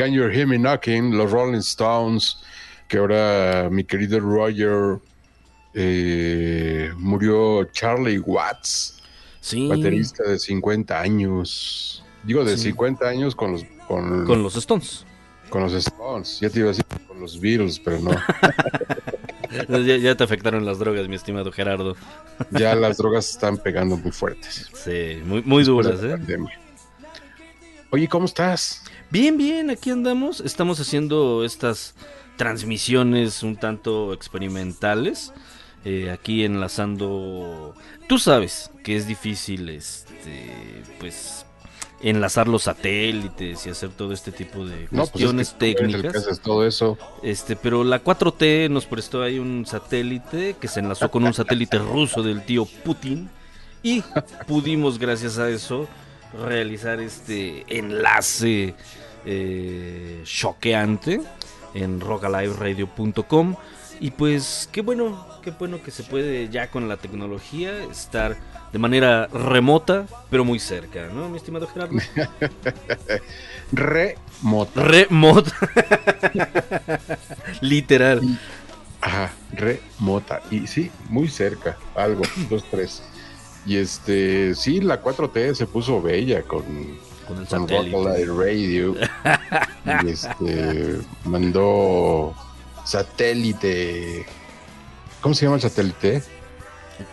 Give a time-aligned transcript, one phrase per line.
[0.00, 2.38] Can You Hear Me Knocking, los Rolling Stones,
[2.88, 4.98] que ahora mi querido Roger
[5.74, 9.02] eh, murió Charlie Watts,
[9.42, 9.68] Sí.
[9.68, 12.02] baterista de 50 años.
[12.24, 12.68] Digo, de Sí.
[12.70, 15.04] 50 años con los, con, Con los Stones.
[15.50, 16.40] con los Stones.
[16.40, 18.10] Ya te iba a decir con los Beatles, pero no.
[19.84, 21.94] Ya, ya te afectaron las drogas, mi estimado Gerardo.
[22.52, 24.70] Ya las drogas están pegando muy fuertes.
[24.72, 26.10] Sí, muy, muy duras, ¿eh?
[26.10, 26.58] pandemia.
[27.90, 28.79] Oye, ¿cómo estás?
[29.10, 30.40] Bien, bien, aquí andamos.
[30.40, 31.94] Estamos haciendo estas
[32.36, 35.32] transmisiones un tanto experimentales.
[35.84, 37.74] eh, aquí enlazando.
[38.06, 41.46] Tú sabes que es difícil, este, pues,
[42.02, 46.16] enlazar los satélites y hacer todo este tipo de No, pues es que cuestiones técnicas.
[46.16, 46.98] haces todo eso.
[47.22, 51.78] Este, pero la 4T nos prestó ahí un satélite que se enlazó con un satélite
[51.78, 53.30] ruso del tío Putin
[53.82, 54.02] y
[54.46, 55.88] pudimos gracias a eso
[56.46, 58.74] realizar este enlace
[60.24, 61.20] choqueante
[61.74, 63.56] en rockaliveradio.com
[64.00, 68.36] y pues qué bueno, qué bueno que se puede ya con la tecnología estar
[68.72, 71.96] de manera remota pero muy cerca, ¿no, mi estimado Gerardo?
[73.72, 74.82] Remota.
[74.82, 75.52] Remota.
[77.60, 78.20] Literal.
[79.00, 80.42] Ajá, remota.
[80.50, 81.76] Y sí, muy cerca.
[81.94, 83.02] Algo, dos, tres.
[83.66, 86.64] Y este, sí, la 4T se puso bella con,
[87.30, 88.26] Con el con satélite.
[88.26, 88.96] Radio.
[90.04, 92.34] y este, mandó
[92.84, 94.26] satélite.
[95.20, 96.22] ¿Cómo se llama el satélite?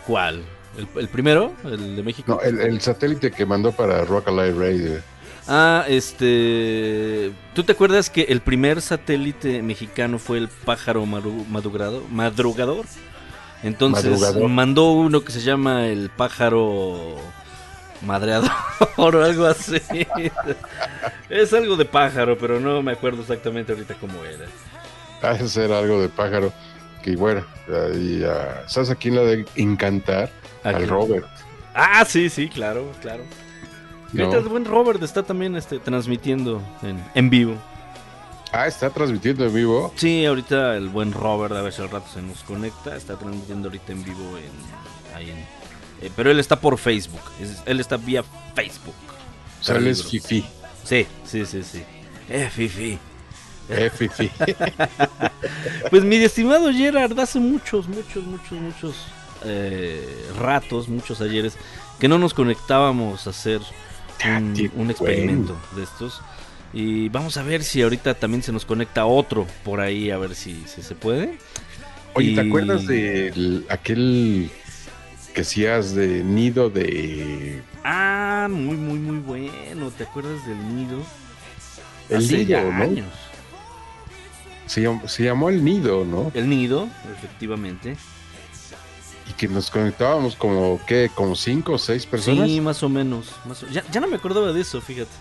[0.06, 0.44] ¿Cuál?
[0.78, 1.54] ¿El, el primero?
[1.64, 2.34] ¿El de México?
[2.36, 5.02] No, el, el satélite que mandó para Rockalight Radio.
[5.48, 7.31] Ah, este.
[7.54, 12.86] ¿Tú te acuerdas que el primer satélite mexicano fue el pájaro madrugrado- madrugador?
[13.63, 14.50] Entonces Madrugador.
[14.50, 17.16] mandó uno que se llama el pájaro
[18.02, 18.52] madreador
[18.98, 19.82] o algo así.
[21.30, 24.46] es algo de pájaro, pero no me acuerdo exactamente ahorita cómo era.
[25.22, 26.52] Ha de ser algo de pájaro.
[27.04, 30.30] Que bueno, ahí, ah, ¿sabes a quién la de encantar?
[30.64, 30.88] ¿A Al?
[30.88, 31.26] Robert.
[31.74, 33.24] Ah, sí, sí, claro, claro.
[34.14, 34.24] Y ¿no?
[34.26, 37.56] ahorita el buen Robert está también este, transmitiendo en, en vivo.
[38.52, 39.94] Ah, está transmitiendo en vivo.
[39.96, 43.68] Sí, ahorita el buen Robert, a ver si al rato se nos conecta, está transmitiendo
[43.68, 45.46] ahorita en vivo en, ahí en-
[46.02, 48.24] eh, pero él está por Facebook, es- él está vía
[48.56, 48.96] Facebook.
[49.60, 50.04] O sea, él es.
[50.04, 50.46] Fifi.
[50.84, 51.84] Sí, sí, sí, sí.
[52.30, 52.98] Eh, Fifi.
[53.70, 54.30] Eh, Fifi.
[55.90, 58.96] Pues mi estimado Gerard, hace muchos, muchos, muchos, muchos
[59.46, 61.58] eh, ratos, muchos ayeres,
[62.00, 63.62] que no nos conectábamos a hacer
[64.76, 66.22] un, experimento de estos.
[66.74, 70.36] Y vamos a ver si ahorita también se nos conecta otro por ahí, a ver
[70.36, 71.38] si, si se puede.
[72.14, 74.67] Oye, ¿te acuerdas de aquel que
[75.42, 77.62] hacías de nido de.
[77.84, 79.92] Ah, muy, muy, muy bueno.
[79.92, 80.98] ¿Te acuerdas del nido?
[82.10, 82.84] El Hace nido, ya ¿no?
[82.84, 83.07] años.
[84.66, 86.31] Se, llam- se llamó el nido, ¿no?
[86.34, 86.88] El nido,
[87.18, 87.95] efectivamente.
[89.30, 91.10] Y que nos conectábamos como, ¿qué?
[91.13, 92.48] Como cinco o seis personas.
[92.50, 93.28] Sí, más o menos.
[93.45, 95.12] más o- Ya, ya no me acordaba de eso, fíjate.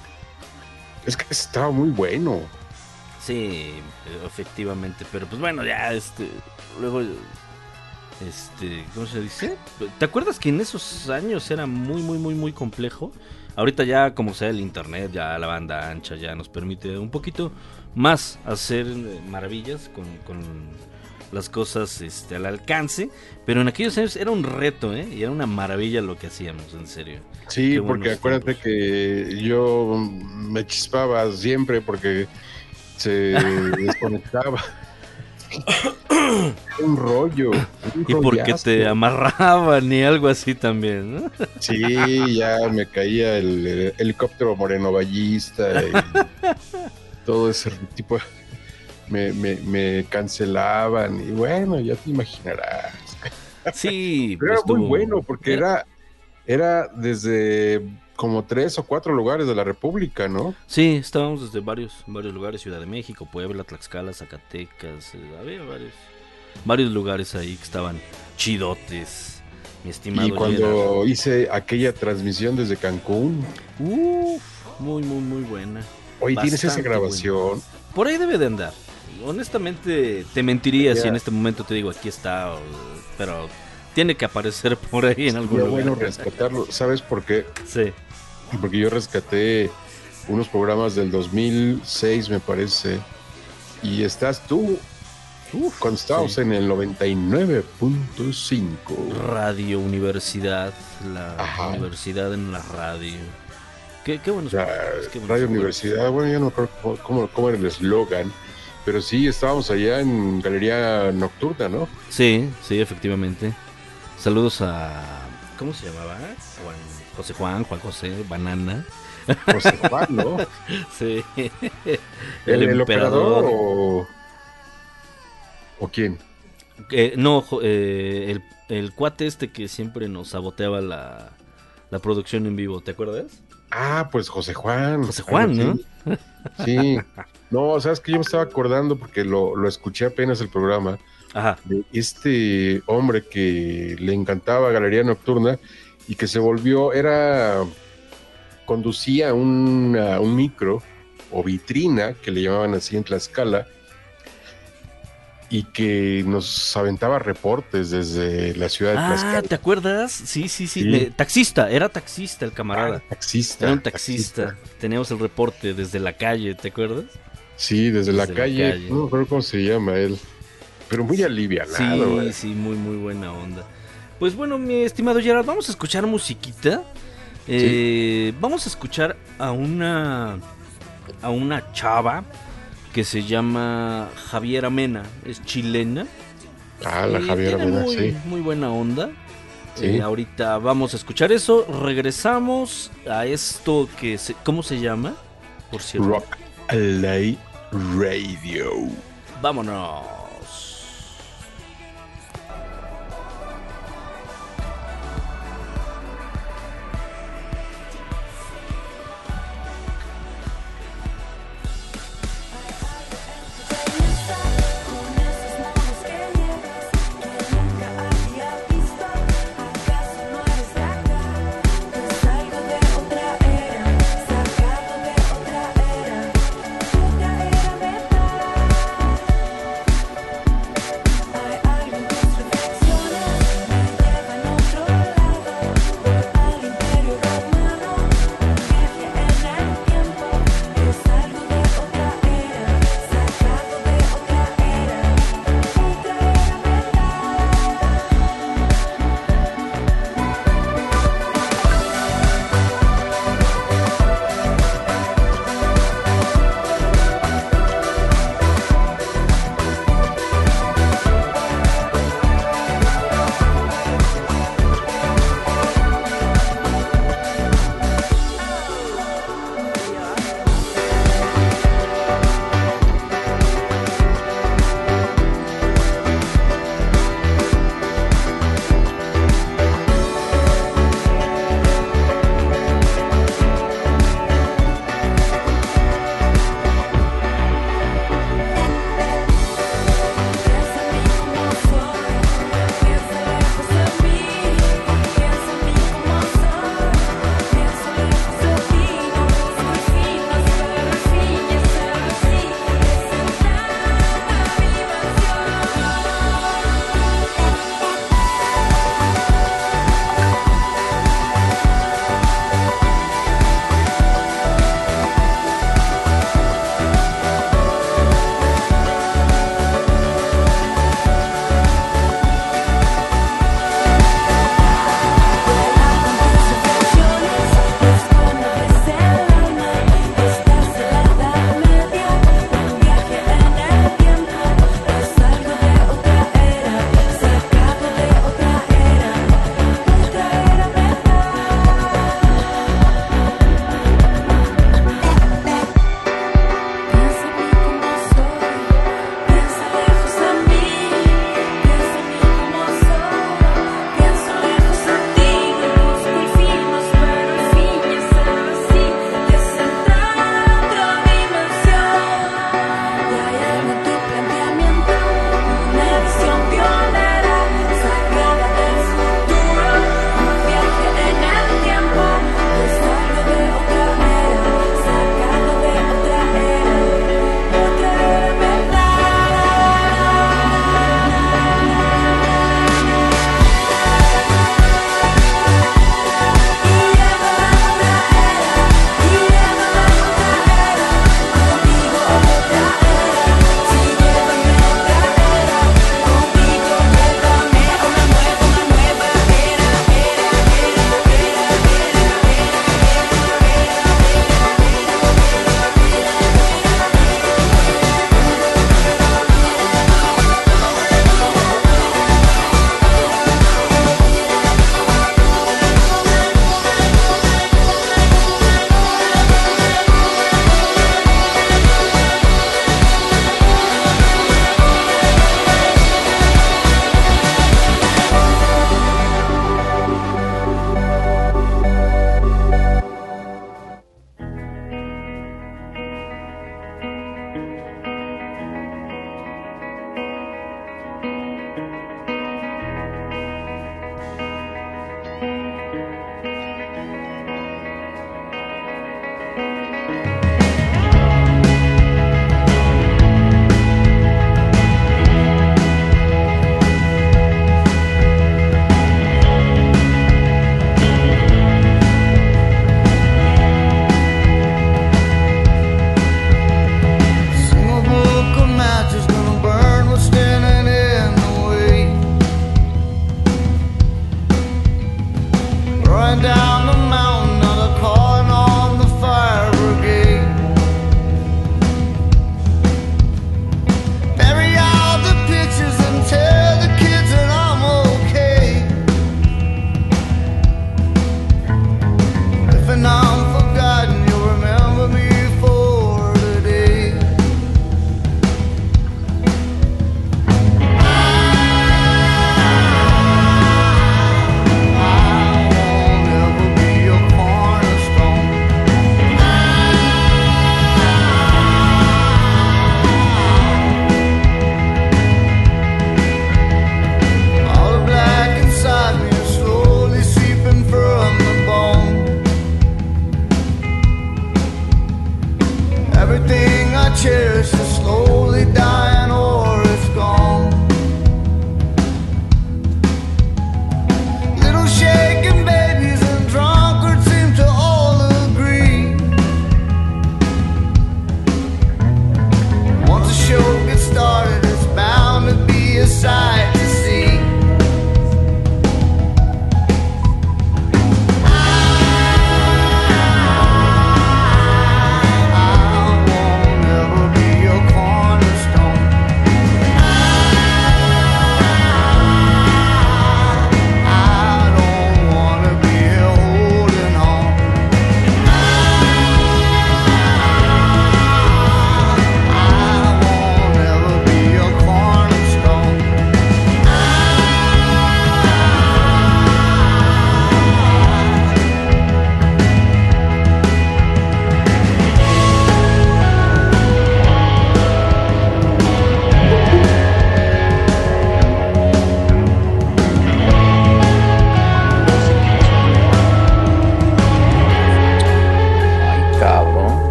[1.04, 2.40] Es que estaba muy bueno.
[3.24, 3.72] Sí,
[4.24, 6.28] efectivamente, pero pues bueno, ya este
[6.80, 7.02] luego
[8.20, 9.56] este, ¿cómo se dice?
[9.98, 13.12] ¿Te acuerdas que en esos años era muy muy muy muy complejo?
[13.56, 17.52] Ahorita ya como sea el internet, ya la banda ancha ya nos permite un poquito
[17.94, 20.42] más hacer eh, maravillas con, con
[21.32, 23.10] las cosas este, al alcance,
[23.44, 25.08] pero en aquellos años era un reto, ¿eh?
[25.10, 27.20] Y era una maravilla lo que hacíamos, en serio.
[27.48, 28.62] Sí, porque acuérdate tiempos.
[28.64, 32.28] que yo me chispaba siempre porque
[32.96, 33.10] se
[33.78, 34.62] desconectaba.
[36.80, 37.50] un rollo.
[37.50, 41.30] un Y porque te amarraban y algo así también, ¿no?
[41.60, 45.92] Sí, ya me caía el, el helicóptero moreno ballista y
[47.24, 48.18] todo ese tipo.
[49.08, 52.92] Me, me, me cancelaban y bueno, ya te imaginarás.
[53.72, 55.86] Sí, Pero era muy estuvo- bueno porque era,
[56.44, 57.82] era desde
[58.16, 60.54] como tres o cuatro lugares de la República, ¿no?
[60.66, 65.92] Sí, estábamos desde varios, varios lugares, Ciudad de México, Puebla, Tlaxcala, Zacatecas, eh, había varios,
[66.64, 68.00] varios lugares ahí que estaban
[68.36, 69.42] chidotes,
[69.84, 70.66] mi estimado Y cuando
[71.02, 71.06] Gerard.
[71.08, 73.44] hice aquella transmisión desde Cancún,
[73.78, 74.42] Uf,
[74.80, 75.82] muy, muy, muy buena.
[76.20, 77.62] oye, ¿tienes esa grabación?
[77.94, 78.72] Por ahí debe de andar.
[79.24, 82.54] Honestamente, te mentiría si en este momento te digo aquí está,
[83.16, 83.48] pero
[83.94, 85.84] tiene que aparecer por ahí en algún Sería lugar.
[85.84, 86.66] bueno rescatarlo.
[86.70, 87.46] ¿Sabes por qué?
[87.66, 87.92] Sí.
[88.60, 89.70] Porque yo rescaté
[90.28, 92.98] unos programas del 2006, me parece.
[93.82, 94.78] Y estás tú,
[95.78, 96.40] cuando estábamos sí.
[96.40, 99.12] en el 99.5.
[99.28, 100.72] Radio Universidad,
[101.12, 101.68] la Ajá.
[101.68, 103.16] universidad en la radio.
[104.04, 105.48] Qué, qué buenos La programas, qué buenos Radio.
[105.48, 108.32] Universidad, bueno, ya no cómo, cómo- cómo era el eslogan,
[108.84, 111.88] pero sí, estábamos allá en Galería Nocturna, ¿no?
[112.08, 113.52] Sí, sí, efectivamente.
[114.18, 115.02] Saludos a.
[115.58, 116.16] ¿Cómo se llamaba?
[116.62, 116.76] Juan,
[117.16, 118.84] José Juan, Juan José, Banana.
[119.52, 120.36] José Juan, ¿no?
[120.96, 121.24] Sí.
[122.46, 124.06] ¿El, el operador o,
[125.80, 126.18] o quién?
[126.90, 131.30] Eh, no, eh, el, el cuate este que siempre nos saboteaba la,
[131.90, 133.26] la producción en vivo, ¿te acuerdas?
[133.70, 135.04] Ah, pues José Juan.
[135.04, 136.16] José Juan, Sí.
[136.64, 136.98] Sí.
[137.50, 140.98] No, sabes que yo me estaba acordando porque lo, lo escuché apenas el programa
[141.34, 141.58] Ajá.
[141.64, 145.58] de este hombre que le encantaba Galería Nocturna
[146.08, 147.64] y que se volvió, era,
[148.64, 150.82] conducía una- un micro
[151.30, 153.66] o vitrina, que le llamaban así en Tlaxcala,
[155.48, 159.42] y que nos aventaba reportes desde la ciudad de Ah, Tlaxcala.
[159.42, 160.10] ¿te acuerdas?
[160.12, 160.82] Sí, sí, sí.
[160.82, 160.88] Sí.
[160.90, 162.96] de- taxista, era taxista el camarada.
[163.04, 163.64] Ah, taxista.
[163.66, 164.56] Era un taxista.
[164.80, 167.04] Teníamos el reporte desde la calle, ¿te acuerdas?
[167.56, 168.90] Sí, desde, la, Desde la calle, calle.
[168.90, 170.18] no acuerdo cómo se llama él,
[170.88, 172.04] pero muy alivianado.
[172.06, 172.32] Sí, güey.
[172.32, 173.64] sí, muy, muy buena onda.
[174.18, 176.82] Pues bueno, mi estimado Gerard, vamos a escuchar musiquita.
[177.48, 180.38] Eh, Vamos a escuchar a una
[181.22, 182.24] a una chava
[182.92, 186.06] que se llama Javiera Mena, es chilena.
[186.84, 188.16] Ah, la y Javiera tiene Mena, muy, sí.
[188.24, 189.10] muy buena onda.
[189.74, 189.86] Sí.
[189.86, 191.66] Eh, ahorita vamos a escuchar eso.
[191.82, 195.14] Regresamos a esto que se, ¿cómo se llama?
[195.70, 196.08] Por cierto.
[196.08, 196.36] Rock
[196.72, 197.38] Light
[197.98, 198.70] Radio.
[199.42, 200.15] Vámonos.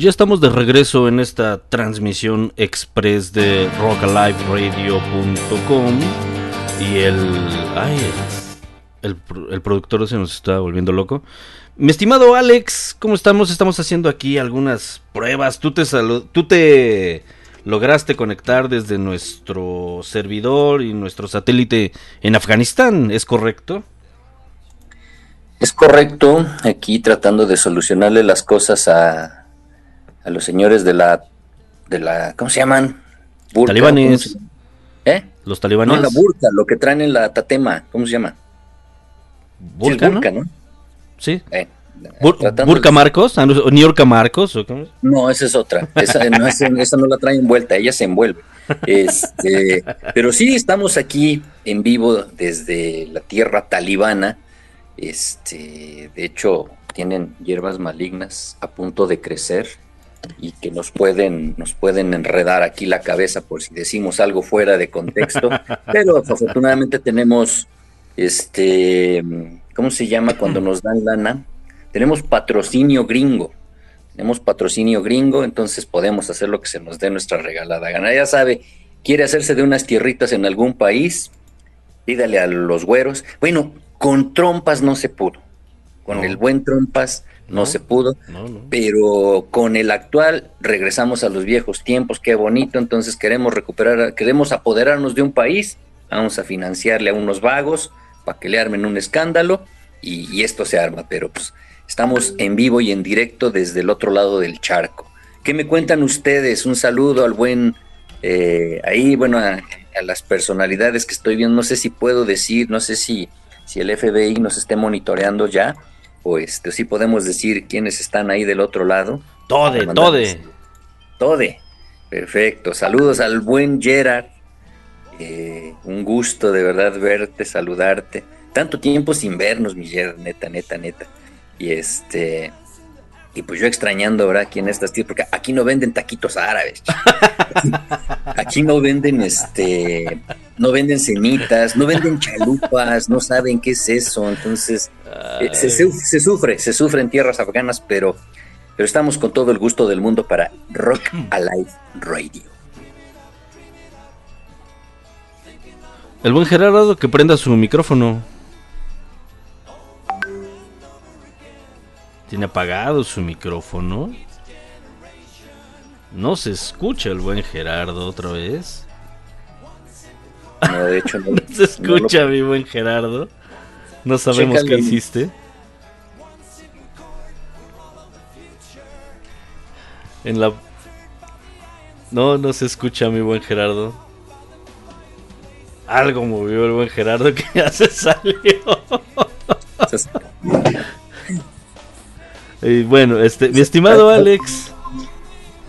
[0.00, 6.00] Pues ya estamos de regreso en esta transmisión express de rockaliveradio.com
[6.80, 7.18] y el,
[7.76, 7.98] ay,
[9.02, 9.16] el,
[9.50, 11.22] el productor se nos está volviendo loco.
[11.76, 13.50] Mi estimado Alex, ¿cómo estamos?
[13.50, 15.58] Estamos haciendo aquí algunas pruebas.
[15.58, 15.82] Tú te,
[16.32, 17.22] tú te
[17.66, 23.84] lograste conectar desde nuestro servidor y nuestro satélite en Afganistán, ¿es correcto?
[25.58, 29.39] Es correcto, aquí tratando de solucionarle las cosas a,
[30.30, 31.24] a los señores de la,
[31.88, 33.02] de la, ¿cómo se llaman?
[33.52, 34.04] Burka, Talibanes.
[34.06, 34.46] ¿cómo se llama?
[35.04, 35.24] ¿Eh?
[35.44, 36.00] Los No, talibanes.
[36.00, 38.30] la burka, lo que traen en la tatema, ¿cómo se llama?
[38.30, 40.12] Sí, Burka, ¿no?
[40.14, 40.42] burka, ¿no?
[41.18, 41.42] Sí.
[41.50, 41.66] Eh,
[42.20, 44.86] Bur- Burka de- Marcos, ah, no, York Marcos, ¿o cómo?
[45.02, 45.86] No, esa es otra.
[45.96, 48.40] Esa no, esa, esa no la trae envuelta, ella se envuelve.
[48.86, 54.38] Este, pero sí estamos aquí en vivo desde la tierra talibana.
[54.96, 59.66] Este, de hecho, tienen hierbas malignas a punto de crecer
[60.38, 64.76] y que nos pueden, nos pueden enredar aquí la cabeza por si decimos algo fuera
[64.78, 65.50] de contexto.
[65.92, 67.66] Pero afortunadamente tenemos
[68.16, 69.22] este,
[69.74, 71.44] ¿cómo se llama cuando nos dan lana?
[71.92, 73.52] Tenemos patrocinio gringo.
[74.14, 78.12] Tenemos patrocinio gringo, entonces podemos hacer lo que se nos dé nuestra regalada gana.
[78.12, 78.60] Ya sabe,
[79.02, 81.30] quiere hacerse de unas tierritas en algún país,
[82.04, 83.24] pídale a los güeros.
[83.40, 85.40] Bueno, con trompas no se pudo.
[86.04, 86.24] Con No.
[86.24, 87.66] el buen trompas no, No.
[87.66, 88.60] se pudo, No, no.
[88.70, 94.52] pero con el actual regresamos a los viejos tiempos, qué bonito, entonces queremos recuperar, queremos
[94.52, 95.76] apoderarnos de un país,
[96.10, 97.90] vamos a financiarle a unos vagos
[98.24, 99.64] para que le armen un escándalo
[100.00, 101.52] y, y esto se arma, pero pues
[101.86, 105.10] estamos en vivo y en directo desde el otro lado del charco.
[105.44, 106.66] ¿Qué me cuentan ustedes?
[106.66, 107.74] Un saludo al buen,
[108.22, 109.54] eh, ahí, bueno, a,
[109.98, 113.28] a las personalidades que estoy viendo, no sé si puedo decir, no sé si,
[113.64, 115.74] si el FBI nos esté monitoreando ya,
[116.22, 119.20] o este, si podemos decir quiénes están ahí del otro lado.
[119.48, 120.40] Tode, tode.
[121.18, 121.60] Tode.
[122.08, 122.74] Perfecto.
[122.74, 124.26] Saludos al buen Gerard.
[125.18, 128.24] Eh, un gusto de verdad verte, saludarte.
[128.52, 131.06] Tanto tiempo sin vernos, mi Gerard, neta, neta, neta.
[131.58, 132.52] Y este.
[133.34, 136.82] Y pues yo extrañando ahora aquí en estas tierras, porque aquí no venden taquitos árabes.
[138.36, 140.20] Aquí no venden este,
[140.56, 144.28] no venden cenitas, no venden chalupas, no saben qué es eso.
[144.30, 144.90] Entonces,
[145.40, 148.16] eh, se, se- se sufre, se sufre en tierras afganas, pero,
[148.76, 152.42] pero estamos con todo el gusto del mundo para Rock Alive Radio.
[156.22, 158.22] El buen Gerardo que prenda su micrófono.
[162.30, 164.14] Tiene apagado su micrófono.
[166.12, 168.86] No se escucha el buen Gerardo otra vez.
[170.62, 173.28] No, de hecho, no, No se escucha mi buen Gerardo.
[174.04, 175.28] No sabemos qué hiciste.
[180.22, 180.52] En la...
[182.12, 183.92] No, no se escucha mi buen Gerardo.
[185.88, 188.38] Algo movió el buen Gerardo que ya se salió.
[192.62, 194.72] Y bueno, este, mi estimado Alex.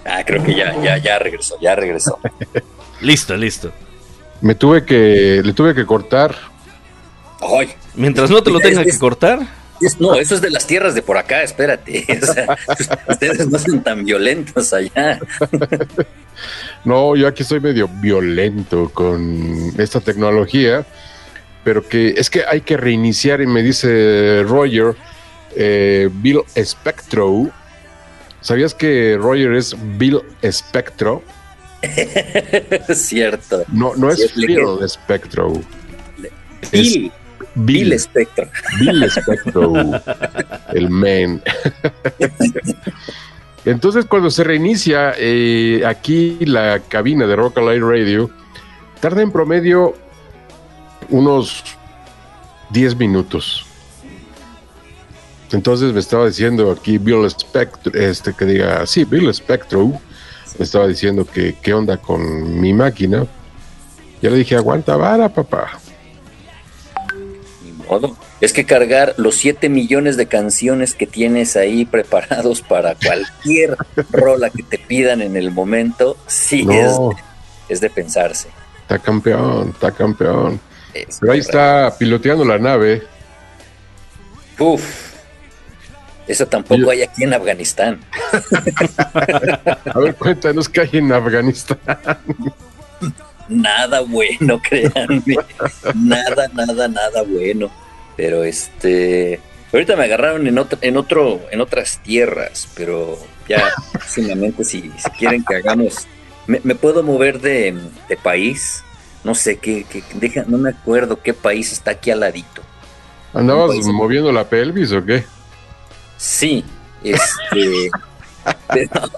[0.05, 2.19] ah, creo que ya, ya, ya regresó, ya regresó.
[3.01, 3.71] Listo, listo.
[4.41, 6.35] Me tuve que, le tuve que cortar.
[7.41, 9.39] Ay, Mientras no te lo tenga es- que cortar.
[9.81, 12.05] es- no, eso es de las tierras de por acá, espérate.
[12.21, 15.19] O sea, ustedes no son tan violentos allá.
[16.83, 20.85] No, yo aquí soy medio violento con esta tecnología.
[21.63, 24.95] pero que es que hay que reiniciar y me dice Roger,
[25.55, 27.49] eh, Bill Spectro.
[28.41, 31.21] ¿Sabías que Roger es Bill Spectro?
[31.81, 33.63] Es cierto.
[33.71, 34.87] No, no es Sí, Phil leyenda.
[34.87, 35.53] Spectro.
[36.71, 37.11] Bill,
[37.55, 38.49] Bill Bill, Spector.
[38.79, 39.73] Bill Spectro,
[40.73, 41.41] el man.
[43.65, 48.29] Entonces, cuando se reinicia eh, aquí la cabina de Rock Alive Radio,
[48.99, 49.95] tarda en promedio
[51.09, 51.63] unos
[52.71, 53.65] 10 minutos.
[55.53, 59.87] Entonces me estaba diciendo aquí Bill Spectro, este que diga, sí, Bill Spectro,
[60.57, 63.25] me estaba diciendo que qué onda con mi máquina.
[64.21, 65.79] Ya le dije, aguanta vara, papá.
[67.63, 68.15] Ni modo.
[68.39, 73.77] Es que cargar los 7 millones de canciones que tienes ahí preparados para cualquier
[74.11, 77.11] rola que te pidan en el momento, sí es, No,
[77.69, 78.47] es de pensarse.
[78.81, 80.59] está campeón, está campeón.
[80.93, 83.03] Es Pero ahí está piloteando la nave.
[84.59, 85.10] Uf.
[86.31, 87.99] Eso tampoco hay aquí en Afganistán.
[89.93, 91.77] A ver, cuéntanos qué hay en Afganistán.
[93.49, 95.35] Nada bueno, créanme.
[95.95, 97.69] nada, nada, nada bueno.
[98.15, 99.41] Pero este.
[99.73, 103.17] Ahorita me agarraron en otro, en otro, en otras tierras, pero
[103.47, 106.07] ya próximamente si, si quieren que hagamos.
[106.47, 108.83] Me, me puedo mover de, de país.
[109.25, 112.61] No sé qué, qué- deja, no me acuerdo qué país está aquí al ladito.
[113.33, 115.23] ¿Andabas moviendo la pelvis o qué?
[116.21, 116.63] Sí,
[117.03, 117.89] este,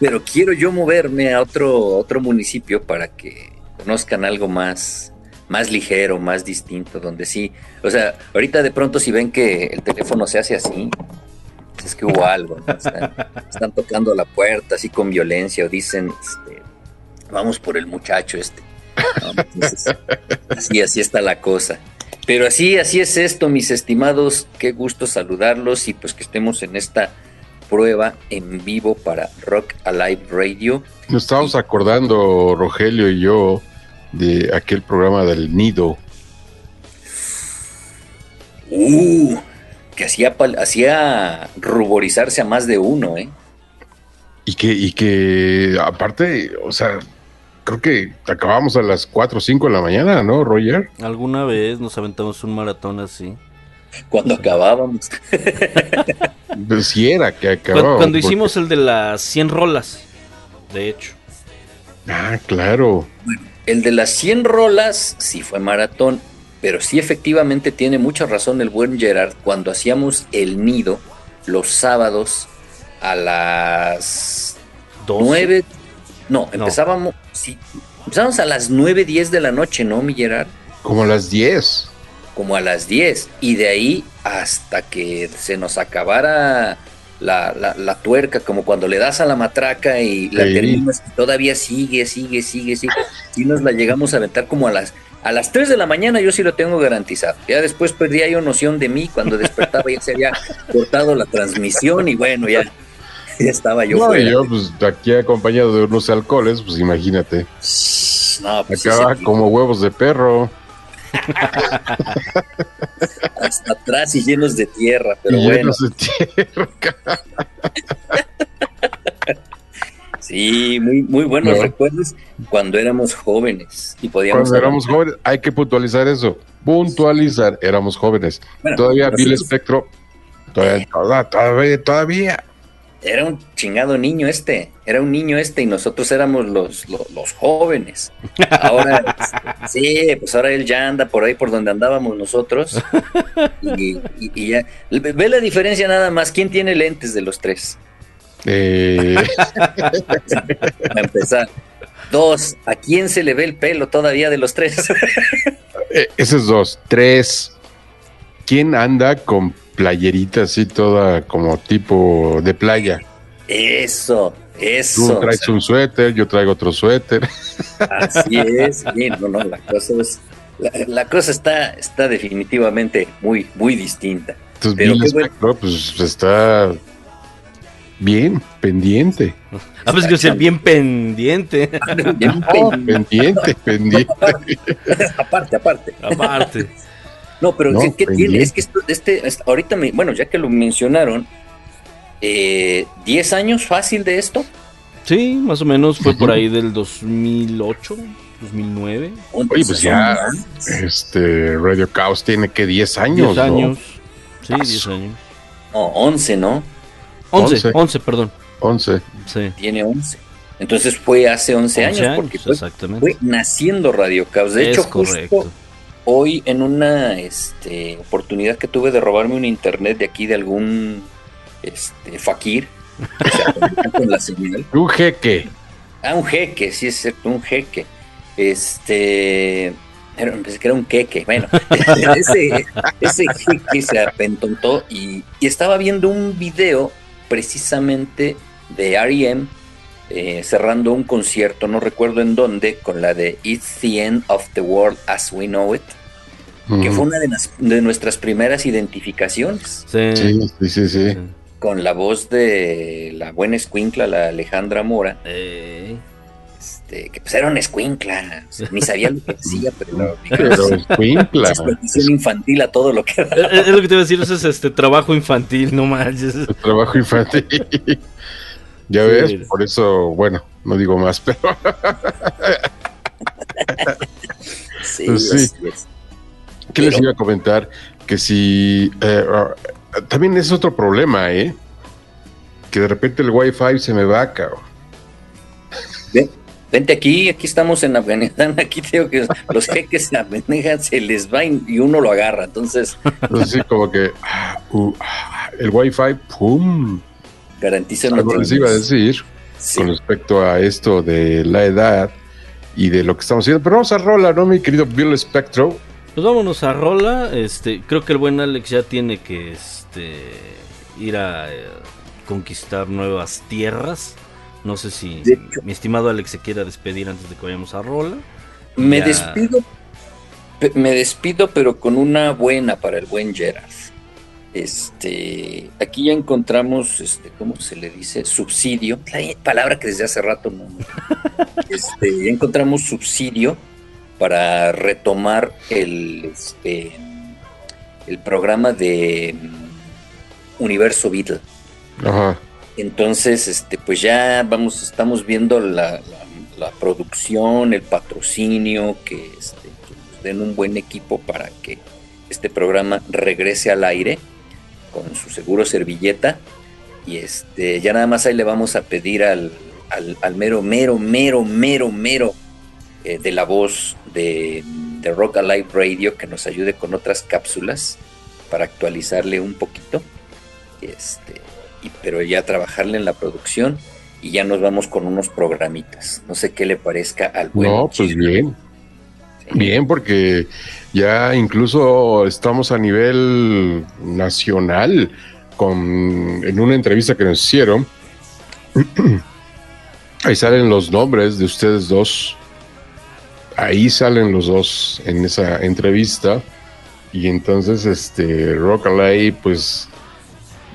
[0.00, 5.12] pero, quiero yo moverme a otro, otro municipio para que conozcan algo más,
[5.48, 9.82] más ligero, más distinto, donde sí, o sea, ahorita de pronto si ven que el
[9.82, 10.88] teléfono se hace así,
[11.74, 12.72] pues es que hubo algo, ¿no?
[12.72, 13.14] están,
[13.50, 16.62] están tocando la puerta así con violencia o dicen, este,
[17.30, 18.62] vamos por el muchacho este.
[20.56, 21.78] así, así está la cosa.
[22.26, 24.46] Pero así, así es esto, mis estimados.
[24.58, 27.10] Qué gusto saludarlos y pues que estemos en esta
[27.68, 30.82] prueba en vivo para Rock Alive Radio.
[31.08, 33.62] Nos estábamos acordando, Rogelio y yo,
[34.12, 35.96] de aquel programa del Nido.
[38.70, 39.36] Uh,
[39.96, 43.28] que hacía, hacía ruborizarse a más de uno, ¿eh?
[44.44, 46.98] Y que, y que aparte, o sea,
[47.64, 50.90] creo que acabamos a las 4 o 5 de la mañana, ¿no, Roger?
[51.02, 53.34] Alguna vez nos aventamos un maratón así.
[54.08, 55.10] Cuando acabábamos.
[56.68, 57.96] Pues sí era que Cuando, acabábamos.
[57.98, 60.00] cuando porque- hicimos el de las 100 rolas,
[60.72, 61.12] de hecho.
[62.08, 63.06] Ah, claro.
[63.66, 66.20] El de las 100 rolas sí fue maratón,
[66.60, 70.98] pero sí efectivamente tiene mucha razón el buen Gerard cuando hacíamos el nido
[71.46, 72.48] los sábados
[73.00, 74.56] a las
[75.06, 75.24] 12.
[75.24, 75.64] 9.
[76.30, 77.58] No, empezábamos, sí,
[78.06, 80.46] empezábamos a las 9, 10 de la noche, ¿no, mi Gerard?
[80.82, 81.88] Como a las 10.
[82.34, 83.28] Como a las 10.
[83.42, 86.78] Y de ahí hasta que se nos acabara
[87.20, 90.54] la, la- la tuerca, como cuando le das a la matraca y la Sí.
[90.54, 92.92] terminas y todavía sigue, sigue, sigue, sigue.
[93.32, 94.94] Sí nos la llegamos a aventar como a las...
[95.22, 97.36] A las 3 de la mañana yo sí lo tengo garantizado.
[97.46, 100.32] Ya después perdía yo noción de mí cuando despertaba ya se había
[100.72, 102.62] cortado la transmisión y bueno, ya,
[103.44, 104.30] ya estaba yo No, fuera.
[104.30, 107.46] yo, pues aquí acompañado de unos alcoholes, pues imagínate.
[108.42, 110.50] No, pues, Acaba como huevos de perro.
[113.40, 116.68] hasta atrás y llenos de tierra, pero y bueno, llenos de tierra.
[120.20, 121.62] sí, muy, muy buenos No.
[121.62, 122.14] recuerdos
[122.48, 124.48] cuando éramos jóvenes y podíamos...
[124.48, 126.38] Cuando éramos jóvenes, hay que puntualizar eso.
[126.64, 128.40] Puntualizar, éramos jóvenes.
[128.62, 129.88] Bueno, todavía pero Bill sí, Spectro,
[130.52, 132.44] todavía, toda- todavía, todavía.
[133.02, 137.32] Era un chingado niño este, era un niño este y nosotros éramos los, los, los
[137.32, 138.12] jóvenes.
[138.60, 139.16] Ahora,
[139.70, 142.82] sí, pues ahora él ya anda por ahí por donde andábamos nosotros.
[143.62, 147.78] Y, y- y ya, ve la diferencia nada más, ¿quién tiene lentes de los tres?
[148.44, 149.16] Eh,
[150.88, 151.48] Para empezar.
[152.10, 154.88] Dos, ¿a quién se le ve el pelo todavía de los tres?
[155.90, 156.78] eh, esos dos.
[156.88, 157.52] Tres.
[158.46, 163.00] ¿Quién anda con playerita así toda como tipo de playa?
[163.48, 165.18] Eso, Tú eso.
[165.18, 167.26] traes un suéter, yo traigo otro suéter.
[167.78, 170.20] Así es, sí, no, no, la cosa es,
[170.58, 174.36] la, la cosa está, está definitivamente muy, muy distinta.
[174.54, 175.54] Entonces Pero Bill qué bueno.
[175.60, 176.72] Pues está
[177.98, 179.34] bien, pendiente.
[179.84, 181.70] A veces que ser bien pendiente.
[182.16, 184.12] Bien pen- pendiente, pendiente.
[185.18, 185.94] aparte, aparte.
[186.02, 186.66] Aparte.
[187.40, 188.30] No, pero No, ¿qué, qué pendiente.
[188.32, 188.44] tiene?
[188.44, 191.26] Es que esto, este, es- ahorita, me, bueno, ya que lo mencionaron,
[192.20, 194.44] eh, ¿10 años fácil de esto?
[195.04, 196.36] Sí, más o menos fue por Ujú.
[196.38, 197.96] ahí del 2008.
[198.42, 199.12] 2009.
[199.32, 200.16] Oye, pues ya,
[200.82, 203.42] este, Radio Caos tiene que 10 años, 10 ¿no?
[203.42, 203.78] años.
[204.46, 205.14] Sí, Ah, 10 años.
[205.74, 206.62] No, 11, ¿no?
[207.30, 207.70] 11, Once.
[207.74, 208.30] 11, perdón.
[208.60, 209.00] 11.
[209.26, 209.52] Sí.
[209.56, 210.18] Tiene 11.
[210.58, 213.00] Entonces fue hace 11, 11 años, porque fue, exactamente.
[213.00, 214.54] fue naciendo Radio Caos.
[214.54, 215.50] De es hecho, justo correcto.
[216.04, 221.02] Hoy en una este, oportunidad que tuve de robarme un internet de aquí de algún
[221.62, 222.68] este, fakir,
[223.92, 224.64] con la señal.
[224.72, 225.48] Un jeque.
[226.02, 227.86] Ah, un jeque, sí es cierto, un jeque.
[228.36, 229.72] Este.
[230.16, 231.24] Era, pensé que era un queque.
[231.24, 231.48] Bueno,
[232.16, 232.66] ese,
[233.00, 236.92] ese jeque se apentontó y, y estaba viendo un video
[237.28, 238.36] precisamente
[238.76, 239.46] de R.E.M.
[240.10, 244.44] eh, cerrando un concierto, no recuerdo en dónde, con la de It's the End of
[244.54, 245.82] the World as We Know It,
[246.82, 250.14] que fue una de, las- de nuestras primeras identificaciones, Sí.
[250.60, 251.16] Sí, sí, sí,
[251.58, 255.18] con la voz de la buena escuincla, la Alejandra Mora.
[255.24, 255.96] Eh,
[256.58, 260.14] este, que pues era una escuincla, o sea, ni sabía lo que decía, pero la
[260.28, 261.48] Pero escuincla.
[261.48, 263.26] explotación infantil a todo lo que eh,
[263.66, 266.34] es lo que te iba a decir, eso es este trabajo infantil, no manches.
[266.34, 267.46] El trabajo infantil.
[268.90, 269.10] Ya Sí.
[269.36, 271.38] ves, por eso, bueno, no digo más, pero
[274.82, 275.50] Sí, Pues sí.
[276.74, 277.68] ¿qué les iba a comentar?
[278.06, 279.54] Que si eh, ah,
[280.08, 281.54] también es otro problema, ¿eh?
[282.70, 284.60] Que de repente el wifi se me va, cabrón.
[286.12, 286.30] Ven-
[286.72, 291.00] Vente aquí, aquí estamos en Afganistán, aquí te digo que los jeques se abenejan, se
[291.00, 295.50] les va y y uno lo agarra, entonces Entonces sí, como que ah, uh, ah,
[295.58, 297.00] el wifi, ¡pum!
[297.60, 299.16] Garantizan Algo les iba a decir
[299.58, 299.78] Sí.
[299.78, 302.10] con respecto a esto de la edad
[302.76, 303.62] y de lo que estamos haciendo.
[303.62, 305.76] Pero vamos a rola, ¿no, mi querido Bill Spectro?
[306.14, 307.30] Pues vámonos a Rola.
[307.32, 310.12] Este, creo que el buen Alex ya tiene que este,
[310.98, 311.64] ir a eh,
[312.26, 314.14] conquistar nuevas tierras.
[314.64, 317.82] No sé si hecho- mi estimado Alex se quiera despedir antes de que vayamos a
[317.82, 318.16] Rola.
[318.76, 319.06] Me Ya.
[319.06, 319.60] despido,
[320.74, 323.64] me despido, pero con una buena para el buen Gerard.
[324.52, 328.24] Este, aquí ya encontramos, este, ¿cómo se le dice?
[328.24, 330.66] Subsidio, la palabra que desde hace rato no.
[331.68, 333.56] Este, ya encontramos subsidio
[334.18, 336.92] para retomar el, este,
[338.06, 341.40] el programa de mm, Universo Beatle.
[342.04, 342.38] Ajá.
[342.76, 346.00] Entonces, este, pues ya vamos, estamos viendo la, la-
[346.58, 351.78] la producción, el patrocinio, que, este, que nos den un buen equipo para que
[352.28, 354.18] este programa regrese al aire
[354.92, 356.38] con su seguro servilleta.
[357.06, 359.52] Y este, ya nada más ahí le vamos a pedir al,
[359.88, 362.34] al, al mero, mero, mero, mero, mero
[363.04, 364.62] eh, de la voz de,
[365.00, 367.98] de Rock Alive Radio que nos ayude con otras cápsulas
[368.50, 370.02] para actualizarle un poquito.
[370.82, 371.34] Este,
[371.82, 373.78] y, pero ya trabajarle en la producción
[374.22, 376.22] y ya nos vamos con unos programitas.
[376.28, 378.54] No sé qué le parezca al buen No, pues bien.
[379.52, 380.46] Bien, porque
[380.92, 385.10] ya incluso estamos a nivel nacional
[385.56, 387.86] con en una entrevista que nos hicieron.
[390.24, 392.36] Ahí salen los nombres de ustedes dos.
[393.56, 396.42] Ahí salen los dos en esa entrevista.
[397.12, 399.88] Y entonces, este, Rock Alley, pues,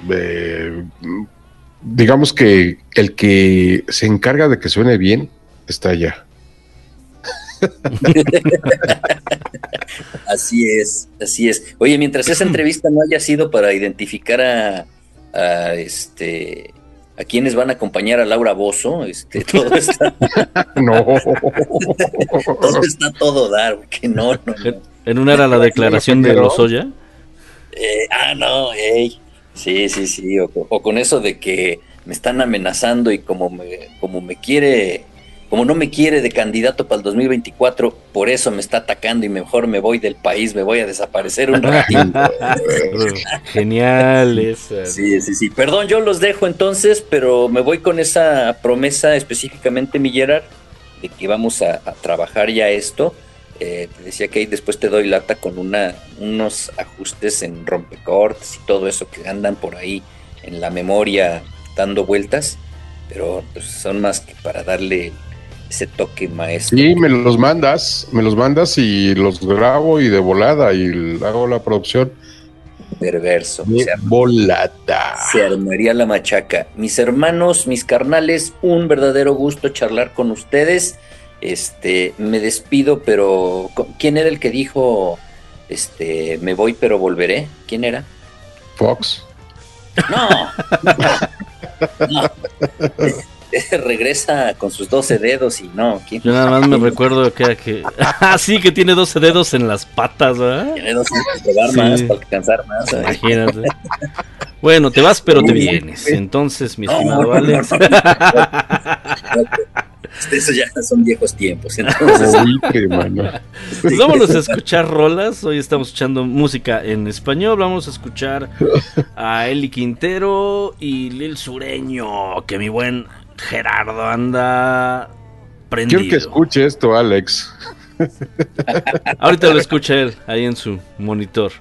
[0.09, 0.83] eh,
[1.81, 5.29] digamos que el que se encarga de que suene bien
[5.67, 6.24] está allá.
[10.27, 11.75] Así es, así es.
[11.77, 14.85] Oye, mientras esa entrevista no haya sido para identificar a,
[15.33, 16.73] a, este
[17.17, 20.13] a quienes van a acompañar a Laura Bozo, este, todo está,
[20.75, 21.05] No.
[22.61, 24.81] todo está todo dar, que no, no, no.
[25.05, 26.87] En una era la declaración de Lozoya.
[27.71, 29.19] Eh, ah, no, ey.
[29.53, 30.39] Sí, sí, sí.
[30.39, 35.05] O, o con eso de que me están amenazando y como me, como me quiere,
[35.55, 39.29] como no me quiere de candidato para el 2024, por eso me está atacando y
[39.29, 42.11] mejor me voy del país, me voy a desaparecer un ratito.
[43.53, 44.85] Genial esa.
[44.85, 45.49] Sí, sí, sí.
[45.49, 50.43] Perdón, yo los dejo entonces, pero me voy con esa promesa específicamente, mi Gerard,
[51.01, 53.15] de que vamos a, a trabajar ya esto.
[53.61, 58.59] Eh, te decía que ahí después te doy lata con una, unos ajustes en rompecortes
[58.61, 60.03] y todo eso que andan por ahí
[60.43, 61.43] en la memoria
[61.77, 62.57] dando vueltas,
[63.07, 65.13] pero pues, son más que para darle
[65.69, 66.77] ese toque maestro.
[66.77, 71.47] Sí, me los mandas, me los mandas y los grabo y de volada y hago
[71.47, 72.11] la producción
[72.99, 73.63] perverso.
[73.67, 75.15] De sea, volada.
[75.31, 76.67] se armaría la machaca.
[76.75, 80.95] Mis hermanos, mis carnales, un verdadero gusto charlar con ustedes.
[81.41, 85.19] Este, me despido, pero ¿co- ¿quién era el que dijo
[85.67, 87.47] este, me voy pero volveré?
[87.67, 88.03] ¿Quién era?
[88.75, 89.23] Fox.
[90.09, 90.49] No.
[92.09, 92.21] No.
[93.83, 97.83] regresa con sus 12 dedos y no, ¿quién Yo nada más me recuerdo que, que...
[97.99, 100.73] Ah, sí, que tiene 12 dedos en las patas, ¿verdad?
[100.73, 101.77] tiene 12 dedos para probar Sí.
[101.77, 102.89] más, para alcanzar más?
[102.89, 103.19] ¿sabes?
[103.23, 103.61] Imagínate.
[104.61, 106.07] Bueno, te vas pero te vienes.
[106.07, 107.71] Entonces, mi estimado no, no, Alex.
[107.71, 107.87] no, no.
[110.31, 111.77] Esos ya son viejos tiempos.
[111.77, 112.35] Entonces.
[113.81, 115.43] Pues vámonos a escuchar rolas.
[115.43, 117.59] Hoy estamos escuchando música en español.
[117.59, 118.49] Vamos a escuchar
[119.15, 122.45] a Eli Quintero y Lil Sureño.
[122.45, 123.05] Que mi buen
[123.37, 125.09] Gerardo anda
[125.69, 125.99] prendido.
[125.99, 127.53] Quiero que escuche esto, Alex.
[129.19, 131.51] Ahorita lo escucha él ahí en su monitor.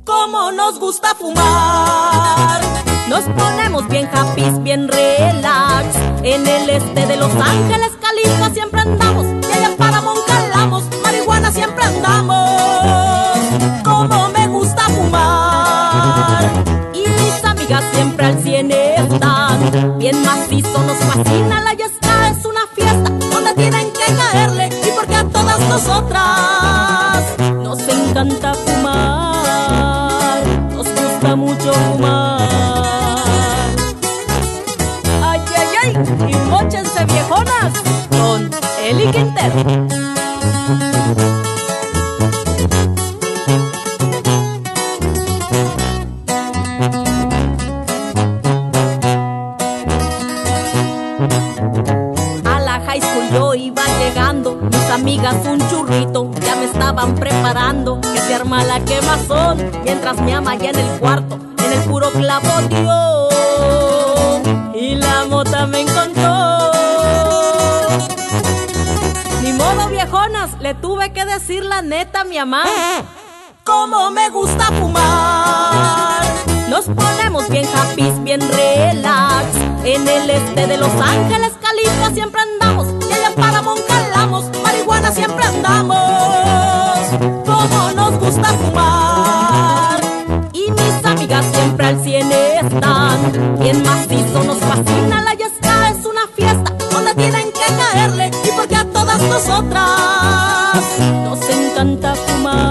[0.04, 2.62] Como nos gusta fumar,
[3.08, 5.88] nos ponemos bien happy, bien relax.
[6.22, 11.84] En el este de Los Ángeles, Califa siempre andamos y allá para Moncalamos, marihuana siempre
[11.86, 13.40] andamos.
[13.84, 16.44] Como me gusta fumar
[16.94, 19.98] y mis amigas siempre al cien están.
[19.98, 22.29] Bien macizo nos fascina la yesca,
[25.80, 27.24] nosotras
[27.64, 30.44] nos encanta fumar,
[30.76, 32.50] nos gusta mucho fumar.
[35.24, 35.94] Ay, ay, ay,
[36.28, 37.72] y mochense viejonas
[38.10, 38.50] con
[38.84, 39.56] Eli Quintero.
[54.90, 60.56] Amigas un churrito ya me estaban preparando, que se arma la quemazón, mientras me ama
[60.56, 62.50] ya en el cuarto, en el puro clavo
[64.74, 66.72] y la mota me encontró.
[69.44, 72.64] Ni modo viejonas, le tuve que decir la neta a mi mamá.
[73.64, 76.24] Como me gusta fumar.
[76.70, 79.46] Nos ponemos bien happy, bien relax.
[79.84, 82.88] En el este de Los Ángeles, Califa siempre andamos.
[83.10, 83.89] Y allá para Moncalamos,
[84.90, 85.98] marihuana siempre andamos.
[87.46, 90.00] Como nos gusta fumar.
[90.54, 93.58] Y mis amigas siempre al cien están.
[93.60, 98.32] Bien macizo nos fascina la yesca, es una fiesta donde tienen que caerle.
[98.44, 100.84] Y porque a todas nosotras
[101.24, 102.69] nos encanta fumar,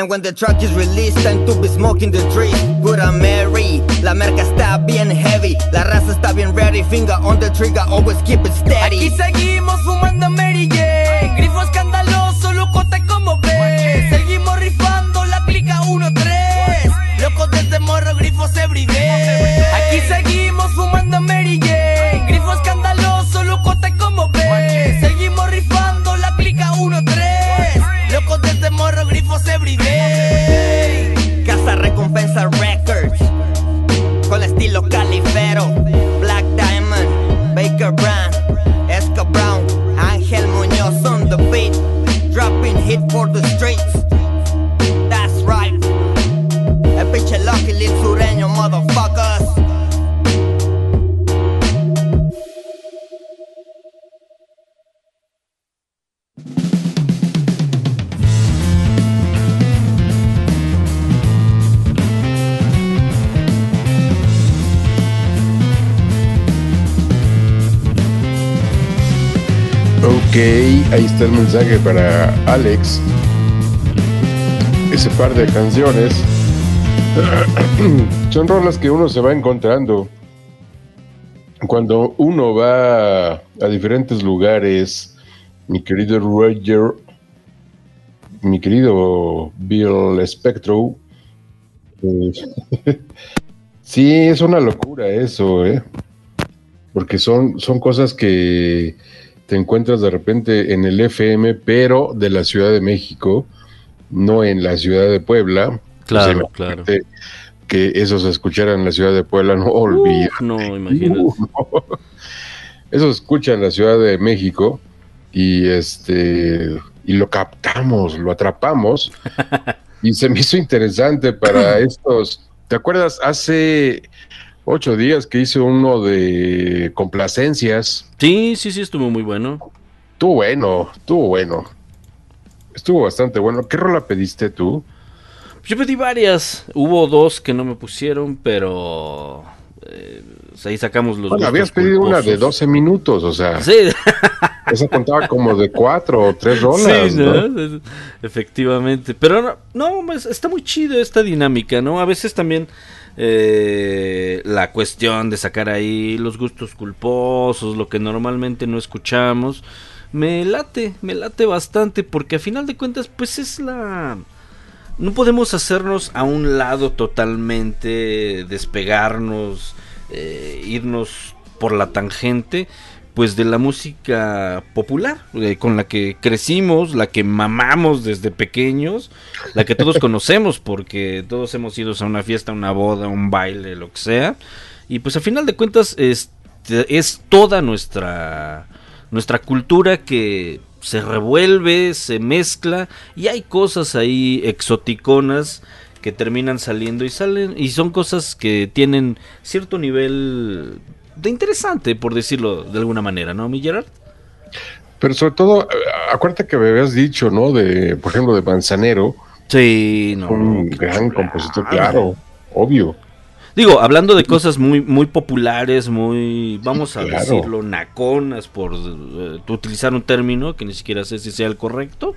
[0.00, 2.56] And when the track is released, time to be smoking the trees.
[2.80, 5.58] Put a Mary, la merca está bien heavy.
[5.74, 9.10] La raza está bien ready, finger on the trigger, always keep it steady.
[70.30, 73.02] Ok, ahí está el mensaje para Alex.
[74.92, 76.14] Ese par de canciones
[78.30, 80.06] son rolas que uno se va encontrando
[81.66, 85.16] cuando uno va a diferentes lugares.
[85.66, 86.92] Mi querido Roger,
[88.42, 90.94] mi querido Bill Spectro.
[92.04, 92.30] eh,
[93.82, 95.82] sí, es una locura eso, ¿eh?
[96.92, 98.94] Porque son, son cosas que
[99.50, 103.44] te encuentras de repente en el FM, pero de la Ciudad de México,
[104.08, 105.80] no en la ciudad de Puebla.
[106.06, 106.84] Claro, Pues, claro.
[107.66, 110.30] Que eso se escuchara en la ciudad de Puebla, no olvides.
[110.34, 111.18] Uf, no, imagínate.
[111.18, 111.84] Uh, no.
[112.92, 114.78] Eso se escucha en la Ciudad de México
[115.32, 119.10] y este y lo captamos, lo atrapamos
[120.02, 122.48] y se me hizo interesante para estos.
[122.68, 124.08] ¿Te acuerdas hace
[124.70, 128.10] ocho días que hice uno de complacencias?
[128.18, 129.58] Sí, sí, sí, estuvo muy bueno.
[130.12, 131.64] Estuvo bueno, estuvo bueno.
[132.74, 133.66] Estuvo bastante bueno.
[133.66, 134.84] ¿Qué rola pediste tú?
[135.64, 136.64] Yo pedí varias.
[136.74, 139.44] Hubo dos que no me pusieron, pero.
[139.86, 141.30] eh, pues ahí sacamos los.
[141.30, 142.40] Bueno, habías pedido una de culposos.
[142.60, 143.72] 12 minutos, o sea, Sí,
[144.72, 147.48] esa contaba como de cuatro o tres rolas, sí, ¿no?
[147.48, 147.80] ¿no?
[148.22, 149.14] Efectivamente.
[149.14, 152.00] Pero no, no, está muy chido esta dinámica, ¿no?
[152.00, 152.68] A veces también
[153.16, 159.62] eh, la cuestión de sacar ahí los gustos culposos, lo que normalmente no escuchamos,
[160.12, 164.18] me late, me late bastante, porque a final de cuentas, pues es la...
[164.98, 169.74] No podemos hacernos a un lado totalmente, despegarnos,
[170.10, 172.68] eh, irnos por la tangente,
[173.14, 179.10] pues de la música popular, eh, con la que crecimos, la que mamamos desde pequeños,
[179.54, 183.76] la que todos conocemos, porque todos hemos ido a una fiesta, una boda, un baile,
[183.76, 184.36] lo que sea,
[184.88, 188.66] y pues a final de cuentas este, es toda nuestra
[189.10, 195.62] nuestra cultura que se revuelve, se mezcla y hay cosas ahí exoticonas
[196.00, 200.80] que terminan saliendo y salen y son cosas que tienen cierto nivel
[201.20, 203.86] de interesante por decirlo de alguna manera, ¿no, mi Gerard?
[204.98, 205.74] Pero sobre todo, eh,
[206.12, 207.52] acuérdate que me habías dicho, ¿no?
[207.52, 209.14] De, por ejemplo, de Manzanero,
[209.48, 210.30] Sí, no.
[210.30, 212.14] un gran compositor, claro,
[212.54, 212.94] obvio.
[213.56, 217.18] Digo, hablando de cosas muy muy populares, muy, vamos a claro.
[217.18, 222.14] decirlo, naconas, por eh, utilizar un término que ni siquiera sé si sea el correcto,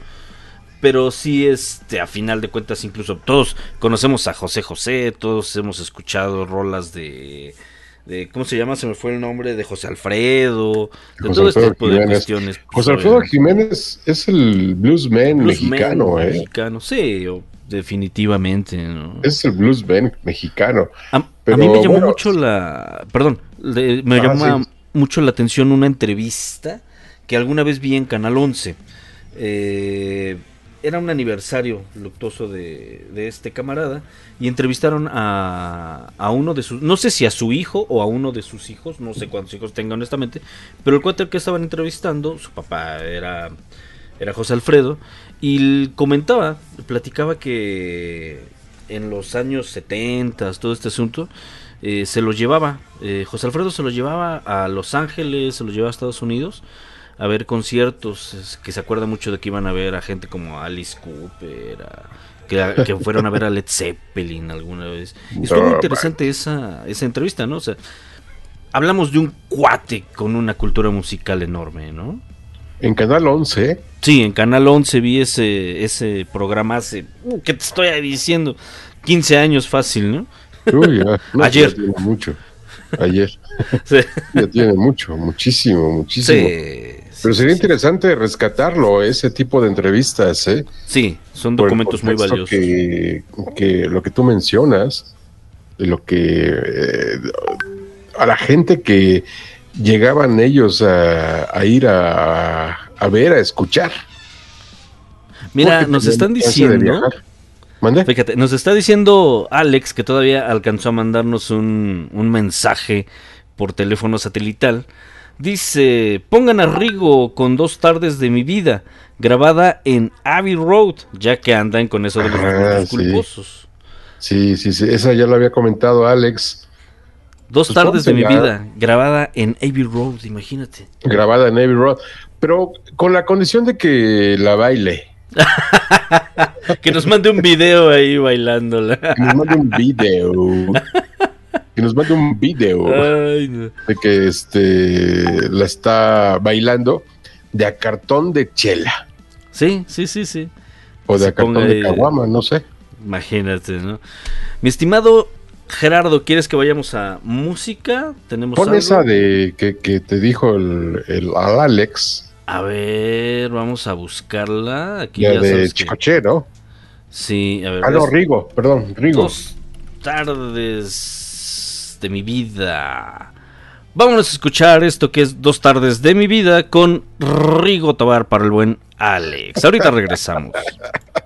[0.80, 5.80] pero sí, este, a final de cuentas, incluso todos conocemos a José José, todos hemos
[5.80, 7.56] escuchado rolas de,
[8.06, 8.76] de ¿cómo se llama?
[8.76, 10.90] Se me fue el nombre de José Alfredo,
[11.20, 12.60] de José todo este Alfredo tipo de cuestiones.
[12.66, 16.26] José Alfredo Jiménez es el bluesman Bluesman mexicano, ¿eh?
[16.28, 17.26] mexicano, sí,
[17.70, 18.78] definitivamente.
[18.78, 19.20] ¿no?
[19.24, 20.90] Es el bluesman mexicano.
[21.12, 23.06] A, a Pero, mí me llamó bueno, mucho la.
[23.12, 24.70] Perdón, me Ah, llama sí.
[24.94, 26.82] mucho la atención una entrevista
[27.28, 28.76] que alguna vez vi en Canal 11.
[29.38, 30.38] Eh,
[30.84, 34.04] era un aniversario luctuoso de, de este camarada
[34.40, 36.82] y entrevistaron a, a uno de sus.
[36.82, 39.54] No sé si a su hijo o a uno de sus hijos, no sé cuántos
[39.54, 40.42] hijos tenga honestamente,
[40.84, 43.50] pero el cuate que estaban entrevistando, su papá era,
[44.20, 44.98] era José Alfredo,
[45.40, 48.42] y comentaba, platicaba que
[48.90, 51.30] en los años 70, todo este asunto,
[51.82, 55.74] eh, se los llevaba, eh, José Alfredo se los llevaba a Los Ángeles, se los
[55.74, 56.62] llevaba a Estados Unidos
[57.18, 60.60] a ver conciertos, que se acuerda mucho de que iban a ver a gente como
[60.62, 62.10] Alice Cooper, a-
[62.48, 65.16] que, que fueron a ver a Led Zeppelin alguna vez.
[65.32, 67.58] Y estuvo muy interesante esa, esa entrevista, ¿no?
[67.58, 67.76] O sea,
[68.72, 72.20] hablamos de un cuate con una cultura musical enorme, ¿no?
[72.80, 77.64] En Canal 11, Sí, en Canal 11 vi ese, ese programa hace, uh, ¿qué te
[77.64, 78.58] estoy diciendo?
[79.06, 80.26] 15 años fácil, ¿no?
[80.74, 81.70] uy, ya, no, Ayer.
[81.70, 82.36] ya tiene mucho.
[83.00, 83.32] Ayer.
[83.86, 83.98] Sí,
[84.34, 86.50] Ya tiene mucho, muchísimo, muchísimo.
[86.50, 87.58] sí, Pero sería sí.
[87.62, 90.66] interesante rescatarlo, ese tipo de entrevistas, ¿eh?
[90.86, 92.50] Sí, son documentos muy valiosos.
[92.50, 93.24] Que,
[93.56, 95.16] que lo que tú mencionas,
[95.78, 97.20] lo que eh,
[98.18, 99.24] a la gente que
[99.82, 103.92] llegaban ellos a, a ir a, a ver, a escuchar.
[105.54, 107.10] Mira, Porque nos están diciendo,
[108.06, 113.08] fíjate, nos está diciendo Alex que todavía alcanzó a mandarnos un, un mensaje
[113.56, 114.86] por teléfono satelital.
[115.40, 118.84] Dice, pongan a Rigo con dos tardes de mi vida,
[119.20, 122.96] grabada en Abbey Road, ya que andan con eso de los Ah, sí.
[122.96, 123.68] culposos.
[124.20, 126.62] Sí, sí, sí, esa ya lo había comentado Alex,
[127.50, 130.88] Dos Pues tardes de mi vida, grabada en Abbey Road, imagínate.
[131.04, 131.98] grabada en Abbey Road,
[132.40, 135.08] pero con la condición de que la baile.
[136.82, 138.98] Que nos mande un video ahí bailándola.
[138.98, 140.32] Que nos mande un video.
[141.76, 142.86] Que nos mande un video.
[142.88, 143.64] Ay, no.
[143.88, 147.04] de que este la está bailando
[147.52, 149.08] de a cartón de chela
[149.52, 150.50] Sí, sí, sí, sí.
[151.06, 152.64] o de a cartón ponga de caguama, no sé.
[153.04, 154.00] Imagínate, ¿no?
[154.62, 155.28] Mi estimado
[155.68, 158.14] Gerardo, ¿quieres que vayamos a música?
[158.28, 158.78] ¿Tenemos Pon algo?
[158.80, 165.02] esa de que, que te dijo el, el al Alex, A ver, vamos a buscarla.
[165.02, 166.46] Aquí la ya de que- Chicoche, ¿no?
[167.10, 167.84] Sí, a ver.
[167.86, 169.24] Ah, no, Rigo, perdón, Rigo.
[169.24, 169.56] Dos
[170.02, 171.23] tardes
[172.04, 173.34] de mi vida.
[173.96, 178.44] Vámonos a escuchar esto que es Dos tardes de mi vida con Rigo Tobar para
[178.44, 179.66] el buen Alex.
[179.66, 180.52] Ahorita regresamos.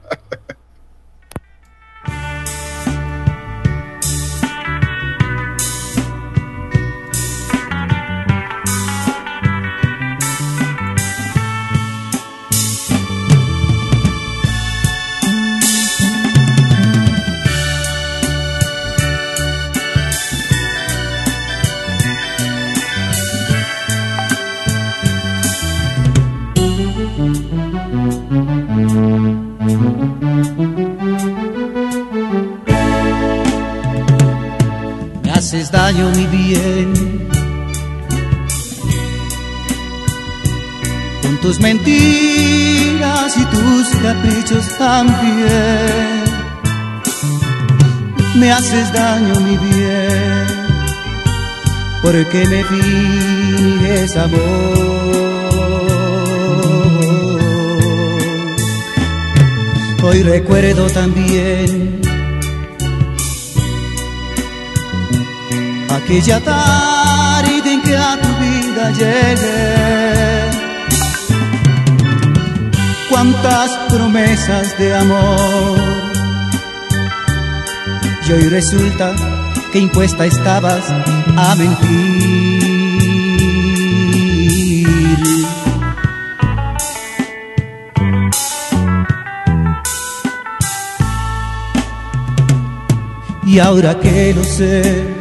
[35.47, 37.29] haces daño mi bien.
[41.21, 46.25] Con tus mentiras y tus caprichos también.
[48.35, 50.47] Me haces daño mi bien.
[52.01, 54.37] Porque me finges amor.
[60.03, 62.06] Hoy recuerdo también
[65.89, 69.77] aquella tarde en que a tu vida llegué.
[73.09, 75.79] Cuántas promesas de amor.
[78.27, 79.15] Y hoy resulta
[79.71, 80.83] que impuesta estabas
[81.35, 82.27] a mentir.
[93.45, 95.16] Y ahora que lo sé,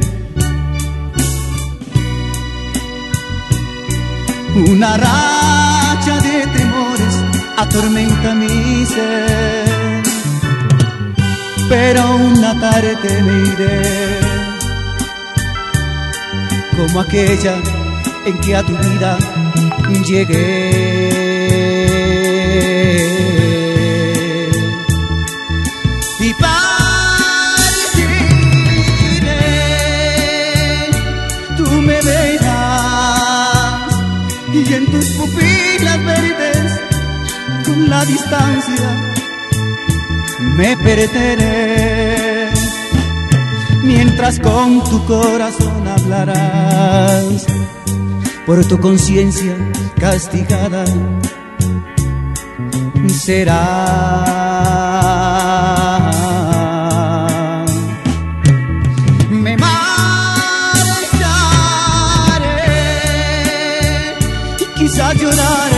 [4.57, 7.23] Una racha de temores
[7.59, 10.03] atormenta mi ser.
[11.69, 14.19] Pero una tarde me iré,
[16.75, 17.57] como aquella
[18.25, 19.19] en que a tu vida
[20.07, 20.96] llegué.
[38.33, 38.91] Ansia
[40.57, 42.51] me perderé.
[43.83, 47.47] Mientras con tu corazón hablarás
[48.47, 49.57] por tu conciencia
[49.99, 50.85] castigada
[53.09, 54.03] será.
[59.31, 59.97] Me marcharé
[64.77, 65.76] quizás lloraré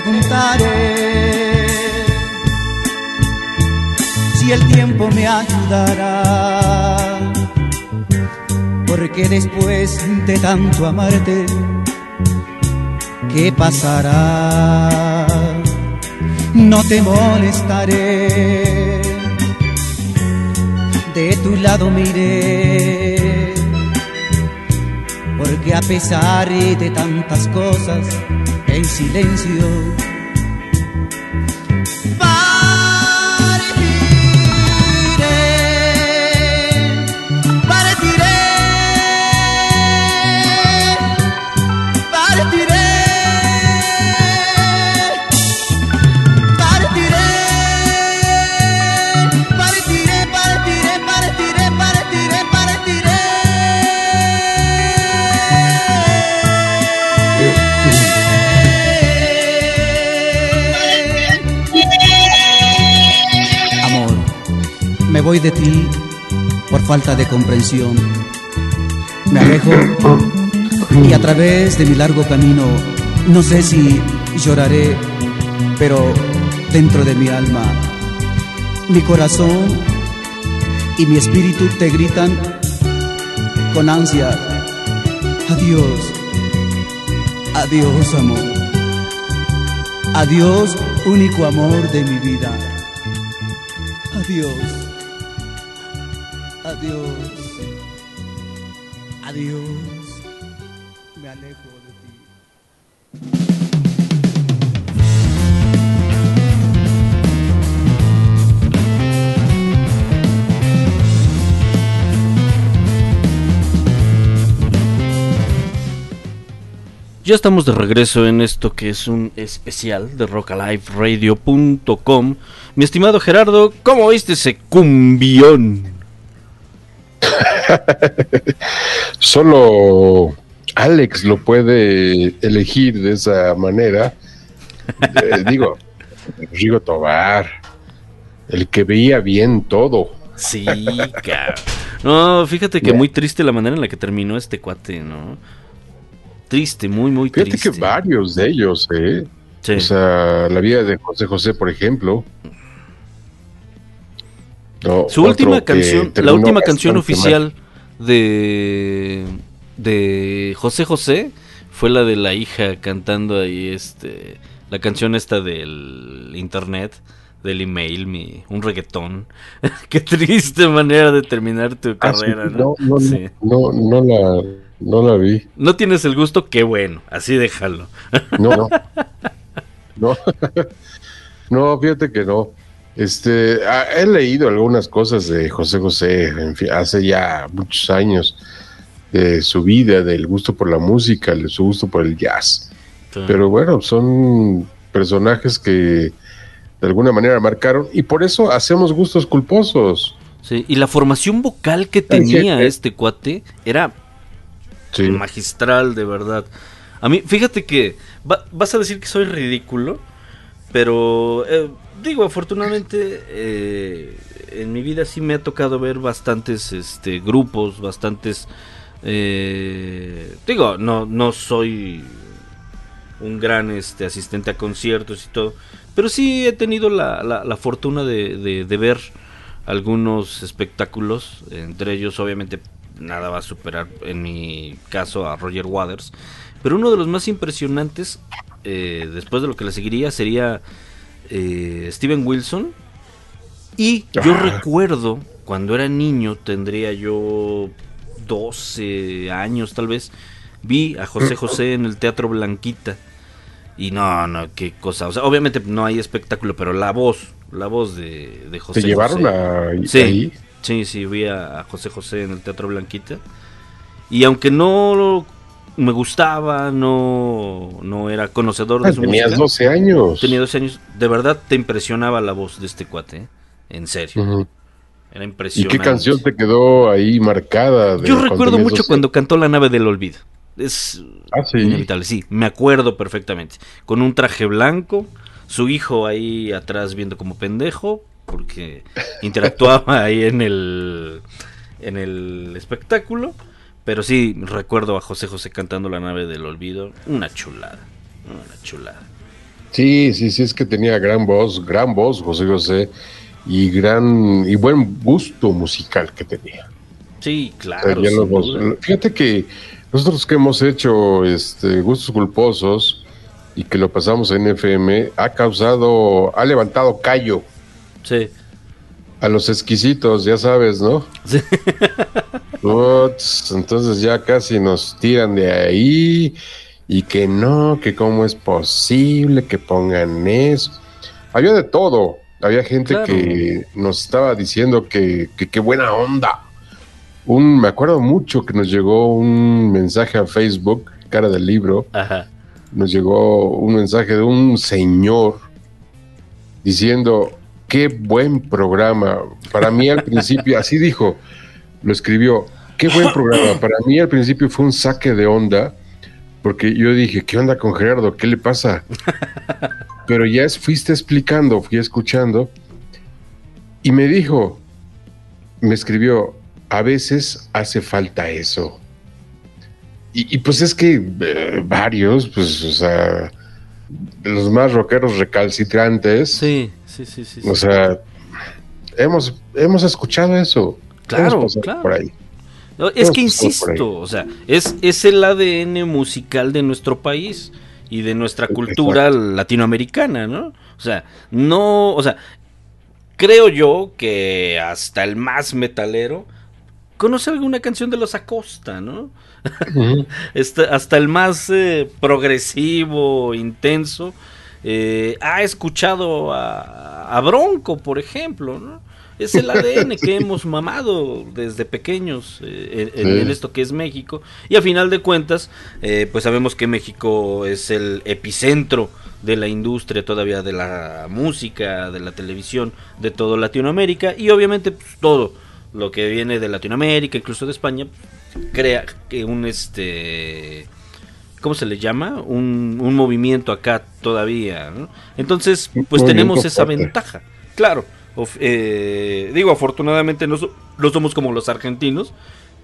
[0.00, 1.66] preguntaré
[4.36, 7.32] si el tiempo me ayudará
[8.86, 11.46] porque después de tanto amarte,
[13.32, 15.26] ¿qué pasará?
[16.54, 19.00] No te molestaré,
[21.14, 23.54] de tu lado miré,
[25.38, 28.06] porque a pesar de tantas cosas,
[28.74, 29.68] en silencio,
[65.24, 65.88] voy de ti
[66.70, 67.96] por falta de comprensión.
[69.32, 69.70] Me alejo
[71.02, 72.66] y a través de mi largo camino,
[73.28, 74.00] no sé si
[74.36, 74.94] lloraré,
[75.78, 76.12] pero
[76.72, 77.64] dentro de mi alma,
[78.88, 79.66] mi corazón
[80.98, 82.38] y mi espíritu te gritan
[83.72, 84.38] con ansia,
[85.48, 86.12] adiós,
[87.54, 88.38] adiós amor,
[90.14, 92.52] adiós único amor de mi vida,
[94.14, 94.83] adiós.
[96.76, 97.06] Adiós.
[99.22, 100.06] Adiós.
[101.22, 102.10] Me alejo de ti.
[117.24, 122.34] Ya estamos de regreso en esto que es un especial de rockaliferadio.com.
[122.74, 125.93] Mi estimado Gerardo, ¿cómo viste ese cumbión?
[129.18, 130.34] Solo
[130.74, 134.14] Alex lo puede elegir de esa manera.
[135.22, 135.78] Eh, digo,
[136.52, 137.46] Rigo Tobar,
[138.48, 140.12] el que veía bien todo.
[140.36, 140.64] Sí,
[141.22, 141.54] cabrón.
[142.02, 145.38] No, fíjate que muy triste la manera en la que terminó este cuate, ¿no?
[146.48, 147.70] Triste, muy, muy Fíjate triste.
[147.70, 149.24] que varios de ellos, ¿eh?
[149.62, 149.72] Sí.
[149.72, 152.22] O sea, la vida de José José, por ejemplo.
[154.84, 157.52] No, Su última canción, la última canción oficial
[157.98, 159.24] de
[159.76, 161.30] de José José
[161.70, 164.38] fue la de la hija cantando ahí este
[164.70, 166.92] la canción esta del internet,
[167.42, 169.26] del email, mi un reggaetón.
[169.88, 171.96] Qué triste manera de terminar tu.
[172.00, 172.86] Ah, sí, carrera, no, ¿no?
[172.86, 173.28] no, Sí.
[173.40, 174.42] no, no la,
[174.80, 175.42] no la vi.
[175.56, 177.86] No tienes el gusto, qué bueno, así déjalo.
[178.38, 178.68] No, no.
[179.96, 180.16] No,
[181.50, 182.50] no, fíjate que no.
[182.96, 188.36] Este, ah, he leído algunas cosas de José José, en fin, hace ya muchos años,
[189.12, 192.70] de su vida, del gusto por la música, de su gusto por el jazz.
[193.28, 196.12] Pero bueno, son personajes que de
[196.86, 200.16] alguna manera marcaron y por eso hacemos gustos culposos.
[200.42, 202.66] Sí, y la formación vocal que tenía jefe.
[202.66, 203.92] este cuate era
[204.92, 205.04] Sí.
[205.10, 206.44] magistral, de verdad.
[207.00, 207.96] A mí, fíjate que
[208.30, 210.00] va- vas a decir que soy ridículo,
[210.72, 211.70] pero eh,
[212.04, 214.16] digo, afortunadamente eh,
[214.52, 218.46] en mi vida sí me ha tocado ver bastantes este, grupos, bastantes...
[219.02, 222.02] eh, digo, no, no soy
[223.20, 225.54] un gran este, asistente a conciertos y todo,
[225.94, 228.98] pero sí he tenido la, la- la fortuna de, de- de ver
[229.66, 232.60] algunos espectáculos, entre ellos obviamente
[233.00, 236.12] nada va a superar en mi caso a Roger Waters,
[236.62, 238.18] pero uno de los más impresionantes,
[238.64, 240.60] eh, después de lo que le seguiría, sería
[241.30, 242.72] eh, Steven Wilson.
[243.76, 244.40] Y yo Ah.
[244.52, 247.70] recuerdo, cuando era niño, tendría yo
[248.26, 250.10] 12 años tal vez,
[250.62, 252.96] vi a José José en el Teatro Blanquita.
[253.76, 255.08] Y no, no, qué cosa.
[255.08, 258.86] O sea, obviamente no hay espectáculo, pero la voz, la voz de, de José ¿Te
[258.86, 259.28] llevaron José.
[259.28, 260.32] a, Sí, ahí?
[260.62, 263.18] sí, sí, vi a, a José José en el Teatro Blanquita.
[264.10, 265.26] Y aunque no
[265.76, 269.42] me gustaba, no, no era conocedor de su Ah, Tenías música.
[269.42, 270.20] 12 años.
[270.20, 270.80] Tenía 12 años.
[270.98, 273.28] De verdad te impresionaba la voz de este cuate, ¿eh?
[273.70, 274.46] En serio.
[275.12, 275.78] Era ¿Y impresionante.
[275.78, 277.96] qué canción te quedó ahí marcada?
[277.96, 278.88] de Yo recuerdo tenías mucho 12?
[278.88, 280.18] cuando cantó La nave del olvido.
[280.56, 281.02] Es
[281.32, 281.58] Ah, sí.
[281.58, 283.56] inevitable, sí, me acuerdo perfectamente.
[283.86, 285.06] Con un traje blanco,
[285.48, 288.84] su hijo ahí atrás viendo como pendejo, porque
[289.22, 291.20] interactuaba ahí en el,
[291.80, 293.34] en el espectáculo.
[293.84, 296.92] Pero sí, recuerdo a José José cantando La nave del olvido.
[297.06, 297.78] Una chulada,
[298.26, 299.02] una chulada.
[299.72, 302.90] Sí, sí, sí, es que tenía gran voz, gran voz, José José,
[303.46, 306.68] y gran y buen gusto musical que tenía.
[307.20, 307.94] Sí, claro.
[307.94, 308.78] los.
[308.80, 309.44] Fíjate que
[309.92, 313.04] nosotros que hemos hecho este, gustos culposos
[313.56, 317.42] y que lo pasamos en FM, ha causado, ha levantado callo
[318.04, 318.28] Sí.
[319.24, 321.04] A los exquisitos, ya sabes, ¿no?
[321.24, 321.40] Sí.
[322.62, 326.34] Uts, entonces ya casi nos tiran de ahí
[326.88, 330.70] y que no, que cómo es posible que pongan eso.
[331.32, 332.16] Había de todo.
[332.42, 333.06] Había gente Claro.
[333.06, 336.40] que nos estaba diciendo que que qué buena onda.
[337.26, 342.28] Un, me acuerdo mucho que nos llegó un mensaje a Facebook, cara del libro, Ajá.
[342.72, 345.38] nos llegó un mensaje de un señor
[346.62, 347.30] diciendo,
[347.74, 349.18] qué buen programa.
[349.50, 351.18] Para mí al principio, así dijo,
[351.82, 352.46] lo escribió,
[352.78, 353.58] qué buen programa.
[353.58, 355.74] Para mí al principio fue un saque de onda,
[356.40, 358.16] porque yo dije, ¿qué onda con Gerardo?
[358.16, 358.84] ¿Qué le pasa?
[360.06, 362.48] Pero ya fuiste explicando, fui escuchando,
[363.82, 364.60] y me dijo,
[365.60, 366.32] me escribió,
[366.68, 368.78] a veces hace falta eso.
[370.12, 373.32] Y, y pues es que eh, varios, pues, o sea,
[374.22, 377.42] los más rockeros recalcitrantes, Sí, sí, sí, sí.
[377.42, 377.48] sí.
[377.48, 378.00] o sea,
[378.96, 380.78] hemos, hemos escuchado eso.
[381.06, 381.82] Claro, claro.
[381.82, 382.12] Por ahí.
[382.78, 387.52] No, es que insisto, o sea, es, es el ADN musical de nuestro país
[387.88, 390.48] y de nuestra cultura latinoamericana, ¿no?
[390.76, 392.16] O sea, no, o sea,
[393.16, 396.26] creo yo que hasta el más metalero
[396.96, 399.10] conoce alguna canción de los Acosta, ¿no?
[400.34, 404.14] Este- hasta el más eh, progresivo, intenso,
[404.62, 408.80] eh, ha escuchado a, a Bronco, por ejemplo, ¿no?
[409.18, 414.22] Es el ADN que hemos mamado desde pequeños eh, en, esto que es México.
[414.48, 415.50] Y a final de cuentas,
[415.82, 418.90] eh, pues sabemos que México es el epicentro
[419.22, 424.14] de la industria todavía de la música, de la televisión, de todo Latinoamérica.
[424.16, 425.32] Y obviamente pues, todo
[425.74, 427.86] lo que viene de Latinoamérica, incluso de España,
[428.52, 430.66] crea que un este
[431.40, 432.22] ¿cómo se le llama?
[432.22, 434.88] Un, un movimiento acá todavía, ¿no?
[435.18, 437.22] Entonces, pues tenemos esa ventaja.
[437.54, 437.84] Claro,
[438.16, 442.14] of- eh, digo, afortunadamente no, so- no somos como los argentinos,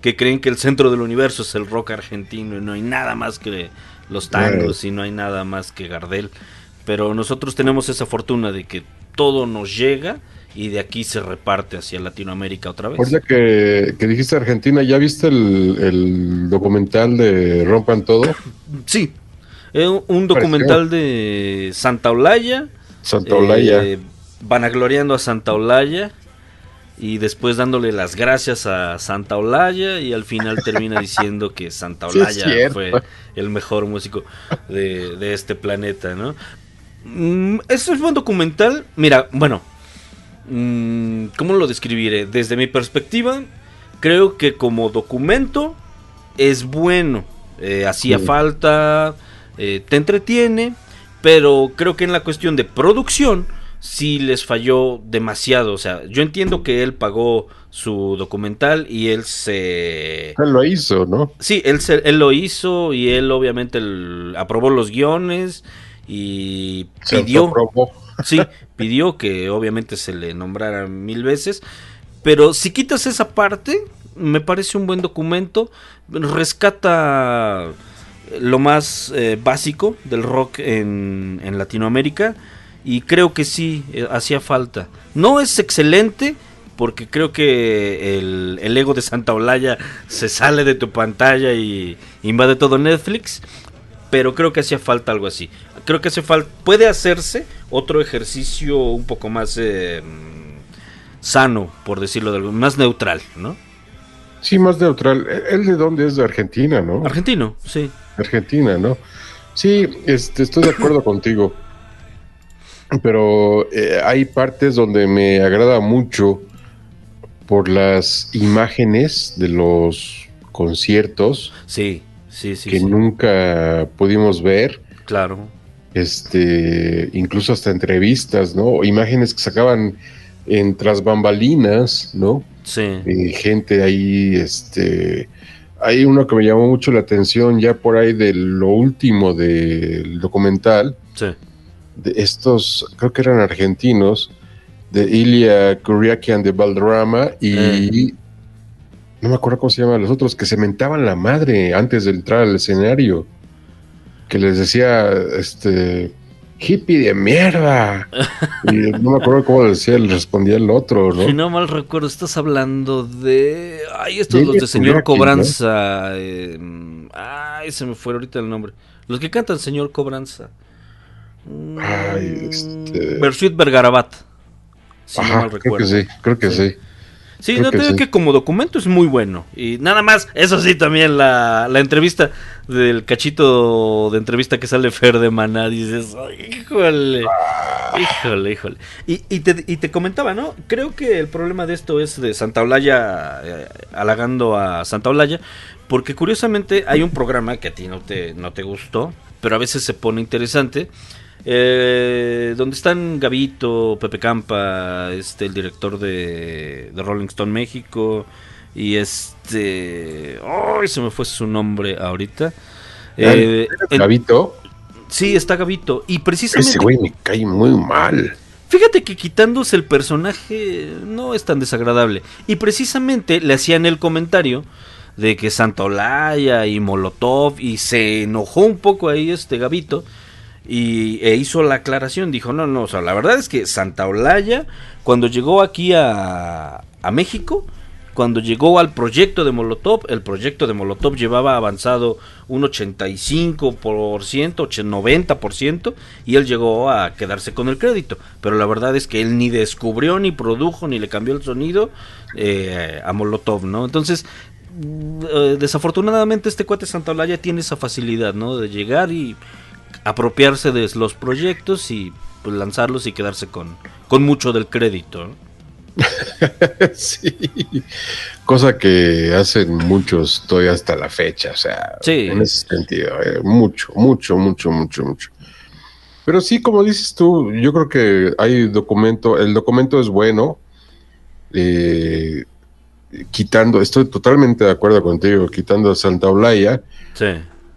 [0.00, 3.14] que creen que el centro del universo es el rock argentino y no hay nada
[3.14, 3.68] más que
[4.08, 6.30] los tangos y no hay nada más que Gardel.
[6.86, 8.82] Pero nosotros tenemos esa fortuna de que
[9.14, 10.20] todo nos llega
[10.54, 12.98] y de aquí se reparte hacia Latinoamérica otra vez.
[12.98, 18.34] Ahorita que, que dijiste Argentina, ¿ya viste el, el documental de Rompan Todo?
[18.86, 19.12] Sí,
[19.72, 22.66] eh, un- documental de Santa Olaya.
[23.02, 23.84] Santa Olaya.
[23.84, 23.98] eh,
[24.42, 26.10] vanagloriando a Santa Olaya
[26.98, 32.08] y después dándole las gracias a Santa Olaya y al final termina diciendo que Santa
[32.08, 32.92] Olaya fue
[33.36, 34.24] el mejor músico
[34.68, 36.34] de, de este planeta, ¿no?
[37.04, 38.84] Mm, Eso es buen documental.
[38.96, 39.62] Mira, bueno,
[40.50, 42.26] mm, ¿cómo lo describiré?
[42.26, 43.42] Desde mi perspectiva,
[44.00, 45.74] creo que como documento
[46.38, 47.24] es bueno.
[47.60, 48.24] Eh, hacía Sí.
[48.24, 49.14] falta,
[49.58, 50.74] eh, te entretiene,
[51.22, 53.46] pero creo que en la cuestión de producción
[53.80, 55.72] sí les falló demasiado.
[55.74, 60.30] O sea, yo entiendo que él pagó su documental y él se...
[60.30, 61.32] Él lo hizo, ¿no?
[61.38, 65.62] Sí, él, se- él lo hizo y él obviamente el- aprobó los guiones
[66.08, 67.40] y Se pidió...
[67.42, 67.90] autoprobó.
[68.24, 68.40] Sí,
[68.76, 71.62] pidió que obviamente se le nombrara mil veces.
[72.22, 75.70] Pero si quitas esa parte, me parece un buen documento.
[76.08, 77.68] Rescata
[78.38, 82.34] lo más eh, básico del rock en, Latinoamérica.
[82.84, 84.88] Y creo que sí, eh, hacía falta.
[85.14, 86.34] No es excelente,
[86.76, 89.76] porque creo que el, el ego de Santa Olaya
[90.08, 93.42] se sale de tu pantalla y invade todo Netflix.
[94.10, 95.50] Pero creo que hacía falta algo así.
[95.84, 96.48] Creo que hace falta.
[96.64, 100.02] Puede hacerse otro ejercicio un poco más eh,
[101.20, 103.56] sano, por decirlo de algo, más neutral, ¿no?
[104.40, 105.26] Sí, más neutral.
[105.50, 106.16] ¿Él de dónde es?
[106.16, 107.04] De Argentina, ¿no?
[107.04, 107.90] Argentino, sí.
[108.16, 108.96] Argentina, ¿no?
[109.54, 111.52] Sí, este, estoy de acuerdo contigo.
[113.02, 116.40] Pero eh, hay partes donde me agrada mucho
[117.46, 121.52] por las imágenes de los conciertos.
[121.66, 122.02] Sí.
[122.30, 122.86] Sí, sí, que sí.
[122.86, 124.80] nunca pudimos ver.
[125.04, 125.48] Claro.
[125.94, 128.84] Este, incluso hasta entrevistas, ¿no?
[128.84, 129.96] Imágenes que sacaban
[130.46, 132.42] en tras bambalinas, ¿no?
[132.62, 132.82] Sí.
[132.82, 135.28] Eh, gente ahí, este,
[135.80, 140.20] hay uno que me llamó mucho la atención ya por ahí de lo último del
[140.20, 141.26] documental, Sí.
[141.96, 144.30] de estos, creo que eran argentinos,
[144.92, 148.14] de Ilya Kuriakian de Valderrama y Eh.
[149.20, 152.12] no me acuerdo cómo se llaman los otros, que se mentaban la madre antes de
[152.12, 153.26] entrar al escenario,
[154.30, 156.12] que les decía, este,
[156.58, 158.08] hippie de mierda.
[158.72, 161.26] y no me acuerdo cómo decía, le respondía el otro, ¿no?
[161.26, 163.80] Si no mal recuerdo, estás hablando de.
[163.98, 165.18] Ay, estos los de Señor Kuriaki, ¿no?
[165.18, 166.10] Cobranza.
[166.16, 166.58] eh,
[167.12, 168.72] Ay, se me fue ahorita el nombre.
[169.08, 170.48] Los que cantan Señor Cobranza.
[171.78, 174.14] Ay, este- Bersuit Bergarabat.
[175.06, 175.76] Si no mal creo recuerdo.
[175.78, 176.70] que sí, creo que sí.
[176.70, 176.76] Sí,
[177.44, 177.96] Creo no te digo sí.
[177.96, 179.46] que como documento es muy bueno.
[179.56, 182.30] Y nada más, eso sí, también la, la entrevista
[182.68, 187.24] del cachito de entrevista que sale Fer de Maná, dices, "Ay, híjole,
[187.98, 188.76] híjole, híjole.
[189.06, 190.54] Y, y te, y te comentaba, ¿no?
[190.66, 195.40] Creo que el problema de esto es de Santa Olaya, eh, halagando a Santa Olaya,
[195.88, 199.58] porque curiosamente hay un programa que a ti no te, no te gustó, pero a
[199.58, 200.88] veces se pone interesante.
[201.44, 208.26] Eh, donde están Gavito, Pepe Campa, este, el director de, de Rolling Stone México,
[208.74, 210.38] y este.
[210.44, 210.88] ¡Ay!
[210.88, 212.52] se me fue su nombre ahorita.
[213.16, 214.56] Eh, Gavito,
[215.08, 216.04] sí, está Gavito.
[216.06, 216.70] Y precisamente.
[216.70, 218.36] ese güey me cae muy mal.
[218.68, 222.22] Fíjate que quitándose el personaje no es tan desagradable.
[222.46, 224.64] Y precisamente le hacían el comentario
[225.16, 230.04] de que Santa Olaya y Molotov y se enojó un poco ahí este Gavito
[230.70, 234.06] y e hizo la aclaración, dijo, no, no, o sea, la verdad es que Santa
[234.06, 234.66] Olaya
[235.02, 237.66] cuando llegó aquí a, a México,
[238.14, 245.94] cuando llegó al proyecto de Molotov, el proyecto de Molotov llevaba avanzado un 85%, 90%,
[246.26, 248.18] y él llegó a quedarse con el crédito.
[248.40, 251.90] Pero la verdad es que él ni descubrió, ni produjo, ni le cambió el sonido
[252.36, 253.84] eh, a Molotov, ¿no?
[253.84, 254.26] Entonces,
[254.80, 258.56] mm, eh, desafortunadamente este cuate Santaolalla tiene esa facilidad, ¿no?
[258.56, 259.36] De llegar y
[260.04, 262.12] apropiarse de los proyectos y
[262.42, 263.76] pues, lanzarlos y quedarse con,
[264.08, 265.26] con mucho del crédito.
[265.28, 265.50] ¿no?
[266.94, 267.36] sí.
[268.44, 272.28] Cosa que hacen muchos todavía hasta la fecha, o sea, Sí.
[272.30, 275.30] en ese sentido, eh, mucho, mucho, mucho, mucho, mucho.
[276.24, 280.58] Pero sí, como dices tú, yo creo que hay documento, el documento es bueno,
[281.52, 282.44] eh,
[283.30, 286.82] quitando, estoy totalmente de acuerdo contigo, quitando a Santa Olaya,
[287.14, 287.26] Sí.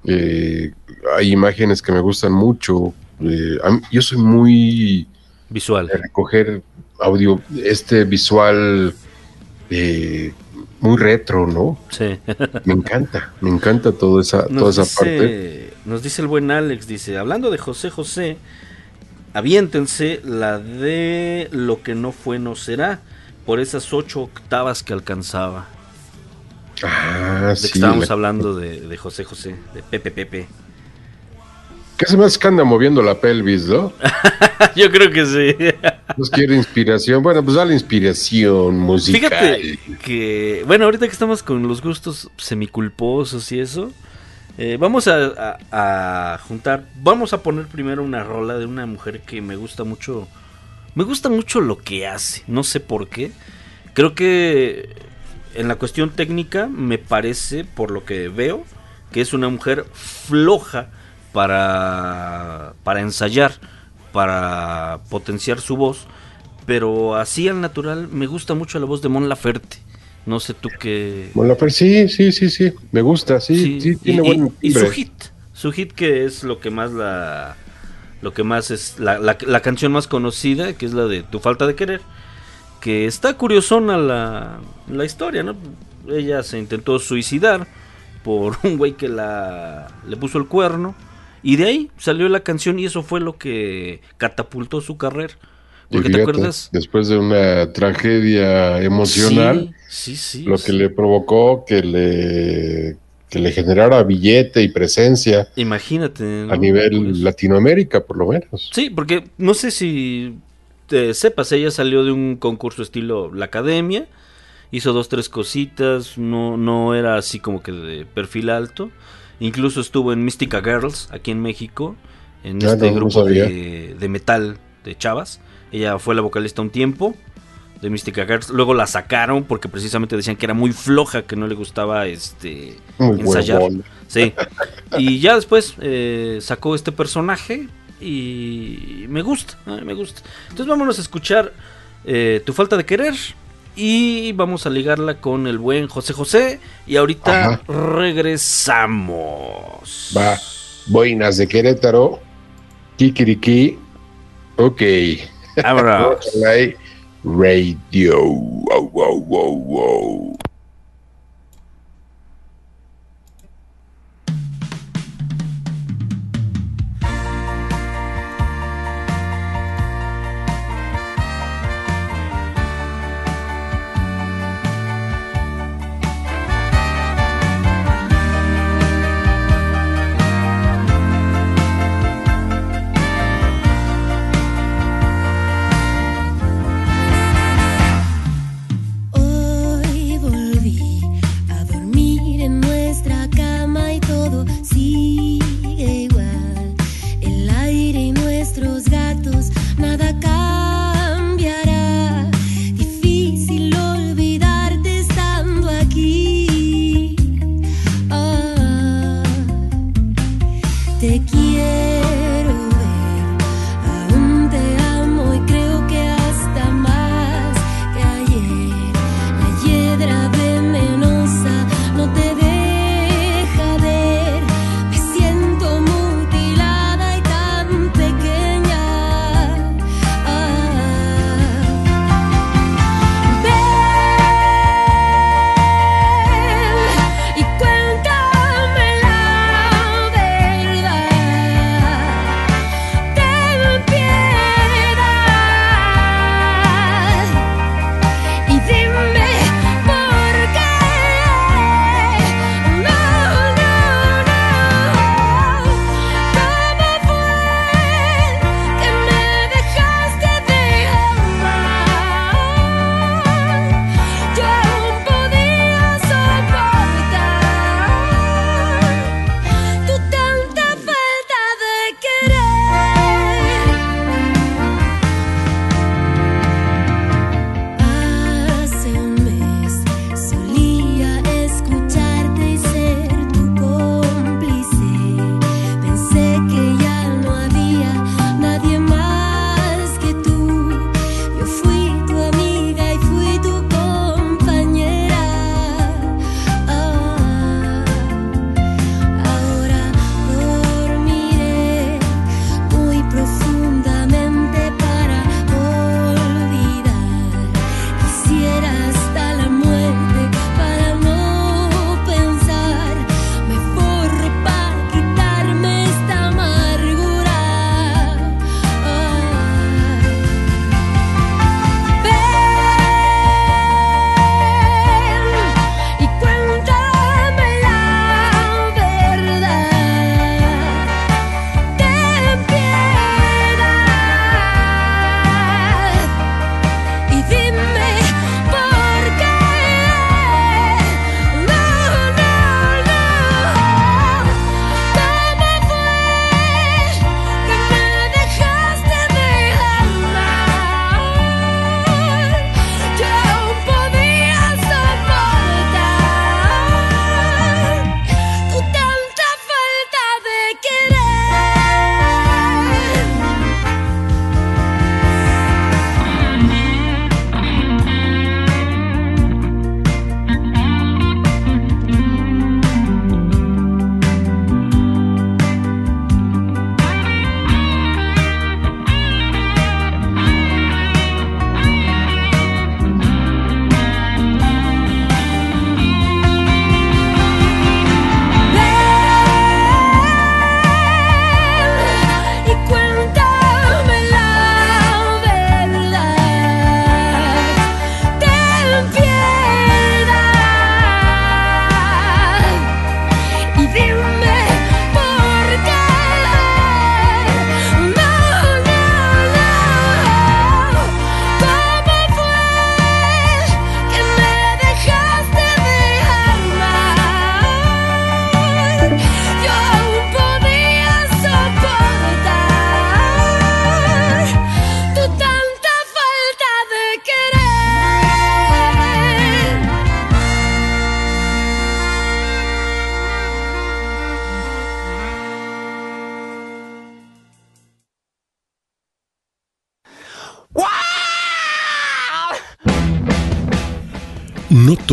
[0.05, 0.71] Eh,
[1.17, 3.57] hay imágenes que me gustan mucho, eh,
[3.91, 5.07] yo soy muy
[5.49, 5.87] Visual.
[5.87, 6.61] de recoger
[6.99, 8.93] audio, este visual
[9.69, 10.33] eh,
[10.79, 11.79] muy retro, ¿no?
[11.89, 12.17] Sí.
[12.65, 15.73] Me encanta, me encanta toda esa, toda esa parte.
[15.85, 18.37] nos dice el buen Alex, dice, hablando de José José,
[19.33, 22.99] aviéntense la de lo que no fue no será,
[23.45, 25.67] por esas ocho octavas que alcanzaba.
[26.83, 27.71] Ah, De sí.
[27.71, 30.47] que estábamos la- hablando de, de José José, de Pepe Pepe.
[31.97, 33.93] ¿Qué se hace que anda moviendo la pelvis, no?
[34.75, 35.55] Yo creo que sí.
[36.17, 37.21] Nos quiere inspiración.
[37.21, 39.29] Bueno, pues dale inspiración musical.
[39.29, 43.91] Fíjate que, bueno, ahorita que estamos con los gustos semiculposos y eso,
[44.57, 49.21] eh, vamos a, a- a juntar, vamos a poner primero una rola de una mujer
[49.21, 50.27] que me gusta mucho,
[50.95, 53.31] me gusta mucho lo que hace, no sé por qué.
[53.93, 54.89] Creo que
[55.55, 58.63] en la cuestión técnica me parece, por lo que veo,
[59.11, 60.89] que es una mujer floja
[61.31, 63.53] para, para ensayar,
[64.11, 66.07] para potenciar su voz,
[66.65, 69.77] pero así al natural me gusta mucho la voz de Mon Laferte.
[70.25, 71.31] No sé tú qué...
[71.33, 72.73] Mon Laferte, sí, sí, sí, sí.
[72.91, 74.91] Me gusta, sí, sí, y, tiene y- buen y su timbre.
[74.95, 75.11] hit,
[75.53, 77.57] su hit que es lo que más la...
[78.21, 81.39] Lo que más es la, la, la canción más conocida, que es la de Tu
[81.41, 81.99] falta de querer,
[82.83, 84.59] que está curiosona la,
[84.91, 85.55] la historia, ¿no?
[86.09, 87.65] Ella se intentó suicidar
[88.25, 90.93] por un güey que la le puso el cuerno
[91.41, 95.33] y de ahí salió la canción y eso fue lo que catapultó su carrera.
[95.89, 101.83] Te acuerdas Después de una tragedia emocional, Sí, sí, sí, lo que le provocó que
[101.83, 102.97] le,
[103.29, 106.47] que le generara billete y presencia Imagínate.
[106.49, 107.23] a nivel Curioso.
[107.23, 108.71] Latinoamérica, por lo menos.
[108.73, 110.35] Sí, porque no sé si
[110.93, 114.05] este, sepas, ella salió de un concurso estilo La Academia,
[114.69, 118.91] hizo dos, tres cositas, no, no era así como que de perfil alto.
[119.39, 121.95] Incluso estuvo en Mystica Girls, aquí en México,
[122.43, 125.41] en este grupo de, metal de chavas.
[125.71, 127.15] Ella fue la vocalista un tiempo
[127.81, 128.51] de Mystica Girls.
[128.51, 132.77] Luego la sacaron porque precisamente decían que era muy floja, que no le gustaba este
[132.99, 133.63] ensayar.
[134.05, 134.31] Sí.
[134.99, 137.67] Y ya después eh, sacó este personaje
[138.03, 140.21] y me gusta, me gusta.
[140.43, 141.53] Entonces vámonos a escuchar
[142.05, 143.13] eh, Tu falta de querer
[143.75, 148.91] y vamos a ligarla con el buen José José y ahorita regresamos.
[150.15, 150.37] Va,
[150.87, 152.19] boinas de Querétaro,
[152.97, 153.79] Kikiriki,
[154.57, 154.81] ok.
[155.63, 156.29] Vámonos.
[157.23, 158.19] Radio.
[158.19, 160.37] Wow, wow, wow, wow.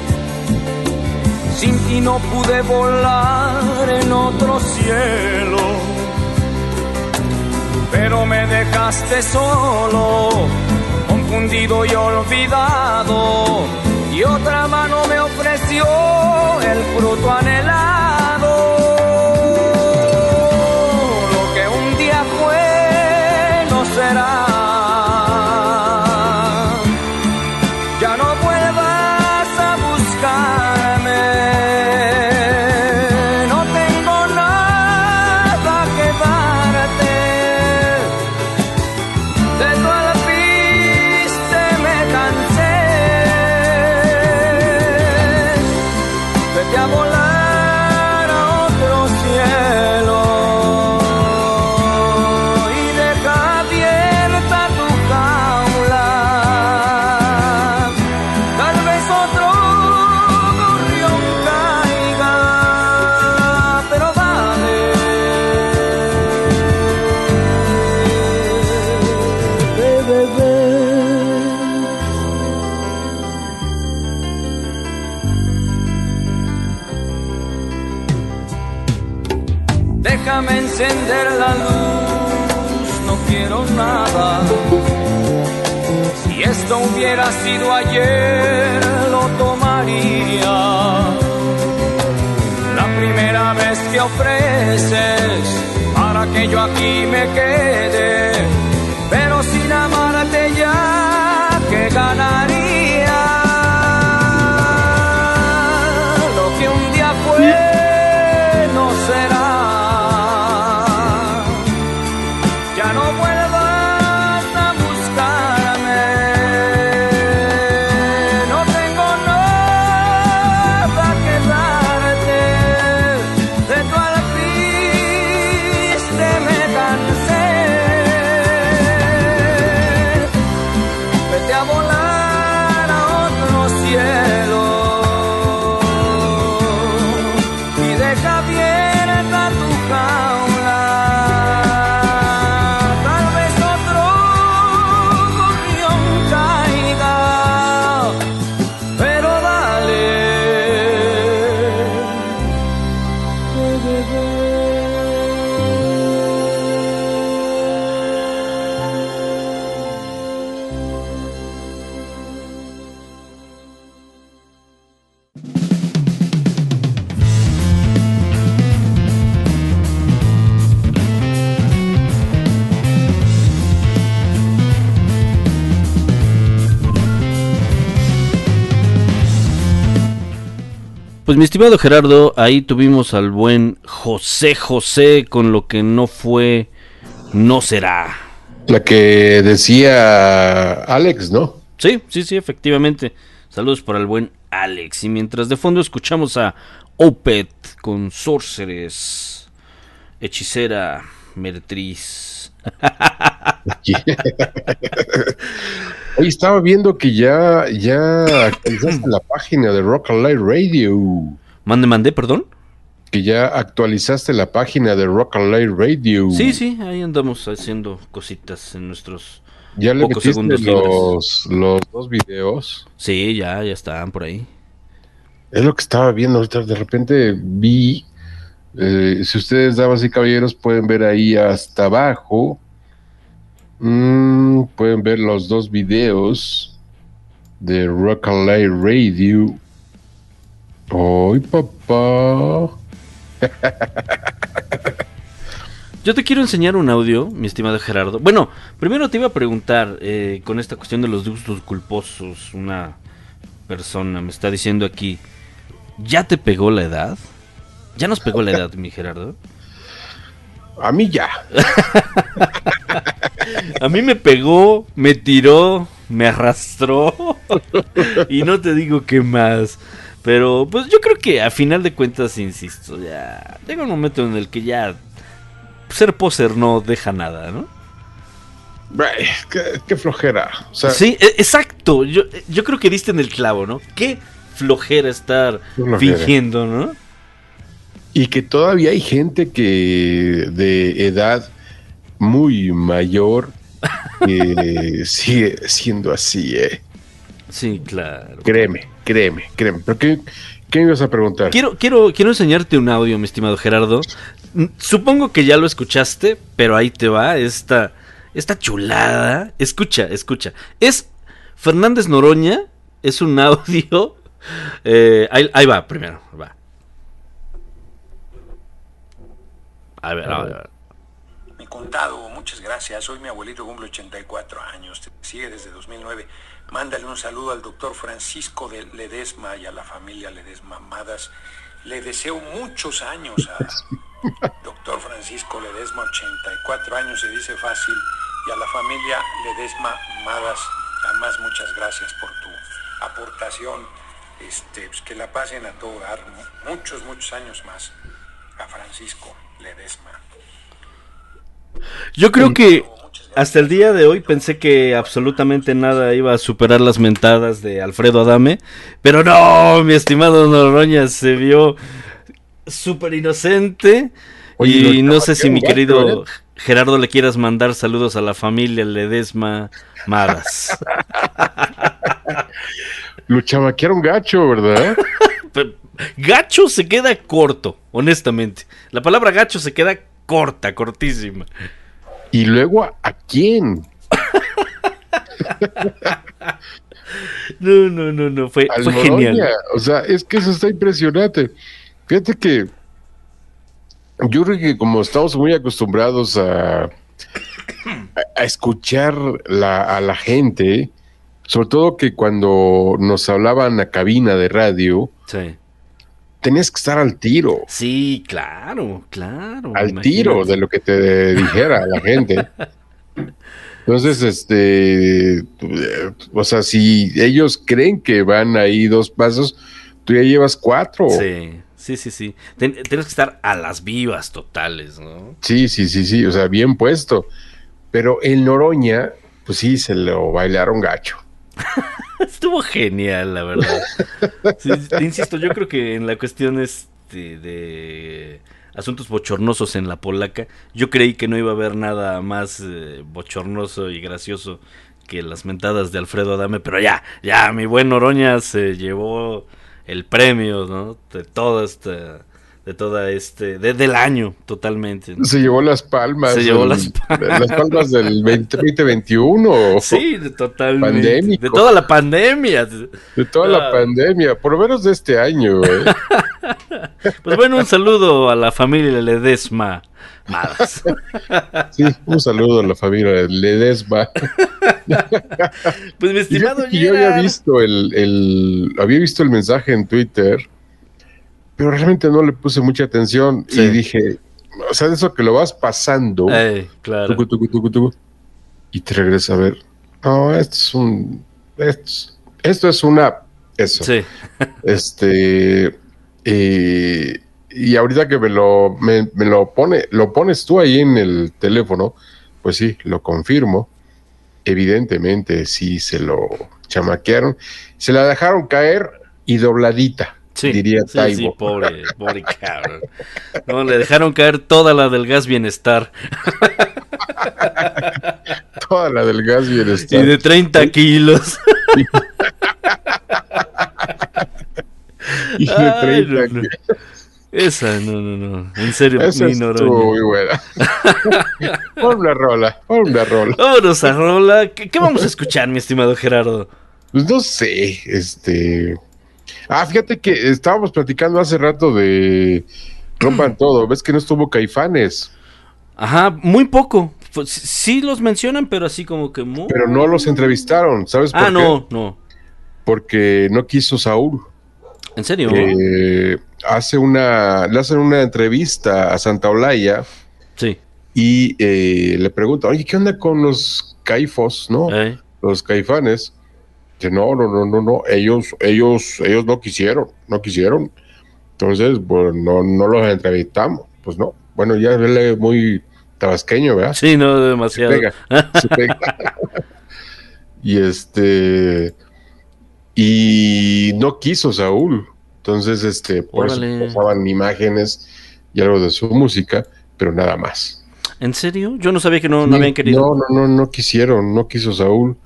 [1.91, 5.57] Ti no pude volar en otro cielo.
[7.91, 10.47] Pero me dejaste solo,
[11.09, 13.65] confundido y olvidado.
[14.13, 15.83] Y otra mano me ofreció
[16.61, 18.20] el fruto anhelado.
[94.01, 95.43] Ofreces
[95.95, 98.31] para que yo aquí me quede,
[181.31, 186.67] Pues mi estimado Gerardo, ahí tuvimos al buen José José con lo que no fue,
[187.31, 188.17] no será.
[188.67, 191.55] La que decía Alex, ¿no?
[191.77, 193.13] Sí, sí, sí, efectivamente.
[193.47, 195.05] Saludos para el buen Alex.
[195.05, 196.53] Y mientras de fondo escuchamos a
[196.97, 197.49] Opet
[197.79, 199.47] con Sorceress,
[200.19, 201.01] Hechicera,
[201.35, 202.30] Meretriz.
[206.17, 210.97] Oye, estaba viendo que ya, ya actualizaste la página de Rock and Light Radio.
[211.65, 212.45] Mande, mande, perdón.
[213.11, 216.29] Que ya actualizaste la página de Rock and Light Radio.
[216.31, 219.41] Sí, sí, ahí andamos haciendo cositas en nuestros
[219.77, 222.87] Ya le pocos segundos los, los dos videos.
[222.97, 224.45] Sí, ya, ya están por ahí.
[225.51, 226.63] Es lo que estaba viendo ahorita.
[226.63, 228.05] De repente vi.
[228.77, 232.59] Eh, si ustedes, damas y caballeros, pueden ver ahí hasta abajo.
[233.79, 236.79] mm, pueden ver los dos videos
[237.59, 239.55] de Rock Light Radio.
[240.89, 242.71] ¡Ay, papá!
[246.03, 248.17] Yo te quiero enseñar un audio, mi estimado Gerardo.
[248.19, 248.49] Bueno,
[248.79, 252.55] primero te iba a preguntar eh, con esta cuestión de los gustos culposos.
[252.55, 252.97] Una
[253.67, 255.19] persona me está diciendo aquí,
[255.99, 257.19] ¿ya te pegó la edad?
[258.01, 259.35] ¿Ya nos pegó la edad, mi Gerardo?
[260.81, 261.29] A mí ya.
[263.79, 267.37] A mí me pegó, me tiró, me arrastró
[268.27, 269.77] y no te digo qué más.
[270.23, 274.35] Pero pues yo creo que a final de cuentas, insisto, ya llega un momento en
[274.35, 274.95] el que ya
[275.89, 277.67] ser poser no deja nada, ¿no?
[279.51, 280.49] Qué, qué flojera.
[280.71, 282.03] O sea, sí, e- exacto.
[282.03, 283.79] Yo, yo creo que diste en el clavo, ¿no?
[283.93, 284.17] Qué
[284.55, 285.99] flojera estar flojera.
[285.99, 286.95] fingiendo, ¿no?
[288.13, 291.49] Y que todavía hay gente que de edad
[292.19, 293.51] muy mayor
[294.25, 296.81] que sigue siendo así, ¿eh?
[297.49, 298.37] Sí, claro.
[298.43, 299.79] Créeme, créeme, créeme.
[299.85, 300.19] ¿Pero qué,
[300.69, 301.51] qué me ibas a preguntar?
[301.51, 304.01] Quiero, quiero, quiero enseñarte un audio, mi estimado Gerardo.
[304.53, 307.93] Mm, Supongo que ya lo escuchaste, pero ahí te va esta,
[308.33, 309.53] esta chulada.
[309.57, 310.53] Escucha, escucha.
[310.79, 311.07] Es
[311.55, 312.61] Fernández Noroña,
[313.03, 314.15] es un audio.
[314.83, 316.55] eh, ahí, ahí va, primero, va.
[320.03, 320.69] A ver, a ver.
[321.59, 323.07] Mi contado, muchas gracias.
[323.09, 324.99] Hoy mi abuelito cumple 84 años.
[324.99, 326.27] Te sigue desde 2009.
[326.71, 331.29] Mándale un saludo al doctor Francisco de Ledesma y a la familia Ledesma Madas.
[331.83, 337.95] Le deseo muchos años a doctor Francisco Ledesma, 84 años, se dice fácil.
[338.47, 339.95] Y a la familia Ledesma
[340.25, 340.59] Madas,
[341.09, 343.85] además muchas gracias por tu aportación.
[344.39, 346.19] Este, pues, que la pasen a todo dar.
[346.65, 347.91] Muchos, muchos años más
[348.57, 350.11] a Francisco Ledesma.
[352.13, 352.83] Yo creo que
[353.35, 357.81] hasta el día de hoy pensé que absolutamente nada iba a superar las mentadas de
[357.81, 358.59] Alfredo Adame,
[359.01, 361.75] pero no, mi estimado Noroña se vio
[362.67, 364.11] súper inocente
[364.57, 366.25] Oye, y no sé si mi querido ¿eh?
[366.55, 369.71] Gerardo le quieras mandar saludos a la familia Ledesma
[370.05, 370.77] Madas.
[373.27, 374.97] Lo chamaquearon gacho, ¿verdad?
[376.17, 378.63] Gacho se queda corto, honestamente.
[378.91, 381.45] La palabra gacho se queda corta, cortísima.
[382.31, 383.85] y luego, ¿a, quién?
[387.59, 388.67] No, no, no, no, fue,
[389.03, 389.49] genial.
[389.75, 391.51] O sea, es que eso está impresionante.
[392.07, 392.65] Fíjate que
[394.29, 396.89] yo creo que como estamos muy acostumbrados a, a-
[398.37, 399.13] a escuchar
[399.45, 400.89] la- a la gente,
[401.45, 405.55] sobre todo que cuando nos hablaban a cabina de radio, Sí.
[406.41, 409.73] tenías que estar al tiro, Sí, claro, claro.
[409.75, 410.01] al imagínate.
[410.09, 412.47] tiro de lo que te dijera la gente.
[413.85, 419.57] Entonces, este, eh, o sea, si ellos creen que van ahí dos pasos,
[420.05, 421.09] tú ya llevas cuatro.
[421.09, 422.35] Sí, sí, sí, sí.
[422.57, 425.35] Ten- tienes que estar a las vivas totales, ¿no?
[425.41, 427.25] Sí, sí, sí, sí, o sea, bien puesto.
[427.89, 429.09] Pero el Noroña,
[429.45, 431.17] pues sí, se lo bailaron gacho.
[432.19, 433.81] Estuvo genial, la verdad.
[434.99, 438.41] Insisto, yo creo que en la cuestión este de
[438.75, 443.03] asuntos bochornosos en la polaca, yo creí que no iba a haber nada más eh,
[443.05, 444.59] bochornoso y gracioso
[445.07, 449.45] que las mentadas de Alfredo Adame, pero ya, ya, mi buen Noroña se llevó
[449.85, 450.97] el premio, ¿no?
[451.11, 452.25] De toda esta,
[452.65, 455.15] de toda este, de- del año, totalmente.
[455.15, 455.25] ¿no?
[455.25, 456.35] Se llevó las palmas.
[456.35, 457.39] Se llevó las palmas.
[457.39, 459.79] las palmas del 20 2021.
[459.81, 461.01] Sí, de totalmente.
[461.01, 461.41] Pandémico.
[461.43, 462.65] De toda la pandemia.
[462.65, 463.71] De toda la Ah.
[463.71, 465.63] pandemia, por lo menos de este año.
[465.63, 465.85] ¿eh?
[467.23, 469.81] Pues bueno, un saludo a la familia Ledesma
[470.27, 470.83] Madas.
[471.71, 474.07] Sí, un saludo a la familia de Ledesma.
[475.99, 479.87] Pues mi Y estimado que yo había visto el, el- había visto el mensaje en
[479.87, 480.37] Twitter
[481.61, 483.61] pero realmente no le puse mucha atención Sí.
[483.61, 484.17] y dije,
[484.67, 487.05] o sea, de eso que lo vas pasando, Eh, claro.
[487.15, 487.93] tucu, tucu, tucu, tucu,
[488.71, 489.57] y te regresa a ver,
[490.03, 491.23] no, esto es un,
[491.57, 493.13] esto, esto es una,
[493.57, 493.83] eso.
[493.83, 494.01] Sí.
[494.63, 495.77] Este,
[496.25, 497.19] eh,
[497.51, 501.31] y ahorita que me lo, me, me lo pone, lo pones tú ahí en el
[501.37, 501.93] teléfono,
[502.41, 503.69] pues sí, lo confirmo.
[504.45, 506.27] Evidentemente, sí se lo
[506.67, 507.37] chamaquearon.
[507.77, 508.89] Se la dejaron caer
[509.27, 511.17] y dobladita, Sí, diría sí, Taibo.
[511.17, 512.81] sí, pobre, pobre cabrón.
[513.47, 515.91] No, le dejaron caer toda la del gas bienestar.
[518.69, 519.99] Toda la del gas bienestar.
[519.99, 521.37] Y de 30 kilos.
[525.37, 526.49] Y de Ay, 30 no, no.
[527.31, 528.53] Esa, no, no, no.
[528.57, 529.71] En serio, Esa mi Noroña.
[529.83, 530.41] muy buena.
[531.81, 533.35] Pon una rola, pon una rola.
[533.37, 534.47] Vámonos a Rola.
[534.49, 536.49] ¿Qué, qué vamos a escuchar, mi estimado Gerardo?
[536.91, 538.75] Pues no sé, este.
[539.53, 542.45] Ah, fíjate que estábamos platicando hace rato de
[543.01, 543.67] Rompan Todo.
[543.67, 545.11] ¿Ves que no estuvo Caifanes?
[545.75, 546.93] Ajá, muy poco.
[547.13, 549.47] Pues, sí los mencionan, pero así como que muy...
[549.49, 551.31] Pero no los entrevistaron, ¿sabes por Ah, qué?
[551.33, 551.97] no, no.
[552.63, 554.21] Porque no quiso Saúl.
[554.95, 555.29] ¿En serio?
[555.33, 556.17] Eh,
[556.47, 559.83] hace una, le hacen una entrevista a Santa Olaya
[560.35, 560.57] Sí.
[560.93, 564.69] y eh, le preguntan, oye, ¿qué onda con los caifos, no?
[564.73, 566.13] Eh, Los caifanes.
[566.89, 570.71] No, no, no, no, no, ellos, ellos, ellos no quisieron, no quisieron.
[571.33, 574.13] Entonces, pues no, no los entrevistamos, pues no.
[574.35, 575.61] Bueno, ya él es muy
[575.97, 576.73] tabasqueño, ¿verdad?
[576.73, 577.71] Sí, no, demasiado.
[577.71, 577.93] pega,
[578.39, 578.77] se pega.
[580.43, 581.75] y este
[582.75, 584.87] y no quiso Saúl.
[585.17, 586.65] Entonces, este, por Órale.
[586.65, 587.87] eso pasaban imágenes
[588.33, 589.45] y algo de su música,
[589.77, 590.65] pero nada más.
[590.99, 591.57] ¿En serio?
[591.59, 592.81] Yo no sabía que no, no habían querido.
[592.81, 594.97] No, no, no, no quisieron, no quiso Saúl.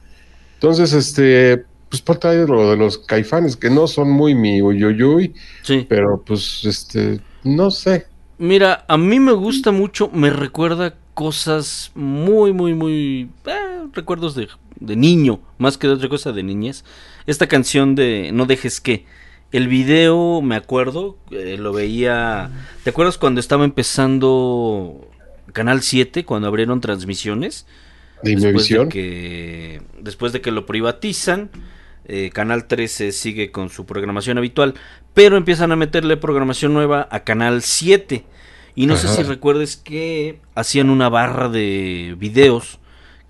[0.66, 5.36] Entonces, este, pues por ahí lo de los caifanes, que no son muy mi uyuyuy,
[5.62, 5.86] Sí.
[5.88, 8.08] pero pues, este, no sé.
[8.40, 13.30] Mira, a mí me gusta mucho, me recuerda cosas muy, muy, muy...
[13.46, 14.48] eh, recuerdos de,
[14.80, 16.84] de niño, más que de otra cosa de niñez.
[17.28, 19.06] Esta canción de No dejes que...
[19.52, 22.50] El video, me acuerdo, eh, lo veía...
[22.84, 25.08] ¿Te acuerdas cuando estaba empezando
[25.54, 27.68] Canal 7, cuando abrieron transmisiones?
[28.24, 31.50] De después de que después de que lo privatizan
[32.08, 34.76] eh, Canal 13 sigue con su programación habitual
[35.14, 38.26] pero empiezan a meterle programación nueva a Canal 7
[38.76, 42.80] y no sé si recuerdes que hacían una barra de videos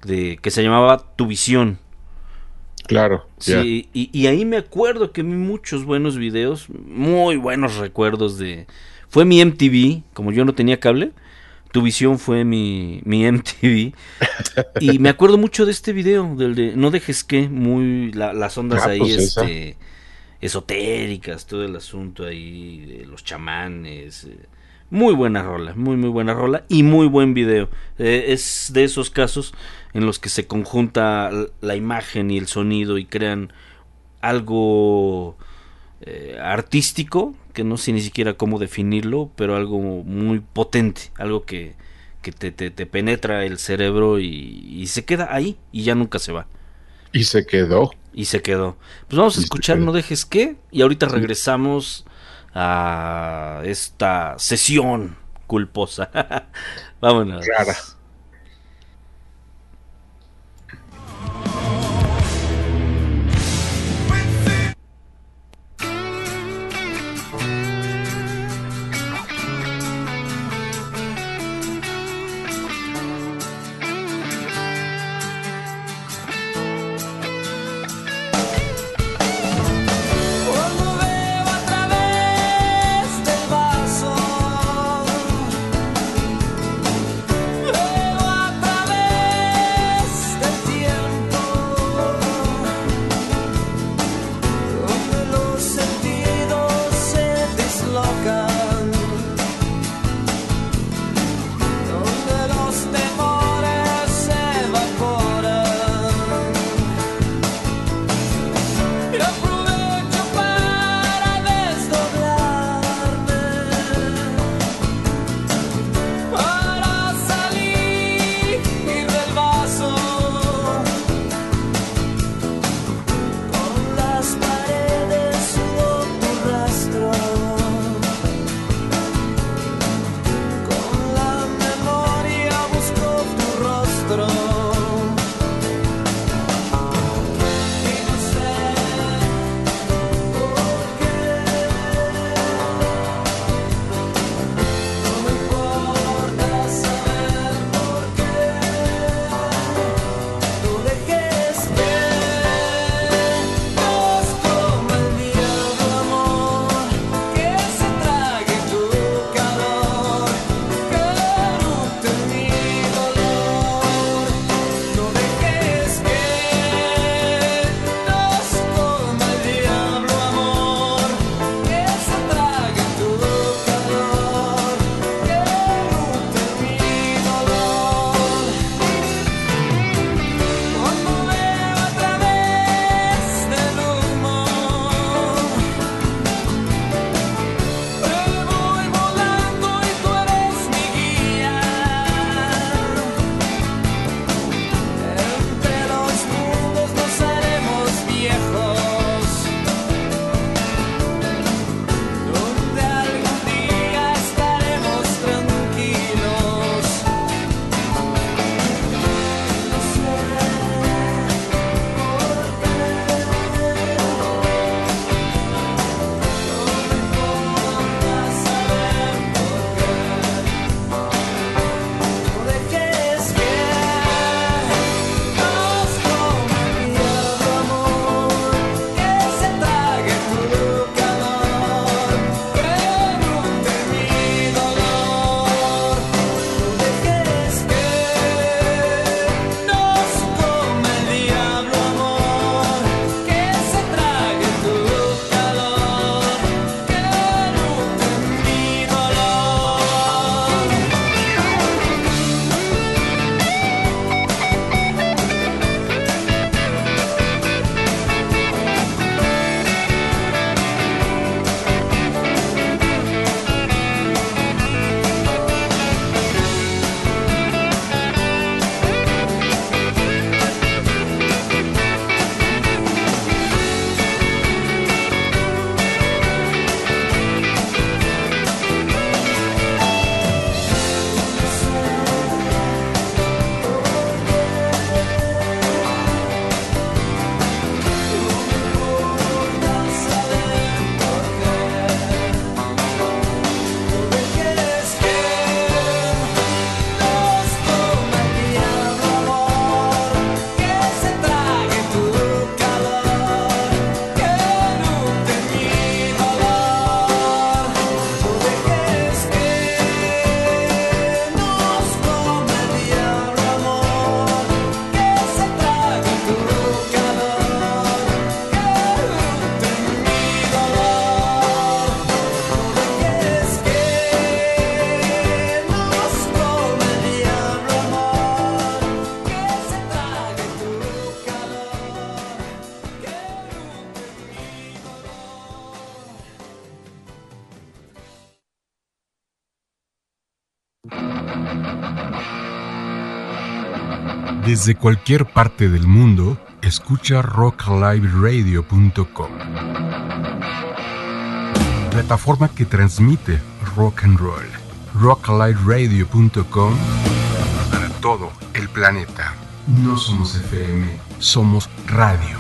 [0.04, 1.78] de que se llamaba Tu Visión.
[2.88, 3.28] Claro.
[3.38, 8.68] Sí, y, y ahí me acuerdo que vi muchos buenos videos, muy buenos recuerdos de...
[9.08, 11.12] Fue mi MTV, como yo no tenía cable,
[11.76, 13.94] tu visión fue mi, mi MTV.
[14.80, 18.14] y me acuerdo mucho de este video, del de No dejes que, muy...
[18.14, 19.42] la- las ondas Ah, ahí, pues esa.
[19.42, 19.76] este...
[20.40, 24.24] Esotéricas, todo el asunto ahí, de los chamanes.
[24.24, 24.38] eh,
[24.90, 27.68] Muy buena rola, muy muy buena rola y muy buen video.
[28.00, 29.54] Eh, es de esos casos
[29.94, 31.30] en los que se conjunta
[31.60, 33.52] la imagen y el sonido y crean
[34.22, 35.38] algo
[36.02, 41.76] eh, artístico, que no sé ni siquiera cómo definirlo, pero algo muy potente, algo que,
[42.22, 44.28] que te, te- te penetra el cerebro y,
[44.70, 46.48] y se queda ahí y ya nunca se va.
[47.12, 47.90] Y se quedó.
[48.14, 48.78] Y se quedó.
[49.08, 49.78] Pues vamos a Y escuchar.
[49.80, 52.06] No dejes que y ahorita regresamos
[52.54, 55.18] a esta sesión
[55.48, 56.10] culposa.
[57.02, 57.52] Vámonos.
[57.58, 57.76] Rara.
[344.56, 349.30] Desde cualquier parte del mundo, escucha rockliveradio.com.
[351.92, 353.42] Plataforma que transmite
[353.76, 354.46] rock and roll.
[354.94, 356.74] rockliveradio.com
[357.70, 359.34] para todo el planeta.
[359.68, 360.88] No somos FM,
[361.20, 362.38] somos radio.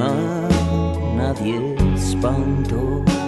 [0.00, 0.48] a
[1.16, 3.19] nadie espantó.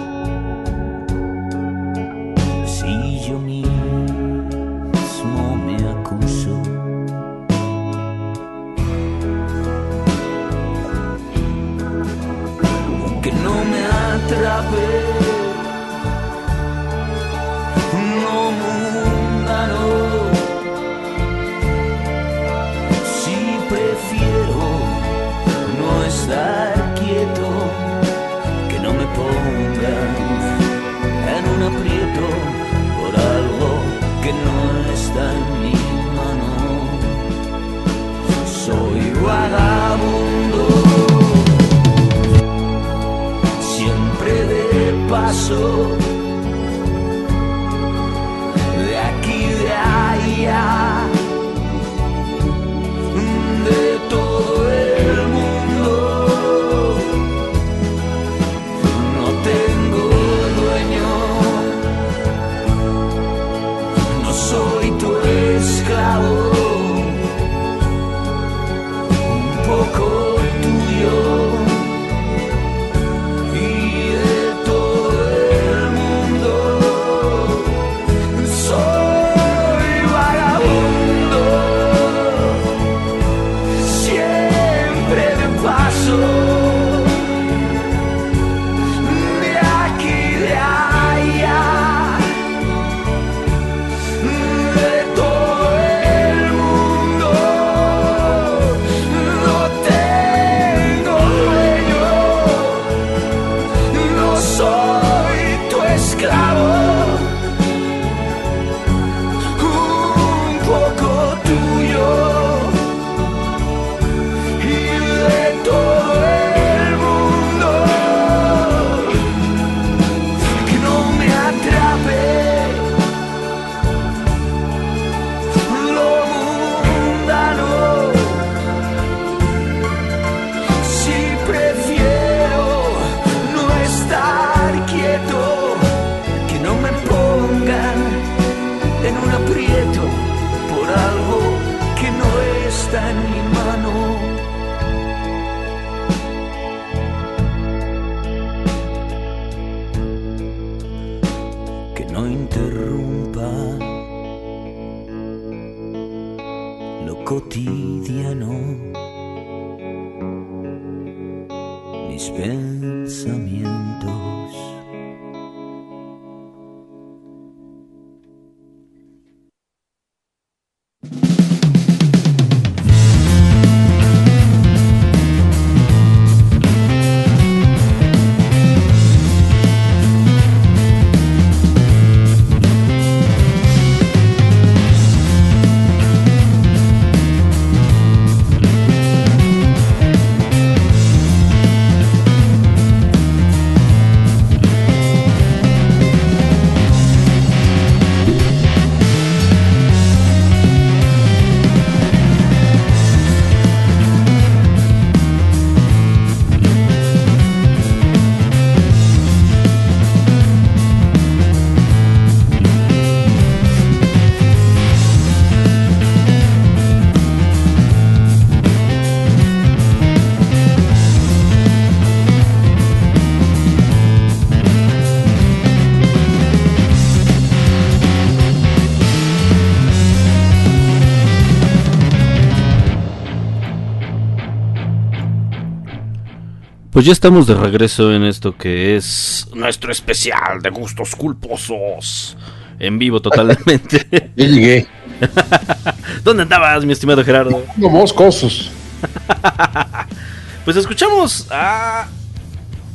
[237.03, 242.37] Pues ya estamos de regreso en esto que es nuestro especial de gustos culposos.
[242.79, 244.31] En vivo totalmente.
[244.37, 244.87] Llegué.
[246.23, 247.61] ¿Dónde andabas, mi estimado Gerardo?
[247.75, 248.71] No moscosos.
[250.63, 252.03] Pues escuchamos a.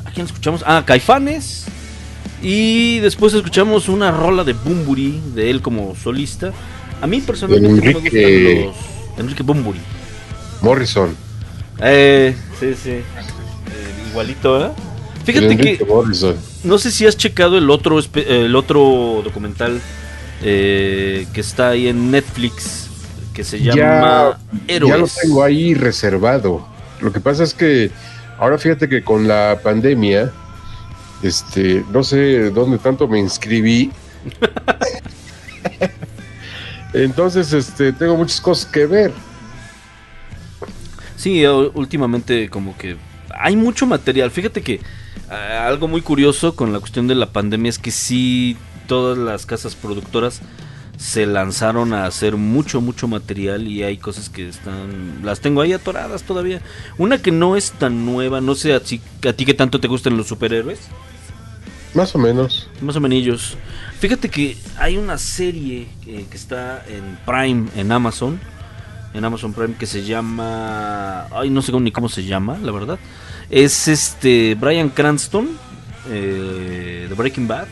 [0.06, 0.64] ¿A quién escuchamos?
[0.66, 1.66] Ah, Caifanes.
[2.40, 6.50] Y después escuchamos una rola de Bumburi, de él como solista.
[7.02, 9.18] A mí personalmente no me Enrique- gustan los.
[9.18, 9.80] Enrique Bumburi.
[10.62, 11.14] Morrison.
[11.82, 13.00] Eh, sí, sí.
[14.10, 14.70] Igualito, ¿eh?
[15.24, 15.84] Fíjate Enrique que.
[15.84, 16.36] Morrison.
[16.64, 19.80] No sé si has checado el otro, el otro documental
[20.42, 22.88] eh, que está ahí en Netflix,
[23.34, 24.92] que se llama ya, Héroes.
[24.92, 26.66] ya lo tengo ahí reservado.
[27.00, 27.90] Lo que pasa es que
[28.38, 30.32] ahora fíjate que con la pandemia,
[31.22, 33.92] este, no sé dónde tanto me inscribí.
[36.94, 39.12] Entonces, este, tengo muchas cosas que ver.
[41.16, 42.96] Sí, últimamente como que
[43.38, 44.30] hay mucho material.
[44.30, 44.80] Fíjate que
[45.30, 48.56] ah, algo muy curioso con la cuestión de la pandemia es que sí
[48.86, 50.40] todas las casas productoras
[50.98, 55.20] se lanzaron a hacer mucho, mucho material y hay cosas que están...
[55.22, 56.60] Las tengo ahí atoradas todavía.
[56.98, 59.86] Una que no es tan nueva, no sé a ti, a ti qué tanto te
[59.86, 60.80] gustan los superhéroes.
[61.94, 62.68] Más o menos.
[62.80, 63.56] Más o menos.
[64.00, 68.40] Fíjate que hay una serie eh, que está en Prime, en Amazon.
[69.14, 71.26] En Amazon Prime que se llama...
[71.30, 72.98] Ay, no sé ni cómo se llama, la verdad.
[73.50, 75.48] Es este Brian Cranston
[76.10, 77.66] eh, de Breaking Bad.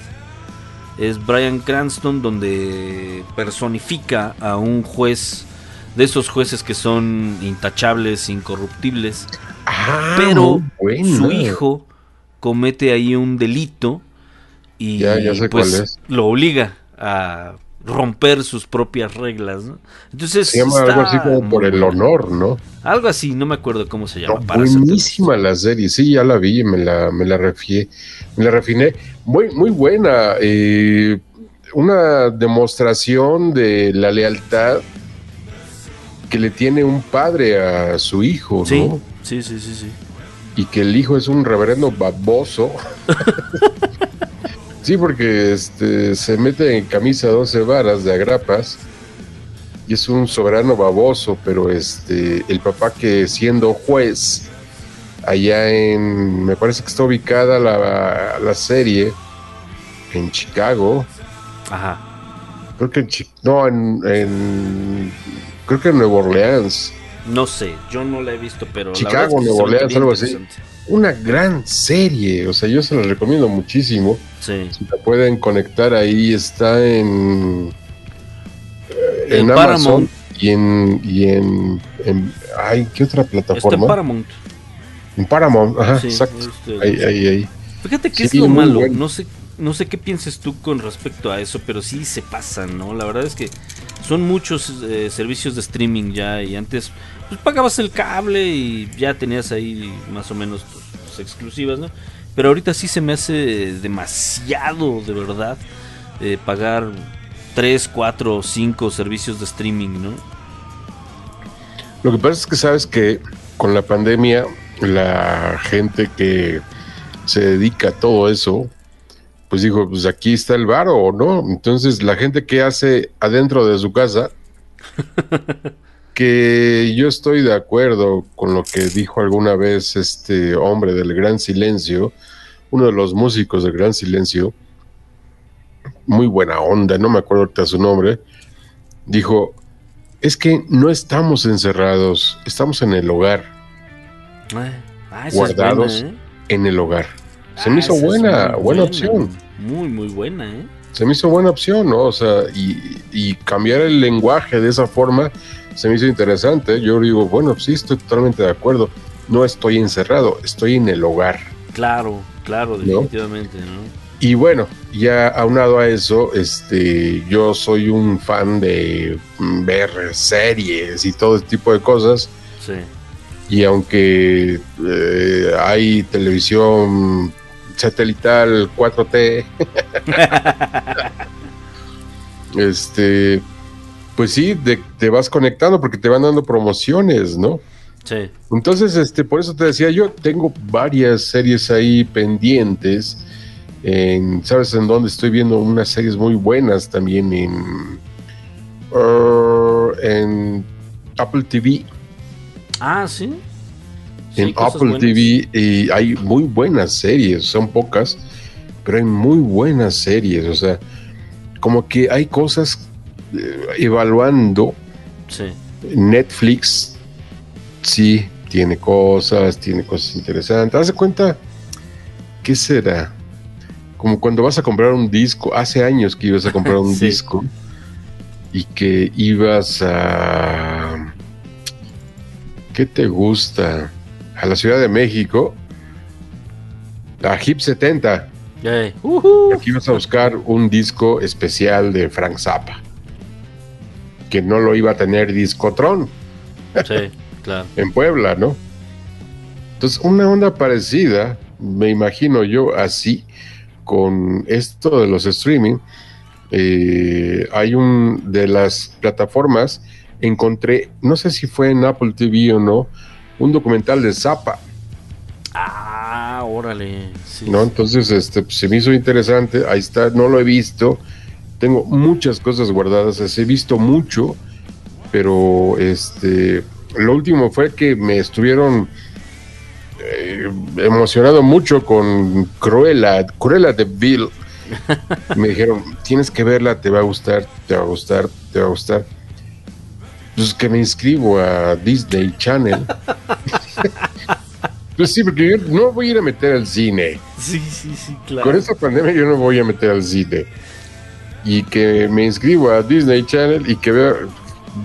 [0.98, 5.44] Es Brian Cranston donde personifica a un juez
[5.94, 9.27] de esos jueces que son intachables, incorruptibles.
[10.16, 11.16] pero muy buena.
[11.16, 11.86] su hijo
[12.40, 14.01] comete ahí un delito
[14.78, 15.98] y Ya, ya sé pues cuál es.
[16.09, 17.55] lo obliga a
[17.86, 19.64] romper sus propias reglas.
[19.64, 19.78] ¿no?
[20.12, 22.58] Entonces Se llama algo así como por el honor, ¿no?
[22.82, 24.40] Algo así, no me acuerdo cómo se llama.
[24.40, 27.88] No, para serte- buenísima la serie, sí, ya la vi, me la, me la refié,
[28.36, 28.94] me la refiné.
[29.24, 30.34] Muy, muy buena.
[30.40, 31.18] eh,
[31.74, 34.78] una demostración de la lealtad
[36.30, 39.00] que le tiene un padre a su hijo, Sí, ¿no?
[39.22, 39.90] sí, sí, sí, sí.
[40.54, 42.72] Y que el hijo es un reverendo baboso.
[44.86, 48.78] sí, porque este, se mete en camisa 12 varas de agrapas
[49.88, 54.48] y es un soberano baboso, pero este, el papá que siendo juez
[55.26, 59.12] allá en, me parece que está ubicada la, la serie
[60.14, 61.04] en Chicago,
[61.70, 61.98] Ajá.
[62.78, 63.08] creo que en,
[63.42, 65.12] no, en, en-
[65.66, 66.92] creo que en Nueva Orleans,
[67.26, 68.90] No sé, yo no la he visto, pero.
[68.90, 70.38] la Chicago, es que Nueva Orleans, algo así.
[70.88, 74.18] Una gran serie, o sea, yo se la recomiendo muchísimo.
[74.40, 74.68] Sí.
[74.70, 77.72] Si la pueden conectar ahí, está en,
[79.28, 80.10] En en Amazon Paramount.
[80.40, 82.32] y en, y en, en-
[82.62, 83.86] ay, ¿qué otra Está en plataforma?
[83.86, 84.26] Paramount.
[85.16, 86.38] En Paramount, ajá, Sí, exacto.
[86.38, 87.48] este, Ahí, ahí, ahí.
[87.82, 88.74] Fíjate que Sí, es lo malo.
[88.80, 88.94] bueno.
[88.96, 89.26] No sé,
[89.58, 92.94] no sé qué pienses tú con respecto a eso, pero sí se pasan, ¿no?
[92.94, 93.48] La verdad es que
[94.06, 96.90] son muchos eh, servicios de streaming ya y antes
[97.28, 101.90] pues pagabas el cable y ya tenías ahí más o menos tus, tus exclusivas, ¿no?
[102.35, 105.57] Pero ahorita sí se me hace demasiado, de verdad,
[106.20, 106.90] eh, pagar
[107.55, 110.11] 3, 4, 5 servicios de streaming, ¿no?
[112.03, 113.20] Lo que pasa es que sabes que
[113.57, 114.44] con la pandemia,
[114.81, 116.61] la gente que
[117.24, 118.69] se dedica a todo eso,
[119.48, 121.43] pues dijo, pues aquí está el varo, ¿no?
[121.51, 124.31] Entonces la gente que hace adentro de su casa,
[126.16, 131.38] que yo estoy de acuerdo con lo que dijo alguna vez este hombre del Gran
[131.38, 132.10] Silencio,
[132.70, 134.55] uno de los músicos del Gran Silencio,
[136.06, 138.18] muy buena onda, no me acuerdo ahorita su nombre,
[139.05, 139.55] dijo,
[140.22, 143.44] es que no estamos encerrados, estamos en el hogar,
[144.55, 144.70] Ah,
[145.10, 146.20] ah, guardados buena, ¿eh?
[146.48, 147.06] en el hogar.
[147.56, 148.82] Se Ah, me hizo esa es buena, buena buena.
[148.84, 149.28] opción.
[149.59, 150.66] Muy, muy buena, ¿eh?
[150.93, 152.05] Se me hizo buena opción, ¿no?
[152.05, 155.30] O sea, y, y cambiar el lenguaje de esa forma
[155.77, 156.81] se me hizo interesante.
[156.81, 158.90] Yo digo, bueno, sí, estoy totalmente de acuerdo.
[159.28, 161.39] No estoy encerrado, estoy en el hogar.
[161.73, 164.07] Claro, claro, definitivamente, ¿no?
[164.19, 171.05] Y bueno, ya aunado a eso, este, yo soy un fan de mm, ver series
[171.05, 172.31] y todo ese tipo de cosas.
[172.65, 172.74] Sí.
[173.51, 177.31] Y aunque eh, hay televisión
[177.77, 179.44] satelital 4T,
[182.57, 183.43] este,
[184.16, 187.60] pues sí, de- te vas conectando porque te van dando promociones, ¿no?
[188.05, 188.30] Sí.
[188.52, 193.18] Entonces, este, por eso te decía, yo tengo varias series ahí pendientes.
[193.82, 197.52] En, ¿Sabes en dónde estoy viendo unas series muy buenas también en,
[198.93, 200.64] uh, en
[201.18, 201.84] Apple TV?
[202.80, 203.32] Ah, sí.
[204.34, 205.01] Sí, en Apple buenas.
[205.01, 208.18] TV y hay muy buenas series, son pocas,
[208.84, 210.78] pero hay muy buenas series, o sea,
[211.60, 212.85] como que hay cosas
[213.78, 214.74] evaluando
[215.28, 215.44] Sí.
[215.94, 216.96] Netflix,
[217.82, 220.80] sí, tiene cosas, tiene cosas interesantes.
[220.80, 221.36] Haz de cuenta,
[222.42, 223.12] ¿qué será?
[223.96, 227.06] Como cuando vas a comprar un disco, hace años que ibas a comprar un Sí.
[227.06, 227.44] disco
[228.52, 231.12] y que ibas a...
[232.72, 233.90] ¿Qué te gusta?
[234.36, 235.54] A la Ciudad de México,
[237.22, 238.28] a Hip 70.
[238.62, 238.94] Ey,
[239.54, 242.80] Aquí vas a buscar un disco especial de Frank Zappa,
[244.31, 246.09] que no lo iba a tener Discotron
[246.86, 247.11] Sí,
[247.43, 247.66] claro.
[247.77, 248.57] en Puebla, ¿no?
[249.74, 253.24] Entonces, una onda parecida, me imagino yo así,
[253.85, 255.78] con esto de los streaming,
[256.51, 259.82] eh, hay un de las plataformas,
[260.20, 262.89] encontré, no sé si fue en Apple TV o no,
[263.39, 264.59] un documental de Zappa,
[265.59, 267.11] Ah, órale.
[267.24, 267.62] Sí, ¿no?
[267.62, 270.98] Entonces, este, pues, se me hizo interesante, ahí está, no lo he visto,
[271.59, 274.37] tengo muchas cosas guardadas, he visto mucho,
[275.11, 276.62] pero este,
[276.97, 278.89] lo último fue que me estuvieron
[279.99, 284.28] eh, emocionado mucho con Cruella, Cruella de Bill.
[285.37, 288.66] Me dijeron, tienes que verla, te va a gustar, te va a gustar, te va
[288.66, 289.07] a gustar.
[290.35, 292.81] Pues que me inscribo a Disney Channel.
[294.97, 297.19] pues sí, porque yo no voy a ir a meter al cine.
[297.39, 298.43] Sí, sí, sí, claro.
[298.43, 300.45] Con esta pandemia yo no voy a meter al cine.
[301.47, 304.16] Y que me inscribo a Disney Channel y que veo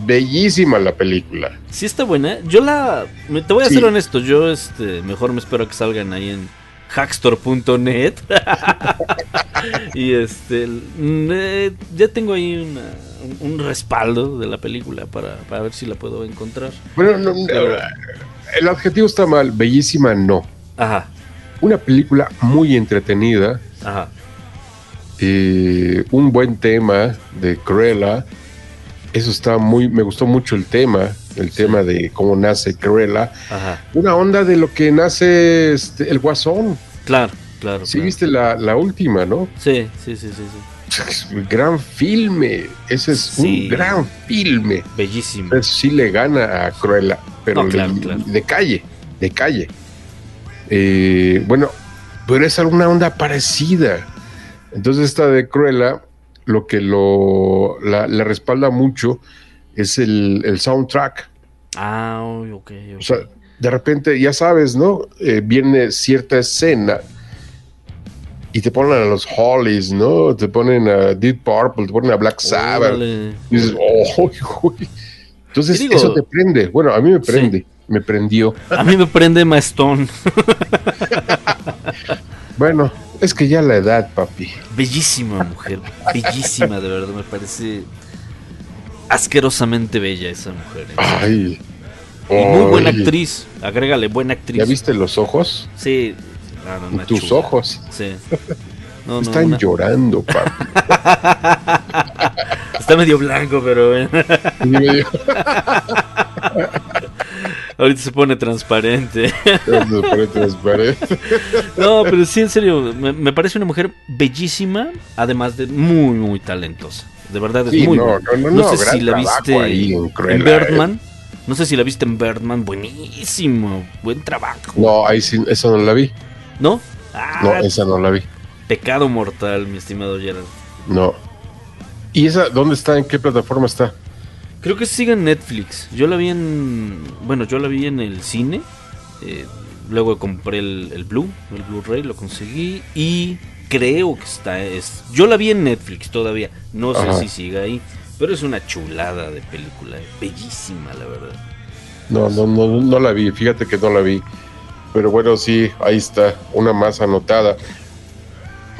[0.05, 1.51] bellísima la película.
[1.71, 2.37] Sí está buena.
[2.47, 3.05] Yo la...
[3.47, 6.47] Te voy a ser honesto, yo este, mejor me espero que salgan ahí en
[6.89, 8.13] hackstore.net.
[9.93, 10.67] y este...
[10.99, 12.93] eh, ya tengo ahí una-
[13.41, 16.71] un, un respaldo de la película para, para ver si la puedo encontrar.
[16.95, 17.77] Bueno, no, no,
[18.59, 20.45] el adjetivo está mal, bellísima no.
[20.77, 21.07] Ajá,
[21.61, 24.09] Una película muy entretenida, ajá.
[25.21, 28.25] Eh, un buen tema de Cruella.
[29.13, 33.31] Eso está muy, me gustó mucho el tema, el tema de cómo nace Cruella.
[33.49, 33.81] Ajá.
[33.93, 36.77] Una onda de lo que nace este, el Guasón.
[37.05, 37.85] Claro, claro.
[37.85, 38.05] Sí, claro.
[38.05, 39.47] viste la, la última, ¿no?
[39.59, 41.01] Sí, sí, sí, sí, sí.
[41.07, 42.65] Es un gran filme.
[42.89, 43.63] Ese es Sí.
[43.63, 44.83] un gran filme.
[44.97, 45.45] Bellísimo.
[45.45, 48.19] Entonces, sí le gana a Cruella, pero No, claro, de, claro.
[48.25, 48.83] de calle,
[49.19, 49.67] de calle.
[50.69, 51.69] Eh, bueno,
[52.27, 54.05] pero es alguna onda parecida.
[54.73, 56.01] Entonces, esta de Cruella,
[56.45, 59.19] lo que lo la, la respalda mucho
[59.75, 61.29] es el, el soundtrack.
[61.77, 62.23] Ah,
[62.53, 62.99] ok, ok.
[62.99, 63.17] O sea,
[63.59, 65.01] de repente, ya sabes, ¿no?
[65.19, 66.99] Eh, viene cierta escena
[68.53, 70.35] y te ponen a los Hollies, ¿no?
[70.35, 72.89] Te ponen a Deep Purple, te ponen a Black Sabbath.
[72.95, 73.29] Órale.
[73.49, 74.29] Y dices, "Oh,
[74.63, 74.89] uy".
[75.47, 76.67] Entonces, digo- eso te prende.
[76.67, 78.53] Bueno, a mí me prende, me prendió.
[78.69, 80.07] A mí me prende Maestón.
[82.57, 82.91] Bueno,
[83.21, 84.49] es que ya la edad, papi.
[84.75, 85.79] Bellísima mujer,
[86.13, 87.83] bellísima, de verdad, me parece
[89.09, 90.87] asquerosamente bella esa mujer.
[90.89, 90.93] ¿eh?
[90.97, 91.59] Ay.
[92.29, 94.57] Y muy buena actriz, agrégale, buena actriz.
[94.59, 95.69] ¿Ya viste los ojos?
[95.75, 96.15] Sí,
[96.65, 97.35] no, no, Tus chula.
[97.41, 97.81] ojos.
[97.89, 98.13] Sí.
[99.05, 100.51] No, no, Están una- llorando, papi.
[102.79, 104.07] Está medio blanco, pero
[104.65, 105.07] medio-
[107.81, 109.33] Ahorita se pone transparente.
[109.67, 111.19] Nos pone transparente.
[111.77, 116.39] No, pero sí, en serio, me, me parece una mujer bellísima, además de muy, muy
[116.39, 117.07] talentosa.
[117.33, 120.09] De verdad es Sí, muy no, no, no, no, sé si la viste ahí en
[120.09, 120.59] Cruella, ¿eh?
[120.59, 120.99] Birdman.
[121.47, 124.59] No sé si la viste en Birdman, buenísimo, buen trabajo.
[124.75, 126.11] No, ahí sí, esa no la vi.
[126.59, 126.79] ¿No?
[127.15, 128.21] Ah, No, esa no la vi.
[128.67, 130.45] pecado mortal, mi estimado Gerald.
[130.87, 131.15] No.
[132.13, 132.95] ¿Y esa dónde está?
[132.97, 133.93] ¿En qué plataforma está?
[134.61, 135.89] Creo que sigue en Netflix.
[135.91, 137.03] Yo la vi en.
[137.25, 138.61] Bueno, yo la vi en el cine.
[139.23, 139.45] eh,
[139.89, 142.81] luego compré el, el Blue, el Blu-ray, lo conseguí.
[142.95, 143.37] Y
[143.69, 144.63] creo que está.
[144.63, 146.49] Es, yo la vi en Netflix todavía.
[146.73, 147.13] No sé Ajá.
[147.19, 147.81] si sigue ahí.
[148.19, 149.97] Pero es una chulada de película.
[149.97, 151.35] eh, Bellísima, la verdad.
[152.09, 153.31] No, no, no, no la vi.
[153.31, 154.21] Fíjate que no la vi.
[154.93, 156.35] Pero bueno, sí, ahí está.
[156.53, 157.57] Una más anotada.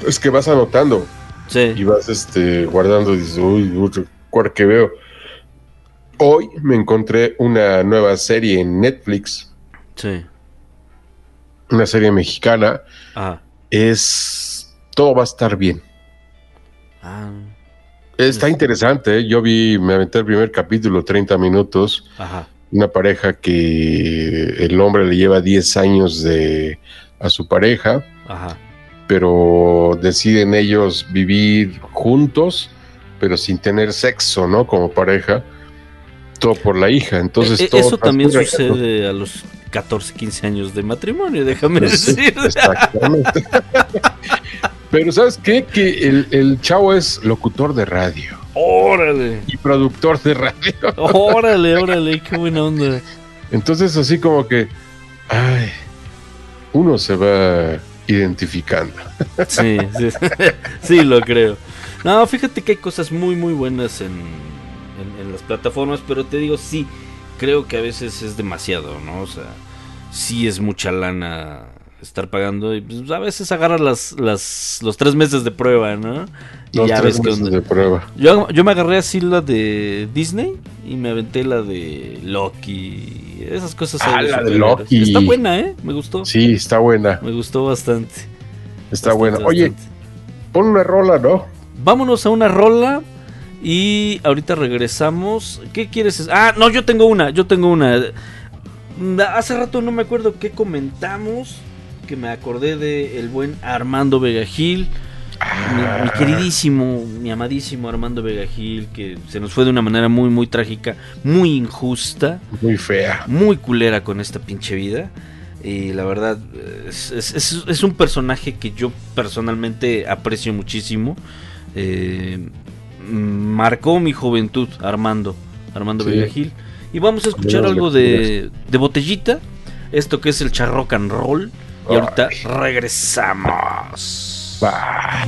[0.06, 1.08] Es que vas anotando.
[1.48, 1.74] Sí.
[1.76, 4.92] Y vas este, guardando y dices, uy, uy, cuál que veo.
[6.24, 9.52] Hoy me encontré una nueva serie en Netflix,
[9.96, 10.24] Sí.
[11.72, 12.82] una serie mexicana.
[13.16, 13.42] Ajá.
[13.72, 14.72] Es.
[14.96, 15.82] Todo va a estar bien.
[17.02, 17.32] Ah,
[18.18, 19.28] Está interesante, ¿eh?
[19.28, 22.48] yo vi, me aventé el primer capítulo, 30 minutos, ajá.
[22.72, 26.78] una pareja que el hombre le lleva 10 años de,
[27.20, 28.58] a su pareja, Ajá.
[29.08, 32.70] pero deciden ellos vivir juntos,
[33.20, 34.68] pero sin tener sexo, ¿no?
[34.68, 35.44] Como pareja,
[36.42, 37.20] todo por la hija.
[37.20, 41.80] Entonces, E- e- todo eso también sucede a los 14, 15 años de matrimonio, déjame
[41.80, 42.34] decir.
[42.44, 43.46] exactamente.
[44.92, 45.64] Pero ¿sabes qué?
[45.64, 49.40] Que el, el chavo es locutor de radio Órale.
[49.48, 50.74] y productor de radio.
[50.98, 53.00] Órale, órale, qué buena onda.
[53.52, 54.68] Entonces así como que,
[55.30, 55.70] ay,
[56.74, 58.94] uno se va identificando.
[59.48, 60.10] Sí, sí,
[60.82, 61.56] sí, lo creo.
[62.04, 64.12] No, fíjate que hay cosas muy, muy buenas en,
[65.32, 66.86] en- las plataformas, pero te digo, sí,
[67.38, 69.22] creo que a veces es demasiado, ¿no?
[69.22, 69.46] O sea,
[70.12, 71.64] sí es mucha lana
[72.02, 76.26] estar pagando y pues, a veces agarras las, las, los tres meses de prueba, ¿no?
[76.72, 77.52] Y Los ya tres ves meses onda.
[77.52, 78.08] de prueba.
[78.16, 80.54] Yo, yo me agarré así la de Disney
[80.88, 83.46] y me aventé la de Loki.
[83.50, 84.02] Esas cosas.
[84.04, 84.58] Ah, la de.
[84.58, 85.02] Loki.
[85.04, 85.76] Está buena, ¿eh?
[85.84, 86.24] Me gustó.
[86.26, 88.14] Sí, está buena, Me gustó bastante.
[88.92, 89.38] está Bastante, buena.
[89.46, 89.92] Oye, bastante.
[90.54, 91.46] pon una rola, ¿no?
[91.84, 93.02] Vámonos a una rola
[93.64, 95.62] y ahorita regresamos.
[95.74, 96.28] ¿Qué quieres?
[96.32, 98.02] Ah, no, yo tengo una, yo tengo una.
[99.36, 101.58] Hace rato no me acuerdo qué comentamos,
[102.08, 104.88] que me acordé de el buen Armando Vega Gil.
[105.76, 110.08] Mi, mi queridísimo, mi amadísimo Armando Vega Gil, que se nos fue de una manera
[110.08, 113.24] muy, muy trágica, muy injusta, Muy fea.
[113.26, 115.10] muy culera con esta pinche vida.
[115.64, 116.38] Y la verdad,
[116.88, 121.16] es, es- un personaje que yo personalmente aprecio muchísimo.
[121.76, 122.50] Eh,
[123.08, 125.36] marcó mi juventud, Armando,
[125.74, 126.12] Armando Sí.
[126.12, 126.52] Vega Gil.
[126.94, 129.40] Y vamos a escuchar algo de, de botellita,
[129.92, 131.52] esto que es el charrock and roll.
[131.90, 132.30] Y ahorita
[132.60, 134.60] regresamos.
[134.64, 135.26] Va.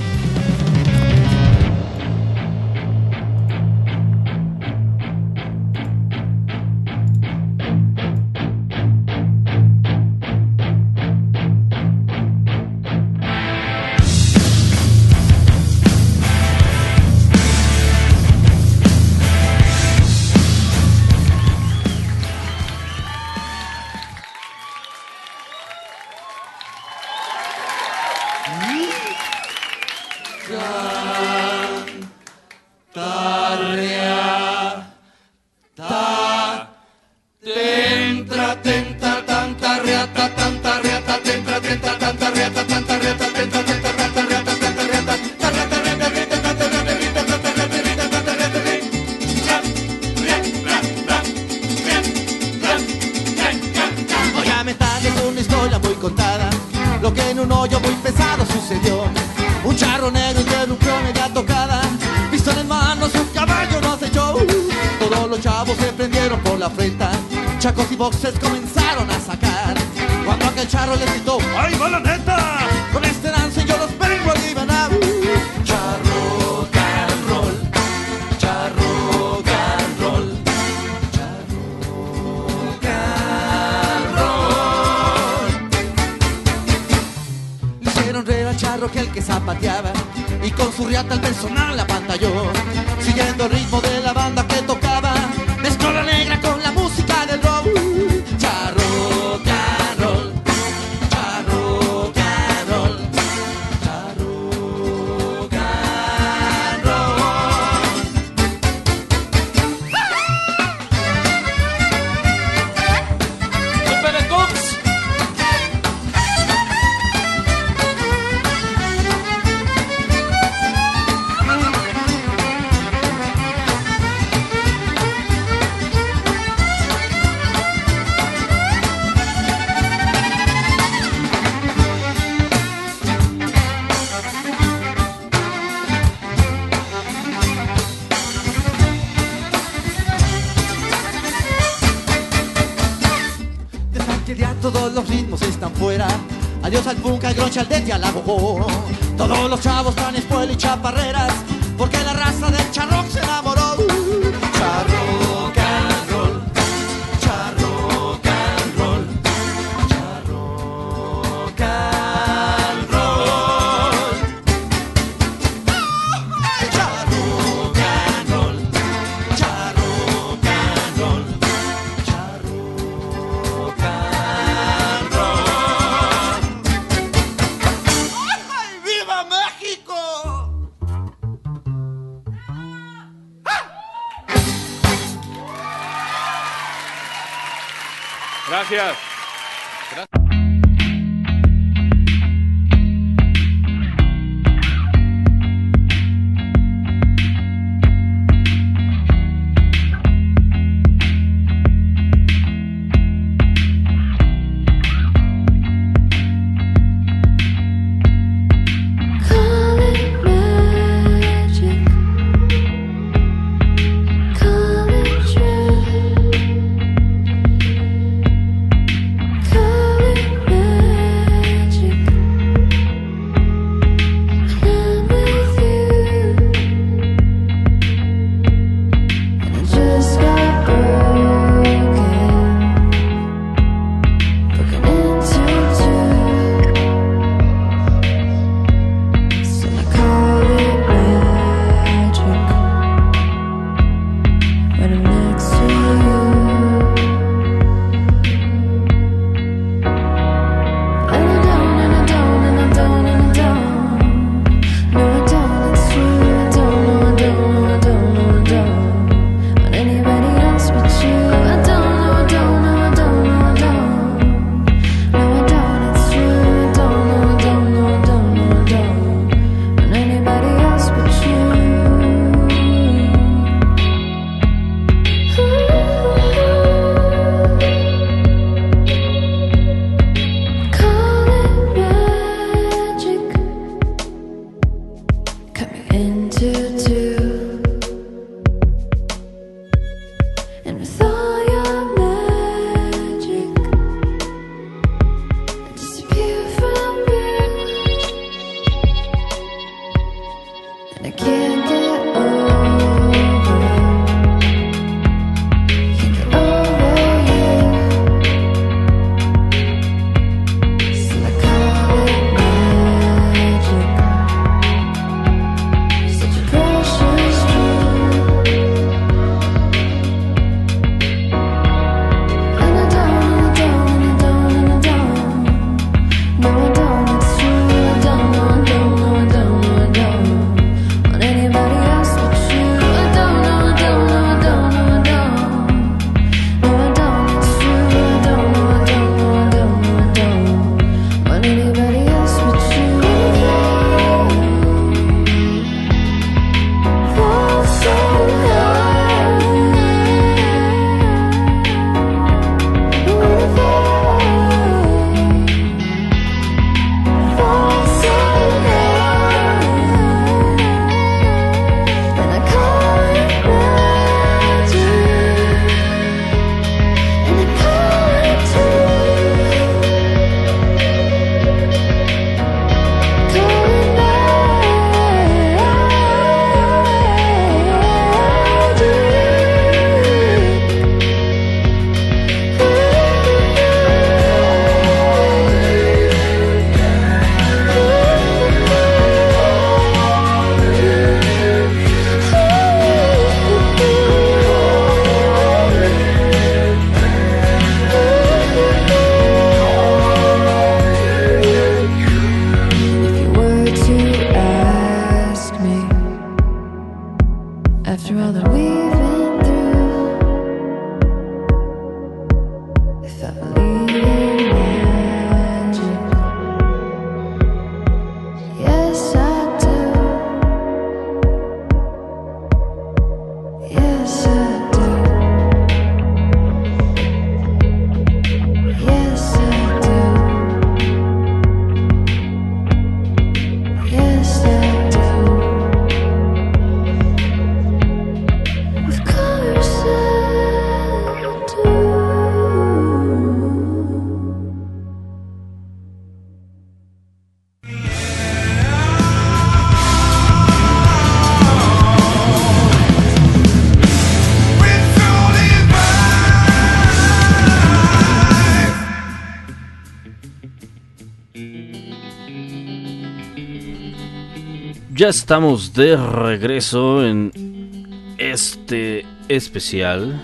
[465.04, 470.24] Ya estamos de regreso en este especial.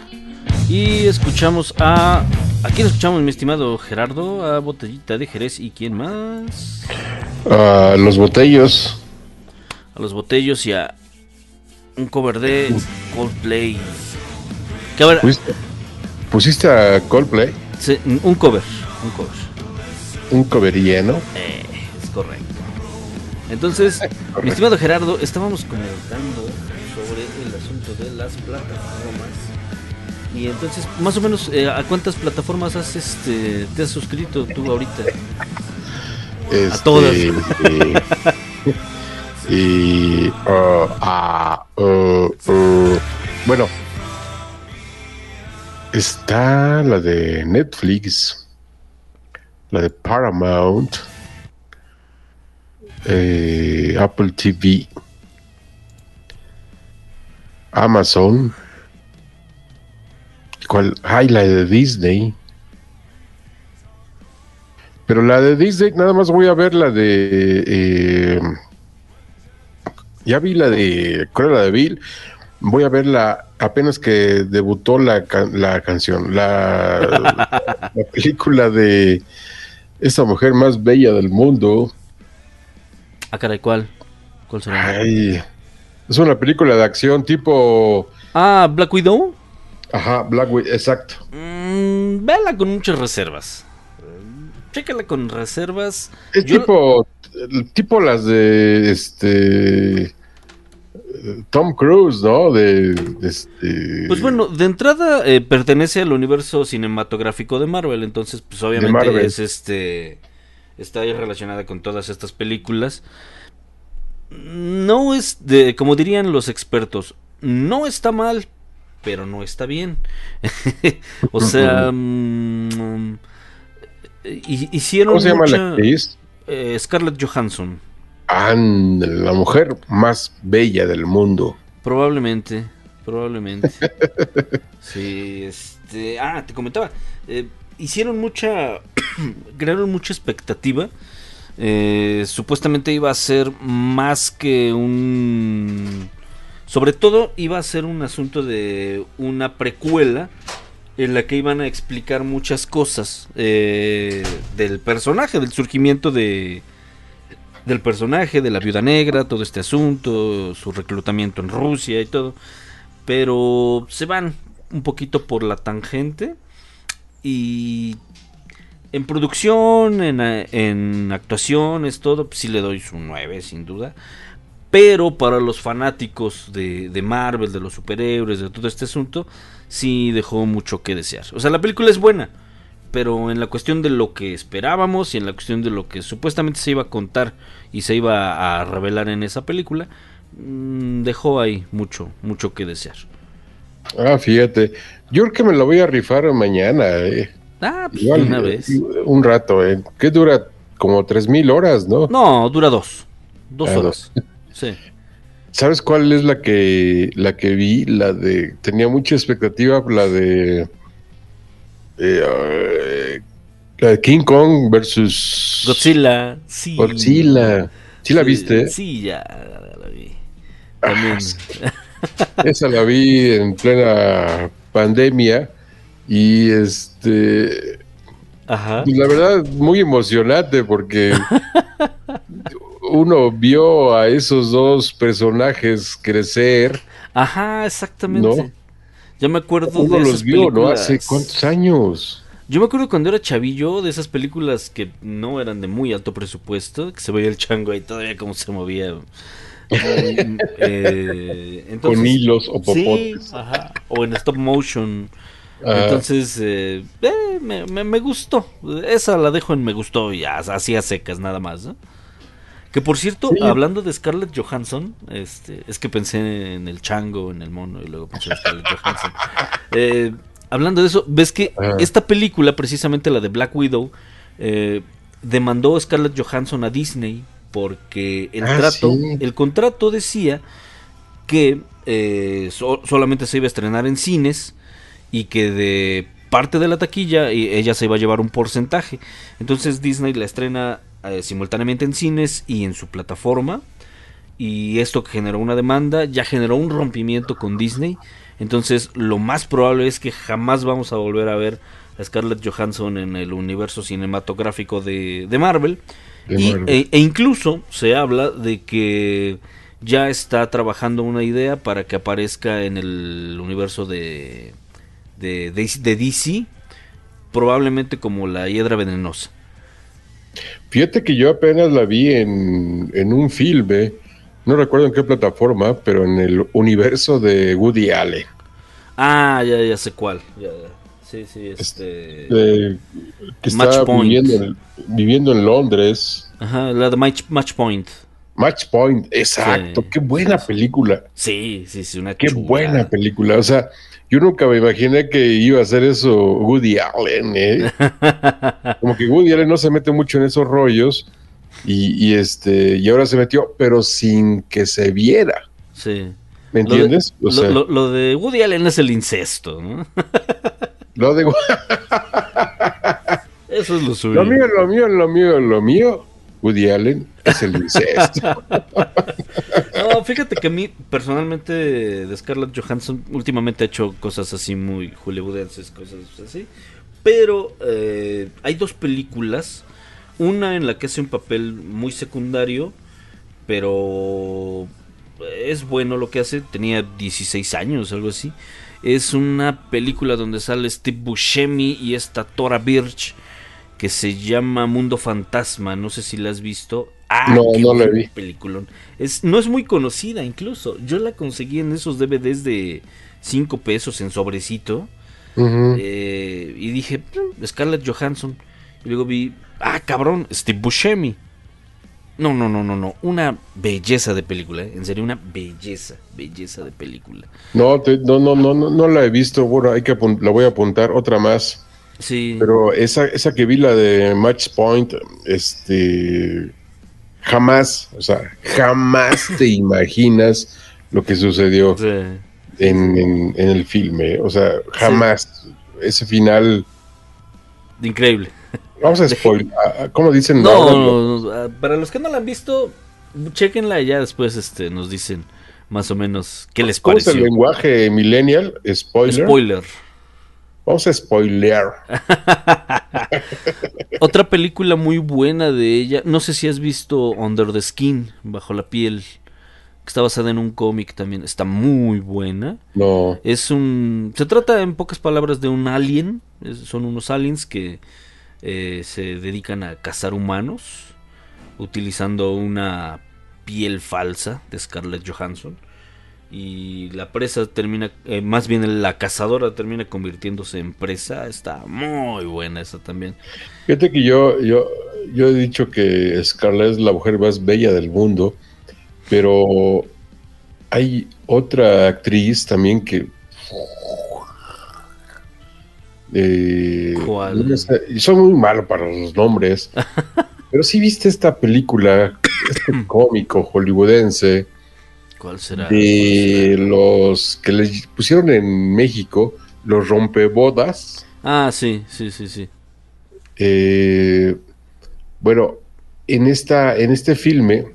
[0.69, 2.23] Y escuchamos a.
[2.63, 4.45] ¿A quién escuchamos, mi estimado Gerardo?
[4.45, 6.85] A Botellita de Jerez y quién más?
[7.51, 9.01] Ah, los botellos.
[9.95, 10.95] A los Botellos y a.
[11.97, 12.73] Un cover de
[13.13, 13.77] Coldplay.
[14.97, 15.53] Que a ¿Pusiste,
[16.31, 17.53] pusiste a Coldplay?
[17.77, 18.63] sí, un cover.
[19.03, 19.37] Un cover.
[20.31, 21.19] Un cover lleno.
[21.35, 21.65] Eh,
[22.01, 22.59] es correcto.
[23.49, 23.99] Entonces,
[24.43, 26.47] mi estimado Gerardo, estábamos comentando
[26.95, 29.29] sobre el asunto de las plataformas.
[30.35, 34.69] Y entonces, más o menos, eh, ¿a cuántas plataformas has, este, te has suscrito tú
[34.71, 35.03] ahorita?
[36.51, 37.15] Este, todas.
[37.15, 37.31] Y,
[39.53, 42.99] y, ah, ah, uh, uh,
[43.45, 43.67] bueno,
[45.91, 48.38] está la de Netflix,
[54.41, 54.87] TV,
[57.73, 58.53] Amazon,
[60.69, 60.95] ¿cuál?
[61.03, 62.33] Ay, la de Disney.
[65.05, 67.63] Pero la de Disney, nada más voy a ver la de.
[67.67, 68.41] eh,
[70.23, 71.27] ya vi la de.
[71.33, 71.99] ¿Cuál era la de Bill?
[72.61, 73.45] Voy a ver la.
[73.59, 76.33] Apenas que debutó la, la canción.
[76.33, 76.99] La,
[77.93, 79.21] la película de.
[79.99, 81.91] Esa mujer más bella del mundo.
[83.31, 83.89] Ah, caray, ¿cuál?
[84.49, 84.89] ¿Cuál será?
[84.89, 85.41] Ay,
[86.09, 88.09] es una película de acción tipo.
[88.33, 89.33] Ah, Black Widow.
[89.91, 91.15] Ajá, Black Widow, exacto.
[91.31, 93.65] Mm, véala con muchas reservas.
[94.71, 96.11] Chécala con reservas.
[96.33, 97.07] Es Yo- tipo.
[97.73, 98.91] Tipo las de.
[98.91, 100.15] Este.
[101.49, 102.51] Tom Cruise, ¿no?
[102.51, 102.93] De.
[102.93, 108.63] de este, Pues bueno, de entrada eh, pertenece al universo cinematográfico de Marvel, entonces pues
[108.63, 110.19] obviamente es este
[110.77, 113.03] está ahí relacionada con todas estas películas.
[114.29, 118.47] No es de como dirían los expertos, no está mal,
[119.03, 119.97] pero no está bien.
[121.31, 123.17] o sea, mm,
[124.23, 126.17] hi- hicieron ¿Cómo se llama la actriz?
[126.47, 127.79] eh, Scarlett Johansson.
[128.27, 131.57] Ah, la mujer más bella del mundo.
[131.83, 132.65] Probablemente,
[133.05, 133.71] probablemente.
[134.81, 136.19] sí, este.
[136.19, 136.91] Ah, te comentaba.
[137.27, 137.47] eh,
[137.79, 138.81] hicieron mucha.
[139.57, 140.89] crearon mucha expectativa.
[141.61, 146.09] Eh, supuestamente iba a ser más que un.
[146.65, 150.29] Sobre todo iba a ser un asunto de una precuela
[150.97, 154.23] en la que iban a explicar muchas cosas eh,
[154.55, 156.61] del personaje, del surgimiento de,
[157.65, 162.35] del personaje, de la viuda negra, todo este asunto, su reclutamiento en Rusia y todo.
[163.05, 164.33] Pero se van
[164.71, 166.35] un poquito por la tangente.
[167.21, 167.97] Y
[168.91, 173.95] en producción, en, en actuaciones, todo, pues sí le doy su 9, sin duda.
[174.71, 179.27] Pero para los fanáticos de, de Marvel, de los superhéroes, de todo este asunto,
[179.67, 181.25] sí dejó mucho que desear.
[181.33, 182.29] O sea, la película es buena,
[182.91, 186.01] pero en la cuestión de lo que esperábamos y en la cuestión de lo que
[186.03, 187.35] supuestamente se iba a contar
[187.71, 189.89] y se iba a revelar en esa película,
[190.33, 192.97] mm, dejó ahí mucho, mucho que desear.
[193.97, 194.73] Ah, fíjate.
[195.09, 196.85] Yo creo que me la voy a rifar mañana.
[196.97, 197.29] eh.
[197.61, 198.69] Ah, pues Igual, una vez.
[199.05, 199.81] Un rato, ¿eh?
[199.97, 200.47] ¿Qué dura?
[200.77, 202.07] Como tres mil horas, ¿no?
[202.07, 203.05] No, dura dos.
[203.49, 204.11] Dos Ah, horas.
[204.15, 204.23] dos.
[204.53, 204.75] Sí.
[205.51, 207.83] ¿Sabes cuál es la que la que vi?
[207.85, 210.67] La de tenía mucha expectativa, la de
[211.97, 213.21] eh,
[213.79, 216.75] la de King Kong versus Godzilla, sí.
[216.75, 217.69] Godzilla.
[218.03, 218.67] ¿Sí la Sí, viste?
[218.69, 219.23] Sí, ya
[219.81, 220.11] la vi.
[220.79, 221.17] También.
[222.45, 225.49] Esa la vi en plena pandemia
[226.09, 227.79] y este
[228.47, 228.83] Ajá.
[228.83, 231.13] pues, la verdad muy emocionante porque
[232.91, 236.81] uno vio a esos dos personajes crecer,
[237.13, 238.27] Ajá, exactamente.
[238.27, 238.51] ¿no?
[239.19, 240.67] Ya me acuerdo Uno de los esas vio, ¿no?
[240.69, 242.23] Hace cuántos años.
[242.47, 246.13] Yo me acuerdo cuando era chavillo de esas películas que no eran de muy alto
[246.13, 248.95] presupuesto, que se veía el chango ahí todavía como se movía.
[249.69, 253.33] Eh, entonces- Con hilos o Sí, popotes.
[253.33, 255.09] ajá, o en stop motion.
[255.65, 255.83] Ah.
[255.83, 258.45] Entonces, eh, eh, me, me- me gustó.
[258.85, 261.65] Esa la dejo en me gustó y así a secas nada más.
[261.65, 261.75] ¿no?
[262.71, 263.43] Que por cierto, Sí.
[263.43, 267.87] hablando de Scarlett Johansson, este, es que pensé en el chango, en el mono y
[267.87, 269.11] luego pensé en Scarlett Johansson.
[269.71, 270.13] Eh,
[270.51, 271.77] hablando de eso, ves que Ah.
[271.79, 273.91] esta película, precisamente la de Black Widow,
[275.21, 279.17] demandó a Scarlett Johansson a Disney porque el Ah, trato, sí.
[279.19, 280.41] el contrato decía
[281.27, 281.61] que
[282.51, 284.53] so- solamente se iba a estrenar en cines
[285.11, 288.99] y que de parte de la taquilla ella se iba a llevar un porcentaje.
[289.39, 293.61] Entonces Disney la estrena eh, simultáneamente en cines y en su plataforma
[294.37, 297.97] y esto que generó una demanda ya generó un rompimiento con Disney.
[298.39, 301.59] Entonces lo más probable es que jamás vamos a volver a ver
[301.97, 305.79] a Scarlett Johansson en el universo cinematográfico de, de Marvel.
[306.27, 306.69] De Y- Marvel.
[306.69, 309.39] e, e incluso se habla de que
[309.81, 314.53] ya está trabajando una idea para que aparezca en el universo de,
[315.19, 316.45] de, de- de DC,
[317.31, 319.29] probablemente como la hiedra venenosa.
[320.69, 323.93] Fíjate que yo apenas la vi en, en un filme,
[324.45, 328.25] no recuerdo en qué plataforma, pero en el universo de Woody Allen.
[328.97, 330.21] Ah, ya, ya sé cuál.
[330.39, 330.69] ya, ya.
[331.03, 332.27] Sí, sí, este...
[332.29, 332.77] eh,
[333.41, 334.03] que Match está Point.
[334.03, 334.57] viviendo en,
[334.95, 336.29] viviendo en Londres.
[336.37, 337.87] Ajá, la de Match, Match Point.
[338.35, 339.81] Match Point, exacto.
[339.81, 341.03] Sí, qué buena película.
[341.15, 343.37] Sí, sí, sí, una Qué buena película.
[343.37, 343.69] O sea,
[344.09, 347.33] yo nunca me imaginé que iba a hacer eso Woody Allen.
[347.35, 347.71] ¿eh?
[348.81, 351.11] Como que Woody Allen no se mete mucho en esos rollos.
[351.65, 355.43] Y, y este, y ahora se metió, pero sin que se viera.
[355.73, 356.11] Sí.
[356.53, 357.13] ¿Me Lo de- entiendes?
[357.19, 359.85] Lo de Woody Allen es el incesto, ¿no?
[360.95, 361.25] lo de
[363.49, 364.23] Eso es lo suyo.
[364.23, 366.05] Lo mío, lo mío, lo mío, lo mío,
[366.41, 368.43] Woody Allen es el incesto.
[370.09, 375.69] Fíjate que a mí, personalmente, de Scarlett Johansson, últimamente ha hecho cosas así muy hollywoodenses,
[375.69, 376.47] cosas así.
[377.03, 379.65] Pero eh, hay dos películas.
[380.17, 382.73] Una en la que hace un papel muy secundario,
[383.45, 384.67] pero
[385.45, 386.41] es bueno lo que hace.
[386.41, 388.33] Tenía 16 años, algo así.
[388.81, 393.13] Es una película donde sale Steve Buscemi y esta Tora Birch
[393.79, 395.75] que se llama Mundo Fantasma.
[395.75, 396.93] No sé si la has visto.
[397.09, 398.07] Ah, No, qué no la vi.
[398.09, 398.67] peliculón.
[398.99, 400.77] Es, no es muy conocida incluso.
[400.85, 402.83] Yo la conseguí en esos DVDs de
[403.21, 404.87] 5 pesos en sobrecito.
[405.79, 408.35] Eh, y dije, "Mm, Scarlett Johansson.
[408.85, 411.15] Y luego vi, ah, cabrón, Steve Buscemi.
[412.17, 412.95] No, no, no, no, no.
[413.01, 414.73] Una belleza de película, ¿eh?
[414.75, 417.27] En serio, una belleza, belleza de película.
[417.53, 419.45] No, te- no, no, no, no, no la he visto.
[419.45, 421.65] Bueno, hay que la voy a apuntar otra más.
[421.99, 422.37] Sí.
[422.39, 424.93] Pero esa, esa que vi, la de Match Point,
[425.25, 426.49] este,
[427.21, 430.57] jamás, o sea, jamás te imaginas
[430.91, 431.75] lo que sucedió
[432.57, 434.19] en, en- en el filme.
[434.19, 435.47] O sea, jamás.
[435.81, 436.65] Ese final,
[437.81, 438.29] Increíble.
[438.81, 439.47] vamos a spoiler.
[439.93, 440.41] ¿Cómo dicen?
[440.43, 442.71] No, no, no, para los que no la han visto,
[443.33, 445.23] chequenla y ya después este, nos dicen
[445.69, 447.25] más o menos qué les ¿Cómo es el pareció.
[447.29, 448.55] lenguaje millennial?
[448.73, 449.25] Spoiler.
[449.25, 449.63] Spoiler.
[450.69, 451.65] Vamos a spoilear.
[454.01, 458.53] Otra película muy buena de ella, no sé si has visto Under the Skin, bajo
[458.53, 462.57] la piel, que está basada en un cómic también, está muy buena.
[462.75, 463.17] No.
[463.23, 467.79] Es un, se trata en pocas palabras de un alien, es- son unos aliens que
[468.43, 470.93] eh, se dedican a cazar humanos
[471.57, 472.99] utilizando una
[473.43, 475.57] piel falsa de Scarlett Johansson
[476.31, 482.25] y la presa termina, eh, más bien la cazadora termina convirtiéndose en presa, está muy
[482.25, 483.15] buena esa también.
[483.65, 484.67] Fíjate que yo, yo,
[485.13, 488.35] yo he dicho que Scarlett es la mujer más bella del mundo,
[489.09, 489.85] pero
[490.69, 493.07] hay otra actriz también que...
[496.13, 497.49] eh, ¿Cuál?
[497.49, 499.71] no sé, y soy muy malo para los nombres,
[500.51, 502.19] pero sí viste esta película,
[502.51, 504.45] este cómico hollywoodense,
[505.19, 505.67] ¿Cuál será?
[505.69, 509.35] de los que le pusieron en México,
[509.65, 511.05] los rompebodas.
[511.21, 512.47] Ah, sí, sí, sí, sí.
[513.37, 514.35] Eh,
[515.19, 515.55] bueno,
[516.07, 517.65] en esta, en este filme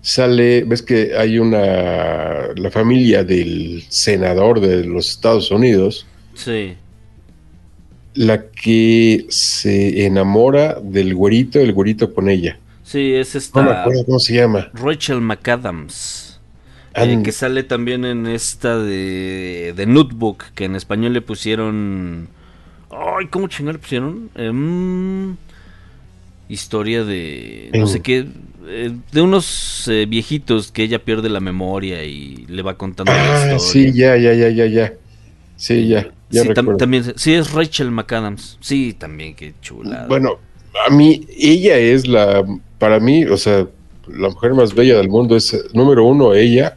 [0.00, 6.74] sale, ves que hay una, la familia del senador de los Estados Unidos, Sí.
[8.14, 12.58] la que se enamora del güerito, el güerito con ella.
[12.84, 14.68] Sí, es No esta me acuerdo cómo se llama.
[14.74, 16.40] Rachel McAdams.
[16.94, 22.28] eh, And- que sale también en esta de, de Notebook, que en español le pusieron...
[22.90, 24.30] Ay, ¿cómo chingón le pusieron?
[24.34, 25.36] Em,
[26.48, 27.70] historia de...
[27.74, 28.26] No sé qué...
[28.66, 33.18] eh, de unos eh, viejitos que ella pierde la memoria y le va contando la
[33.18, 33.58] Ah, historia.
[33.58, 34.92] sí, ya, ya, ya, ya, ya.
[35.56, 38.58] Sí, ya, ya Sí, tam- también, sí, es Rachel McAdams.
[38.60, 40.06] Sí, también, qué chula.
[40.08, 40.38] Bueno,
[40.86, 42.44] a mí, ella es la,
[42.78, 43.66] para mí, o sea,
[44.08, 46.76] la mujer más bella del mundo es, número uno, ella,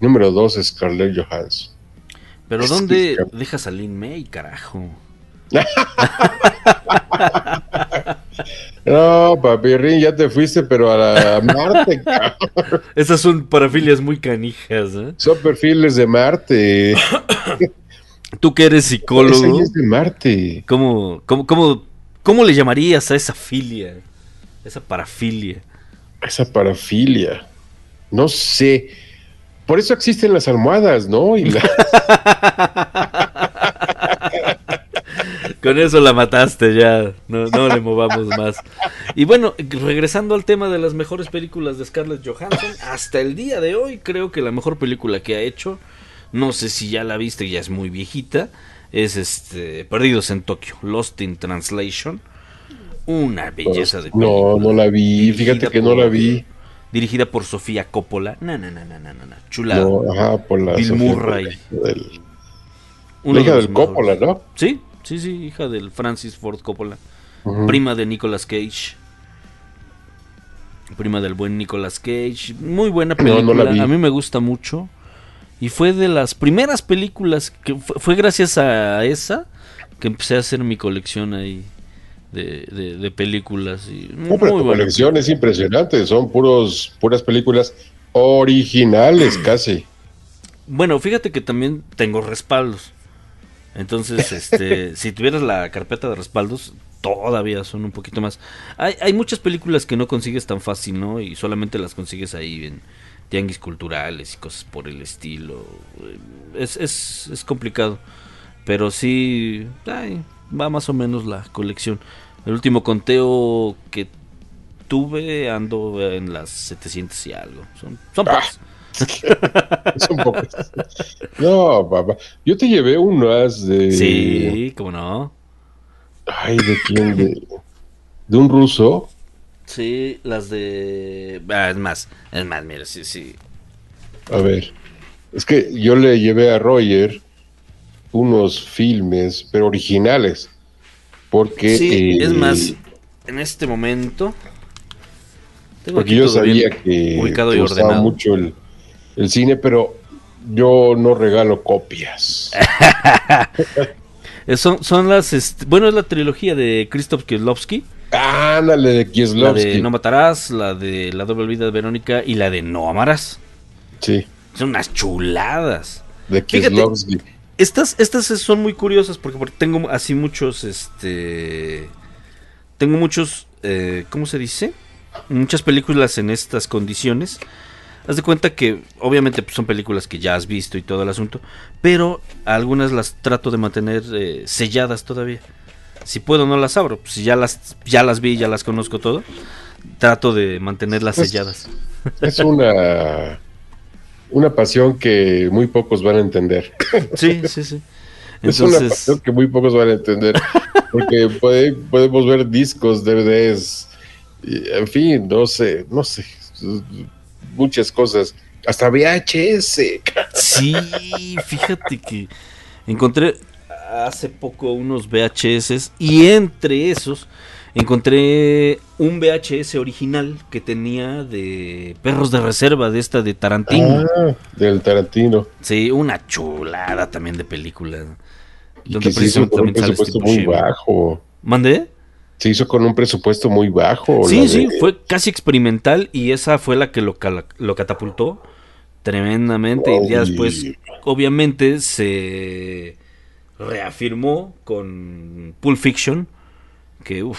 [0.00, 1.72] número dos, Scarlett Johansson.
[2.48, 4.88] Pero es ¿dónde que- dejas a Lin May, carajo?
[8.84, 12.82] No, papirrín, ya te fuiste, pero a, la, a Marte, cabrón.
[12.94, 15.12] Esas son parafilias muy canijas, ¿eh?
[15.16, 16.94] son perfiles de Marte.
[18.40, 20.64] Tú que eres psicólogo, es de Marte.
[20.66, 21.84] ¿cómo, cómo, cómo,
[22.22, 23.94] cómo le llamarías a esa filia?
[24.64, 25.60] Esa parafilia.
[26.22, 27.46] esa parafilia.
[28.10, 28.90] No sé.
[29.66, 31.36] Por eso existen las almohadas, ¿no?
[31.36, 31.62] Y la-
[35.62, 37.12] Con eso la mataste ya.
[37.26, 38.56] No, no le movamos más.
[39.14, 43.60] Y bueno, regresando al tema de las mejores películas de Scarlett Johansson, hasta el día
[43.60, 45.78] de hoy creo que la mejor película que ha hecho,
[46.32, 48.48] no sé si ya la viste, ya es muy viejita,
[48.92, 52.20] es este Perdidos en Tokio, Lost in Translation.
[53.06, 55.32] Una belleza de no, no la vi.
[55.32, 56.44] Fíjate que no la vi.
[56.92, 58.36] Dirigida por Sofía Coppola.
[58.40, 59.36] No, no, no, no, no, no, no.
[59.50, 59.82] Chulada.
[59.82, 61.44] No, ajá, por la Bill Sofía Murray.
[61.70, 62.20] Coppola, del-
[63.24, 64.20] la de hija los del Coppola, mejores.
[64.20, 64.42] ¿no?
[64.54, 66.96] Sí, sí, sí, hija del Francis Ford Coppola.
[67.44, 67.66] Ujú.
[67.66, 68.96] Prima de Nicolas Cage.
[70.96, 72.54] Prima del buen Nicolas Cage.
[72.60, 73.64] Muy buena No, no película.
[73.64, 73.80] la vi.
[73.80, 74.88] A mí me gusta mucho.
[75.60, 79.46] Y fue de las primeras películas que fue, fue gracias a esa
[79.98, 81.64] que empecé a hacer mi colección ahí
[82.32, 83.88] de, de- de películas.
[83.90, 86.06] Y pero muy tu buena colección es impresionante.
[86.06, 87.74] Son puros, puras películas
[88.12, 89.84] originales casi.
[90.66, 92.92] Bueno, fíjate que también tengo respaldos.
[93.74, 98.38] Entonces, este, si tuvieras la carpeta de respaldos, todavía son un poquito más.
[98.76, 101.20] Hay, hay muchas películas que no consigues tan fácil, ¿no?
[101.20, 102.80] Y solamente las consigues ahí en
[103.28, 105.64] tianguis culturales y cosas por el estilo.
[106.54, 107.98] Es, es, es complicado.
[108.64, 110.22] Pero sí, ay,
[110.58, 111.98] va más o menos la colección.
[112.46, 114.08] El último conteo que
[114.88, 117.62] tuve ando en las 700 y algo.
[117.80, 118.60] Son, son pocas.
[119.96, 120.72] Son pocas.
[121.38, 122.16] No, papá.
[122.44, 123.92] Yo te llevé unas de.
[123.92, 125.32] Sí, cómo no.
[126.26, 127.16] Ay, ¿de quién?
[127.16, 127.48] De,
[128.26, 129.08] de un ruso.
[129.68, 131.42] Sí, las de.
[131.50, 133.36] Ah, es más, es más, mira, sí, sí.
[134.30, 134.72] A ver.
[135.32, 137.20] Es que yo le llevé a Roger
[138.12, 140.50] unos filmes, pero originales.
[141.30, 141.76] Porque.
[141.76, 142.74] Sí, eh, es más,
[143.26, 144.34] en este momento.
[145.84, 148.02] Tengo Porque yo sabía que ubicado y ordenado.
[148.02, 148.54] mucho el,
[149.16, 149.96] el cine, pero
[150.54, 152.50] yo no regalo copias.
[154.46, 155.56] Eh, Son, son las.
[155.66, 157.84] bueno, es la trilogía de Krzysztof Kieslowski.
[158.10, 159.68] Ándale, de La Kieslowski.
[159.68, 163.38] de No Matarás, la de La Doble Vida de Verónica y la de No Amarás.
[164.00, 166.04] Sí, Son unas chuladas.
[166.28, 167.18] de Fíjate, Kieslowski.
[167.58, 171.88] Estas, estas son muy curiosas porque, porque tengo así muchos, este...
[172.78, 174.72] Tengo muchos, eh, ¿cómo se dice?
[175.28, 177.40] Muchas películas en estas condiciones.
[178.06, 181.08] Haz de cuenta que obviamente pues, son películas que ya has visto y todo el
[181.08, 181.40] asunto,
[181.82, 185.40] pero algunas las trato de mantener eh, selladas todavía.
[186.08, 188.98] Si puedo no las abro, pues, si ya las, ya las vi, ya las conozco
[188.98, 189.22] todo,
[189.98, 191.68] trato de mantenerlas Pues, selladas.
[192.22, 193.38] Es una,
[194.30, 196.72] una pasión que muy pocos van a entender.
[197.12, 197.82] Sí, sí, sí.
[198.42, 200.40] es una Entonces, pasión que muy pocos van a entender.
[200.90, 203.88] Porque puede- podemos ver discos, DVDs,
[204.42, 206.24] y, en fin, no sé, no sé,
[207.54, 208.34] muchas cosas.
[208.66, 209.80] Hasta VHS.
[210.32, 210.74] Sí,
[211.44, 212.28] fíjate que
[212.86, 213.36] encontré
[213.88, 217.28] hace poco unos VHS y entre esos
[217.74, 224.04] encontré un VHS original que tenía de Perros de Reserva, de esta de Tarantino.
[224.16, 225.46] Ah, del Tarantino.
[225.60, 228.16] Sí, una chulada también de película.
[228.84, 231.20] Y Donde que se hizo con un sale presupuesto muy bajo.
[231.42, 231.88] ¿Mandé?
[232.38, 234.24] Se hizo con un presupuesto muy bajo.
[234.28, 237.16] Sí, de- sí, fue casi experimental y esa fue la que lo,
[237.74, 238.42] catapultó
[239.02, 239.94] tremendamente.
[240.04, 240.64] Y ya después,
[241.04, 242.96] obviamente, se
[243.58, 246.26] reafirmó con Pulp Fiction,
[247.04, 247.38] que uff,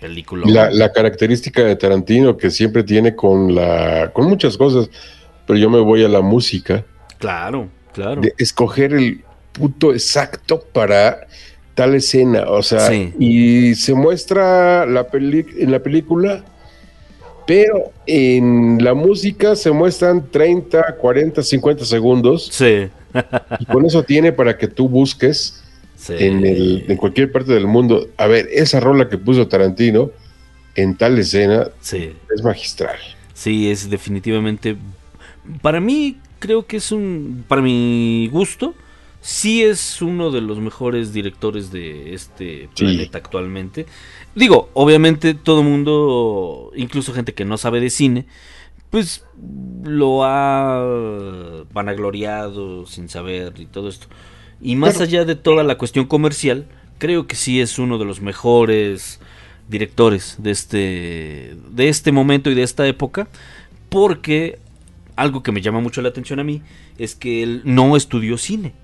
[0.00, 0.44] película.
[0.48, 4.90] La, la característica de Tarantino que siempre tiene con la con muchas cosas,
[5.46, 6.84] pero yo me voy a la música,
[7.18, 8.20] Claro, claro.
[8.20, 9.20] de escoger el
[9.52, 11.26] punto exacto para
[11.74, 13.12] tal escena, o sea, Sí.
[13.18, 16.44] y se muestra la peli en la película,
[17.46, 22.48] pero en la música se muestran 30, 40, 50 segundos.
[22.52, 22.88] Sí.
[23.60, 25.58] Y con eso tiene para que tú busques
[25.96, 26.14] Sí.
[26.18, 28.08] en, el, en cualquier parte del mundo.
[28.16, 30.10] A ver, esa rola que puso Tarantino
[30.74, 32.12] en tal escena Sí.
[32.34, 32.96] es magistral.
[33.34, 34.76] Sí, es definitivamente.
[35.60, 37.44] Para mí, creo que es un.
[37.46, 38.74] Para mi gusto,
[39.20, 42.84] sí es uno de los mejores directores de este Sí.
[42.84, 43.86] planeta actualmente.
[44.34, 48.26] Digo, obviamente, todo mundo, incluso gente que no sabe de cine,
[48.92, 49.24] pues
[49.84, 54.06] lo ha vanagloriado sin saber y todo esto.
[54.60, 55.04] Y más Claro.
[55.08, 56.66] allá de toda la cuestión comercial,
[56.98, 59.18] creo que sí es uno de los mejores
[59.68, 63.28] directores de este de este momento y de esta época
[63.88, 64.58] porque
[65.16, 66.60] algo que me llama mucho la atención a mí
[66.98, 68.74] es que él no estudió cine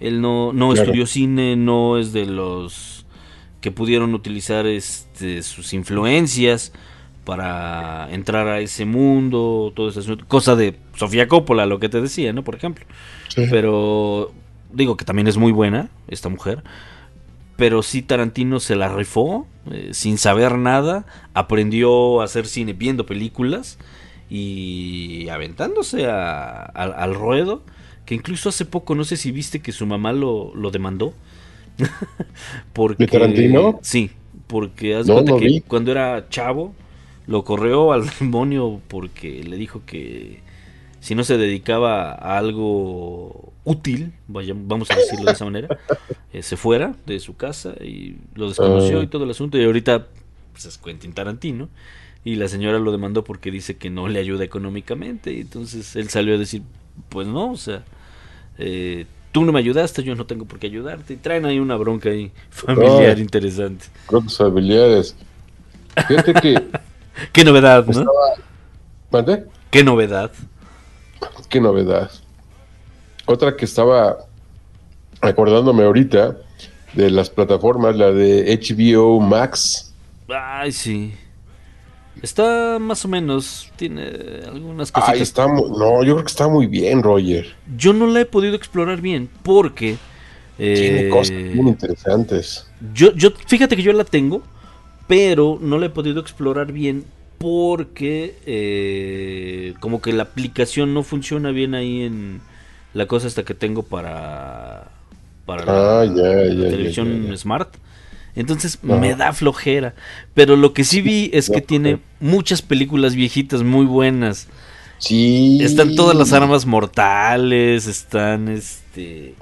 [0.00, 0.84] él no, no Claro.
[0.86, 3.04] estudió cine no es de los
[3.60, 6.72] que pudieron utilizar este sus influencias
[7.26, 10.24] para entrar a ese mundo, todo ese asunto.
[10.28, 12.44] Cosa de Sofía Coppola, lo que te decía, ¿no?
[12.44, 12.86] Por ejemplo.
[13.36, 14.32] Pero
[14.72, 16.64] digo que también es muy buena esta mujer.
[17.56, 21.06] Pero sí Tarantino se la rifó eh, sin saber nada.
[21.34, 23.78] Aprendió a hacer cine viendo películas
[24.30, 27.62] y aventándose a- al- al ruedo.
[28.04, 31.14] Que incluso hace poco, no sé si viste que su mamá lo, lo demandó.
[32.72, 33.78] porque, ¿De Tarantino?
[33.82, 34.10] Sí,
[34.46, 35.60] porque haz No, cuenta no que vi.
[35.68, 36.74] cuando era chavo
[37.26, 40.40] lo corrió al demonio porque le dijo que
[41.00, 45.68] si no se dedicaba a algo útil, vaya, vamos a decirlo de esa manera,
[46.32, 49.02] eh, se fuera de su casa y lo desconoció Ah.
[49.02, 49.58] y todo el asunto.
[49.58, 50.06] Y ahorita
[50.52, 51.68] pues, es Quentin Tarantino.
[52.24, 55.32] Y la señora lo demandó porque dice que no le ayuda económicamente.
[55.32, 56.62] Y entonces él salió a decir,
[57.08, 57.84] pues no, o sea,
[58.58, 61.14] eh, tú no me ayudaste, yo no tengo por qué ayudarte.
[61.14, 63.22] Y traen ahí una bronca ahí familiar Ay.
[63.22, 63.84] interesante.
[64.10, 65.14] Responsabilidades.
[66.08, 66.62] Fíjate que.
[67.36, 67.90] Qué novedad, ¿no?
[67.92, 68.34] Estaba-
[69.10, 69.44] ¿Mande?
[69.70, 70.30] Qué novedad.
[71.50, 72.10] Qué novedad.
[73.26, 74.16] Otra que estaba
[75.20, 76.38] acordándome ahorita
[76.94, 79.92] de las plataformas, la de HBO Max.
[80.28, 81.12] Ay, sí.
[82.22, 84.08] Está más o menos, tiene
[84.46, 85.20] algunas Ay, cositas.
[85.20, 87.54] está mu- no, yo creo que está muy bien, Roger.
[87.76, 89.98] Yo no la he podido explorar bien porque...
[90.56, 92.66] Tiene eh, cosas muy interesantes.
[92.94, 94.40] Yo, yo, fíjate que yo la tengo,
[95.06, 97.04] pero no la he podido explorar bien
[97.38, 102.40] porque eh, como que la aplicación no funciona bien ahí en
[102.94, 104.90] la cosa hasta que tengo para
[105.44, 107.74] para la, Ah, la televisión smart.
[108.34, 109.94] Entonces me da flojera.
[110.34, 114.48] Pero lo que sí vi es que tiene muchas películas viejitas muy buenas.
[114.98, 115.58] Sí.
[115.62, 119.34] Están todas las armas mortales, están este...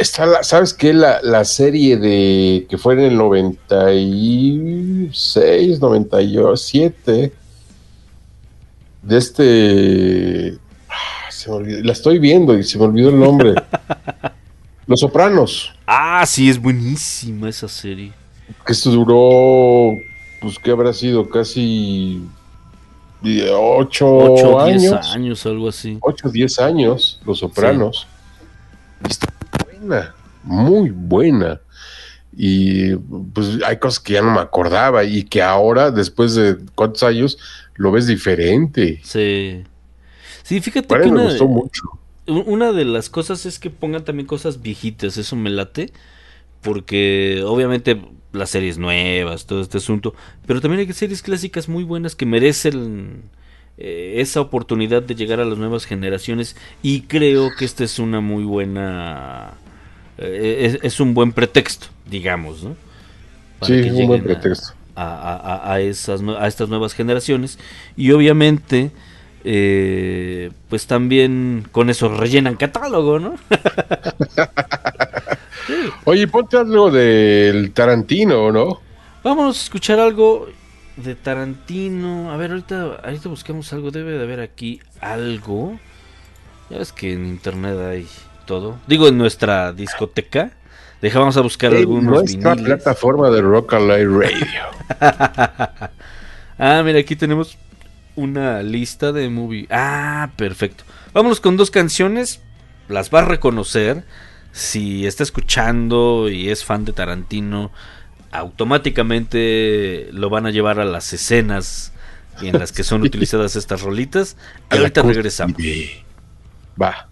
[0.00, 0.92] Está la, ¿Sabes qué?
[0.94, 7.32] La, la serie de que fue en el 96, 97,
[9.02, 10.58] de este...
[10.88, 13.54] ah, se me olvidó- la estoy viendo y se me olvidó el nombre.
[14.86, 18.12] Los Sopranos, Ah, sí, es buenísima esa serie.
[18.66, 19.96] que esto duró,
[20.40, 21.28] pues, ¿qué habrá sido?
[21.28, 22.22] Casi
[23.24, 25.06] 8 8 o 10 años.
[25.14, 25.98] años, algo así.
[26.00, 28.06] 8 o 10 años, Los Sopranos.
[29.00, 29.28] Y Está
[29.64, 31.60] buena, muy buena.
[32.36, 37.02] Y pues hay cosas que ya no me acordaba y que ahora, después de cuántos
[37.04, 37.38] años,
[37.74, 39.00] lo ves diferente.
[39.04, 39.62] Sí.
[40.42, 41.82] Sí, fíjate Bueno, que me una, gustó mucho.
[42.26, 45.92] una de las cosas es que pongan también cosas viejitas, eso me late,
[46.60, 48.00] porque obviamente
[48.34, 50.14] las series nuevas, todo este asunto,
[50.46, 53.22] pero también hay series clásicas muy buenas que merecen
[53.78, 58.20] eh, esa oportunidad de llegar a las nuevas generaciones y creo que esta es una
[58.20, 59.54] muy buena,
[60.18, 62.76] eh, es, es un buen pretexto, digamos, ¿no?
[63.58, 64.74] Para Sí, que un buen pretexto.
[64.96, 67.58] a, a- esas, a estas nuevas generaciones
[67.96, 68.92] y obviamente
[69.44, 73.34] eh, pues también con eso rellenan catálogo, ¿no?
[76.04, 78.80] Oye, ponte algo del Tarantino, ¿no?
[79.22, 80.48] Vamos a escuchar algo
[80.96, 82.30] de Tarantino.
[82.30, 83.90] A ver, ahorita, ahorita buscamos algo.
[83.90, 85.78] Debe de haber aquí algo.
[86.70, 88.06] Ya ves que en internet hay
[88.46, 88.78] todo.
[88.86, 90.52] Digo, en nuestra discoteca.
[91.00, 92.76] Deja, vamos a buscar En algunos nuestra viniles.
[92.76, 94.62] plataforma de Rock Alive Radio.
[96.58, 97.58] ah, mira, aquí tenemos
[98.16, 99.66] una lista de movie.
[99.70, 100.84] Ah, perfecto.
[101.12, 102.40] Vámonos con dos canciones.
[102.88, 104.04] Las va a reconocer.
[104.54, 107.72] Si está escuchando y es fan de Tarantino,
[108.30, 111.92] automáticamente lo van a llevar a las escenas
[112.40, 113.08] en las que son Sí.
[113.08, 114.36] utilizadas estas rolitas.
[114.70, 115.56] Y ahorita regresamos.
[116.80, 117.08] Va.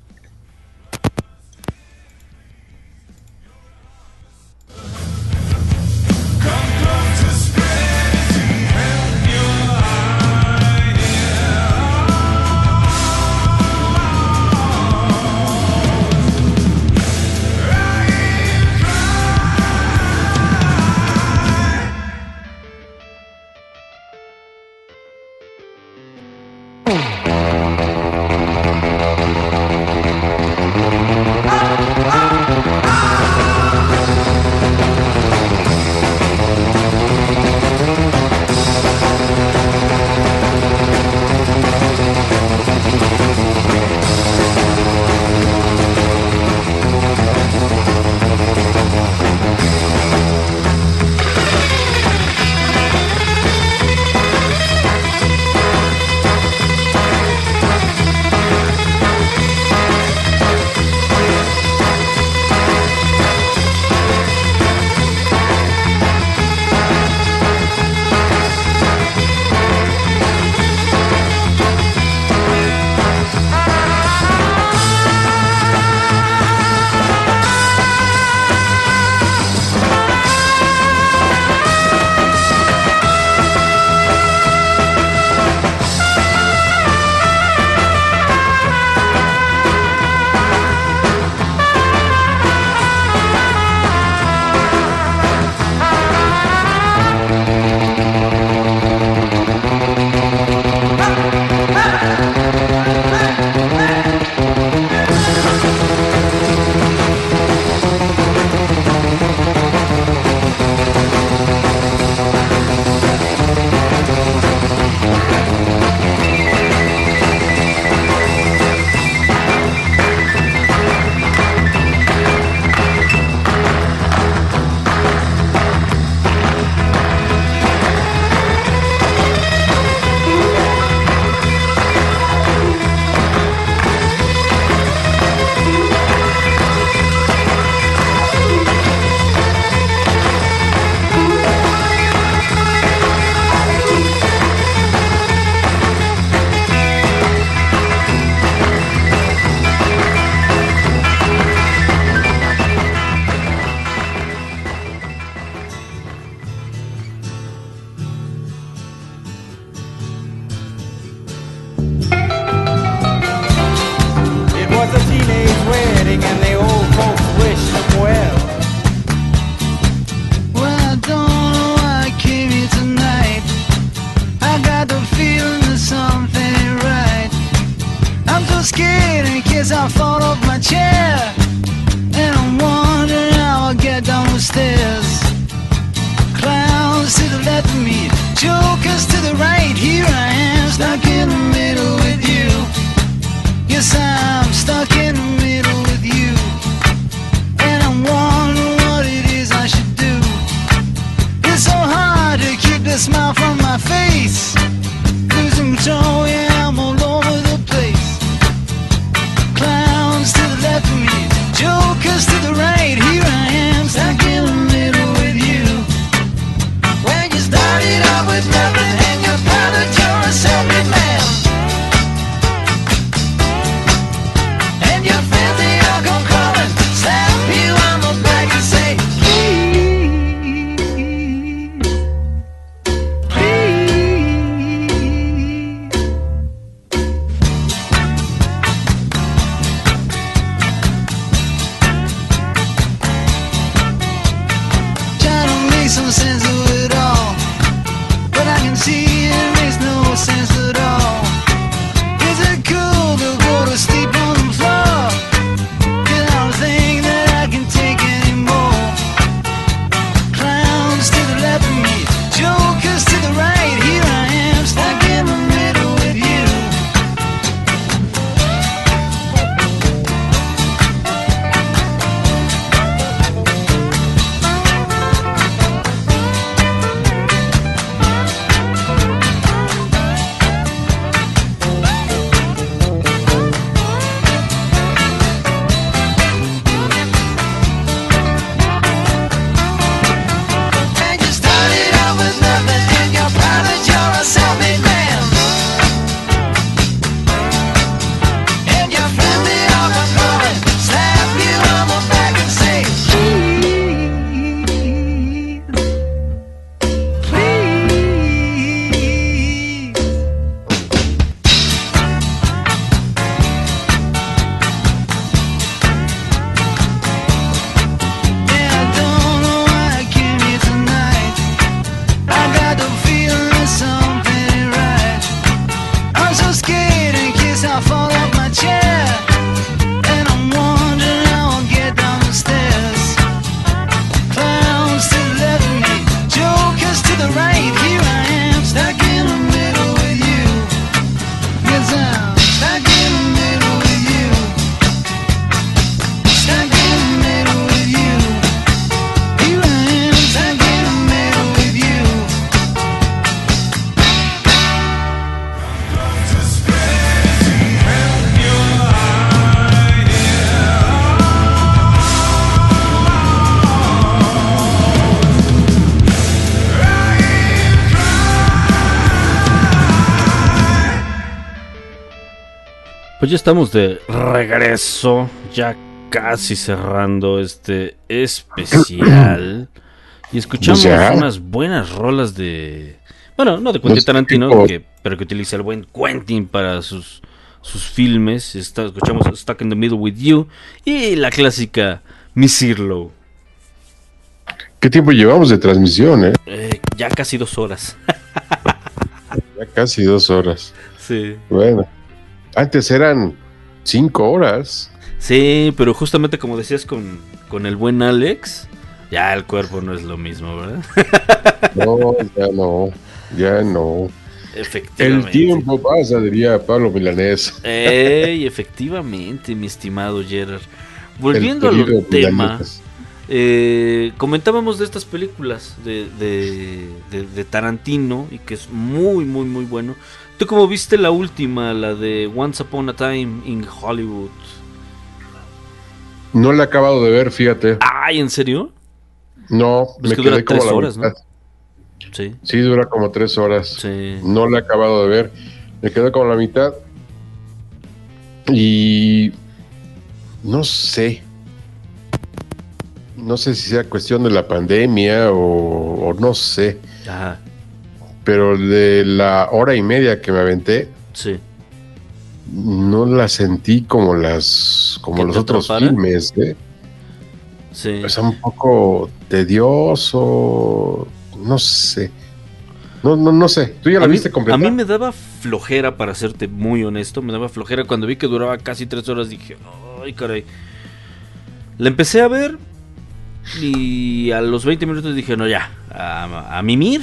[373.32, 375.74] Ya estamos de regreso, ya
[376.10, 379.70] casi cerrando este especial.
[380.32, 381.12] Y escuchamos Ya.
[381.14, 382.98] unas buenas rolas de...
[383.38, 387.22] Bueno, no de Quentin Tarantino, que, pero que utiliza el buen Quentin para sus,
[387.62, 388.54] sus filmes.
[388.54, 390.46] Está, escuchamos Stuck in the Middle with You
[390.84, 392.02] y la clásica
[392.34, 393.10] Miss Irlow.
[394.78, 396.32] ¿Qué tiempo llevamos de transmisión, eh?
[396.44, 397.96] Eh, ya casi dos horas.
[399.58, 400.74] Ya casi dos horas.
[400.98, 401.36] sí.
[401.48, 401.86] Bueno,
[402.54, 403.34] antes eran
[403.84, 404.90] cinco horas.
[405.18, 408.68] Sí, pero justamente como decías con, con el buen Alex,
[409.10, 410.84] ya el cuerpo no es lo mismo, ¿verdad?
[411.74, 412.90] No, ya no,
[413.36, 414.08] ya no.
[414.54, 415.30] El Efectivamente.
[415.30, 417.54] tiempo pasa, diría Pablo Milanés.
[417.62, 420.60] Ey, efectivamente, mi estimado Gerard.
[421.20, 422.60] Volviendo El al tema,
[423.28, 429.44] eh, comentábamos de estas películas de, de- de- de Tarantino y que es muy, muy,
[429.46, 429.94] muy bueno.
[430.38, 434.30] ¿Tú cómo viste la última, la de Once Upon a Time in Hollywood?
[436.32, 437.78] No la he acabado de ver, fíjate.
[437.80, 438.72] Ay, ¿en serio?
[439.50, 441.04] No, Es me que dura quedé como tres la horas, ¿no?
[441.08, 441.22] mitad.
[442.12, 442.34] Sí.
[442.42, 443.68] Sí, dura como tres horas.
[443.80, 444.18] Sí.
[444.24, 445.32] No la he acabado de ver.
[445.80, 446.72] Me quedé como la mitad.
[448.48, 449.32] Y
[450.42, 451.22] no sé.
[453.16, 456.78] No sé si sea cuestión de la pandemia o, o no sé.
[457.06, 457.38] Ajá.
[458.24, 461.38] Pero de la hora y media que me aventé, Sí.
[462.52, 465.88] no la sentí como las como ¿Que los otros atrapara?
[465.90, 466.56] filmes, ¿eh?
[467.72, 467.90] Sí.
[468.04, 472.10] Es un poco tedioso, no sé.
[473.02, 473.74] No, no, no sé.
[473.82, 474.54] ¿Tú ya la a, mí, viste completa?
[474.54, 477.84] a mí me daba flojera, para serte muy honesto, me daba flojera.
[477.84, 479.56] Cuando vi que duraba casi tres horas, dije,
[480.04, 480.44] ay, caray.
[481.78, 482.58] La empecé a ver
[483.60, 487.00] y a los 20 minutos dije, no, ya, a, a mimir,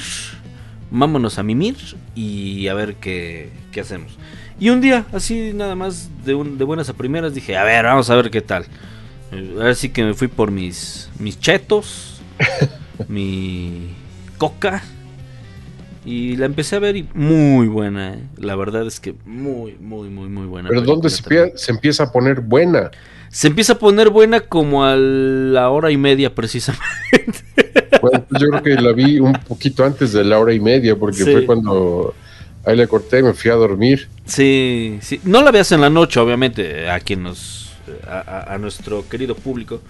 [0.91, 1.75] vámonos a mimir
[2.15, 4.17] y a ver qué, qué hacemos.
[4.59, 7.85] Y un día, así nada más de, un- de buenas a primeras, dije, a ver,
[7.85, 8.65] vamos a ver qué tal.
[9.31, 12.21] Eh, Ahora sí que me fui por mis, mis chetos,
[13.07, 13.89] mi
[14.37, 14.83] coca.
[16.05, 18.23] Y la empecé a ver y muy buena, ¿eh?
[18.37, 20.69] la verdad es que muy, muy, muy, muy buena.
[20.69, 22.89] Pero ¿dónde se empieza a poner buena?
[23.29, 27.43] Se empieza a poner buena como a la hora y media precisamente.
[28.01, 30.95] Bueno, pues yo creo que la vi un poquito antes de la hora y media,
[30.95, 31.31] porque Sí.
[31.31, 32.13] fue cuando
[32.65, 34.07] ahí le corté y me fui a dormir.
[34.25, 35.19] Sí, sí.
[35.23, 37.73] No la veas en la noche, obviamente, a quien nos.
[38.07, 39.81] a, nuestro querido público.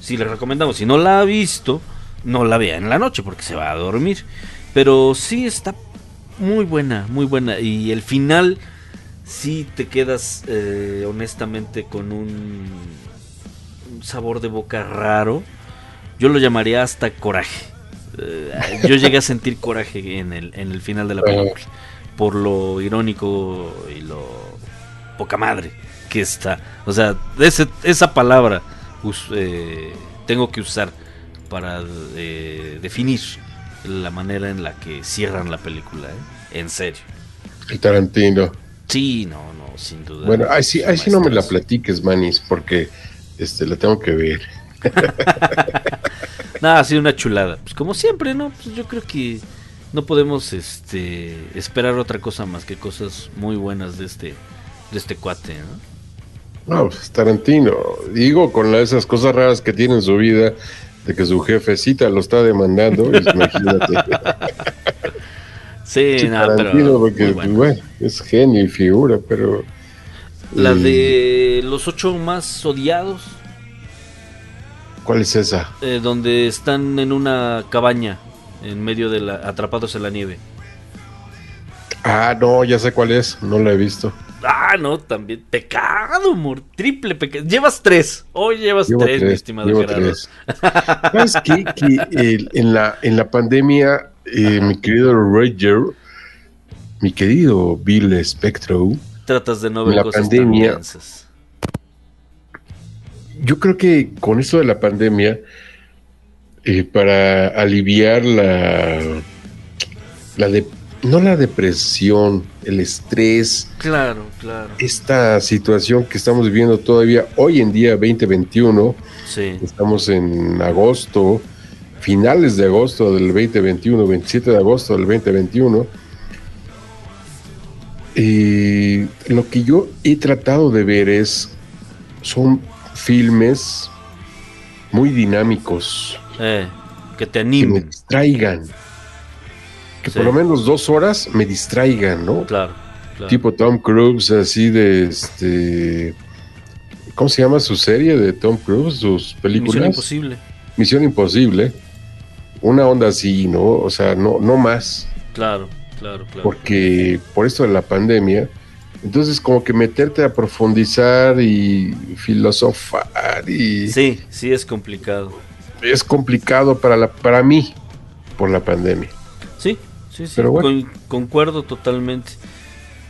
[0.00, 1.80] Si le recomendamos, si no la ha visto,
[2.24, 4.24] no la vea en la noche porque se va a dormir.
[4.74, 5.74] Pero sí está
[6.38, 7.60] muy buena, muy buena.
[7.60, 8.58] Y el final,
[9.24, 12.66] sí te quedas eh, honestamente con un,
[13.94, 15.42] un sabor de boca raro.
[16.18, 17.66] Yo lo llamaría hasta coraje.
[18.18, 18.52] Eh,
[18.88, 21.64] yo llegué a sentir coraje en el, en el final de la película.
[22.16, 24.24] Por lo irónico y lo
[25.18, 25.72] poca madre
[26.08, 26.60] que está.
[26.86, 28.62] O sea, ese- esa palabra
[29.02, 29.92] us- eh,
[30.26, 30.90] tengo que usar
[31.50, 31.82] para
[32.16, 33.20] eh, definir
[33.84, 36.08] la manera en la que cierran la película.
[36.08, 36.58] ¿eh?
[36.58, 37.00] En serio.
[37.68, 38.52] El Tarantino.
[38.88, 40.26] Sí, no, no, sin duda.
[40.26, 42.88] Bueno, ahí sí, ahí sí no me la platiques, Manis, porque
[43.38, 44.40] este, la tengo que ver.
[46.60, 47.58] Nada, ha sido una chulada.
[47.62, 48.50] Pues como siempre, ¿no?
[48.50, 49.40] Pues yo creo que
[49.92, 54.34] no podemos este esperar otra cosa más que cosas muy buenas de este
[54.90, 55.54] de este cuate,
[56.66, 56.74] ¿no?
[56.76, 57.72] No, pues Tarantino.
[58.12, 60.54] Digo, con la- esas cosas raras que tiene en su vida,
[61.06, 63.94] de que su jefecita lo está demandando, pues, imagínate.
[65.84, 67.54] Sí, Sí, no, Tarantino, pero porque, pues, bueno.
[67.54, 69.64] bueno, es genio y figura, pero.
[70.54, 73.22] La de los ocho más odiados,
[75.04, 75.70] ¿Cuál es esa?
[75.82, 78.18] eh, donde están en una cabaña
[78.62, 80.38] en medio de la atrapados en la nieve.
[82.02, 84.12] Ah, no, ya sé cuál es, no la he visto.
[84.42, 87.46] Ah, no, también pecado, amor, triple pecado.
[87.46, 90.02] Llevas tres, hoy llevas Llevo tres, mi estimado llevo Gerardo.
[90.12, 90.28] tres.
[91.12, 91.64] ¿Sabes qué?
[91.74, 95.78] Que el- en, la, en la pandemia, eh, mi querido Roger,
[97.00, 98.90] mi querido Bill Spectro,
[99.24, 100.82] Tratas de no En ver la cosas pandemia- tan.
[103.44, 105.38] Yo creo que con esto de la pandemia,
[106.64, 109.00] eh, para aliviar la,
[110.36, 110.64] la de,
[111.02, 114.70] no la depresión, el estrés, Claro, claro.
[114.78, 118.94] esta situación que estamos viviendo todavía hoy en día, 2021,
[119.28, 119.58] Sí.
[119.62, 121.42] estamos en agosto,
[122.00, 125.86] finales de agosto del 2021, 27 de agosto del 2021.
[128.16, 131.50] Y lo que yo he tratado de ver es,
[132.22, 132.60] son
[132.94, 133.90] filmes
[134.92, 136.66] muy dinámicos, Eh,
[137.18, 137.86] que te que me animen.
[137.90, 138.62] distraigan,
[140.02, 140.16] que Sí.
[140.18, 142.44] por lo menos dos horas me distraigan, ¿no?
[142.44, 142.72] Claro,
[143.16, 143.28] claro.
[143.28, 146.14] Tipo Tom Cruise, así de este.
[147.14, 148.96] ¿Cómo se llama su serie de Tom Cruise?
[148.98, 149.74] Sus películas.
[149.74, 150.36] Misión imposible.
[150.76, 151.72] Misión Imposible.
[152.60, 153.62] Una onda así, ¿no?
[153.62, 155.06] O sea, no, no más.
[155.34, 156.42] Claro, claro, claro.
[156.42, 158.48] Porque por esto de la pandemia.
[159.04, 165.30] Entonces, como que meterte a profundizar y filosofar y Sí, sí es complicado.
[165.82, 167.74] es complicado para la para mí
[168.38, 169.10] por la pandemia.
[169.58, 169.78] Sí,
[170.10, 170.32] sí, sí.
[170.36, 170.68] Pero bueno.
[170.68, 172.32] con- concuerdo totalmente.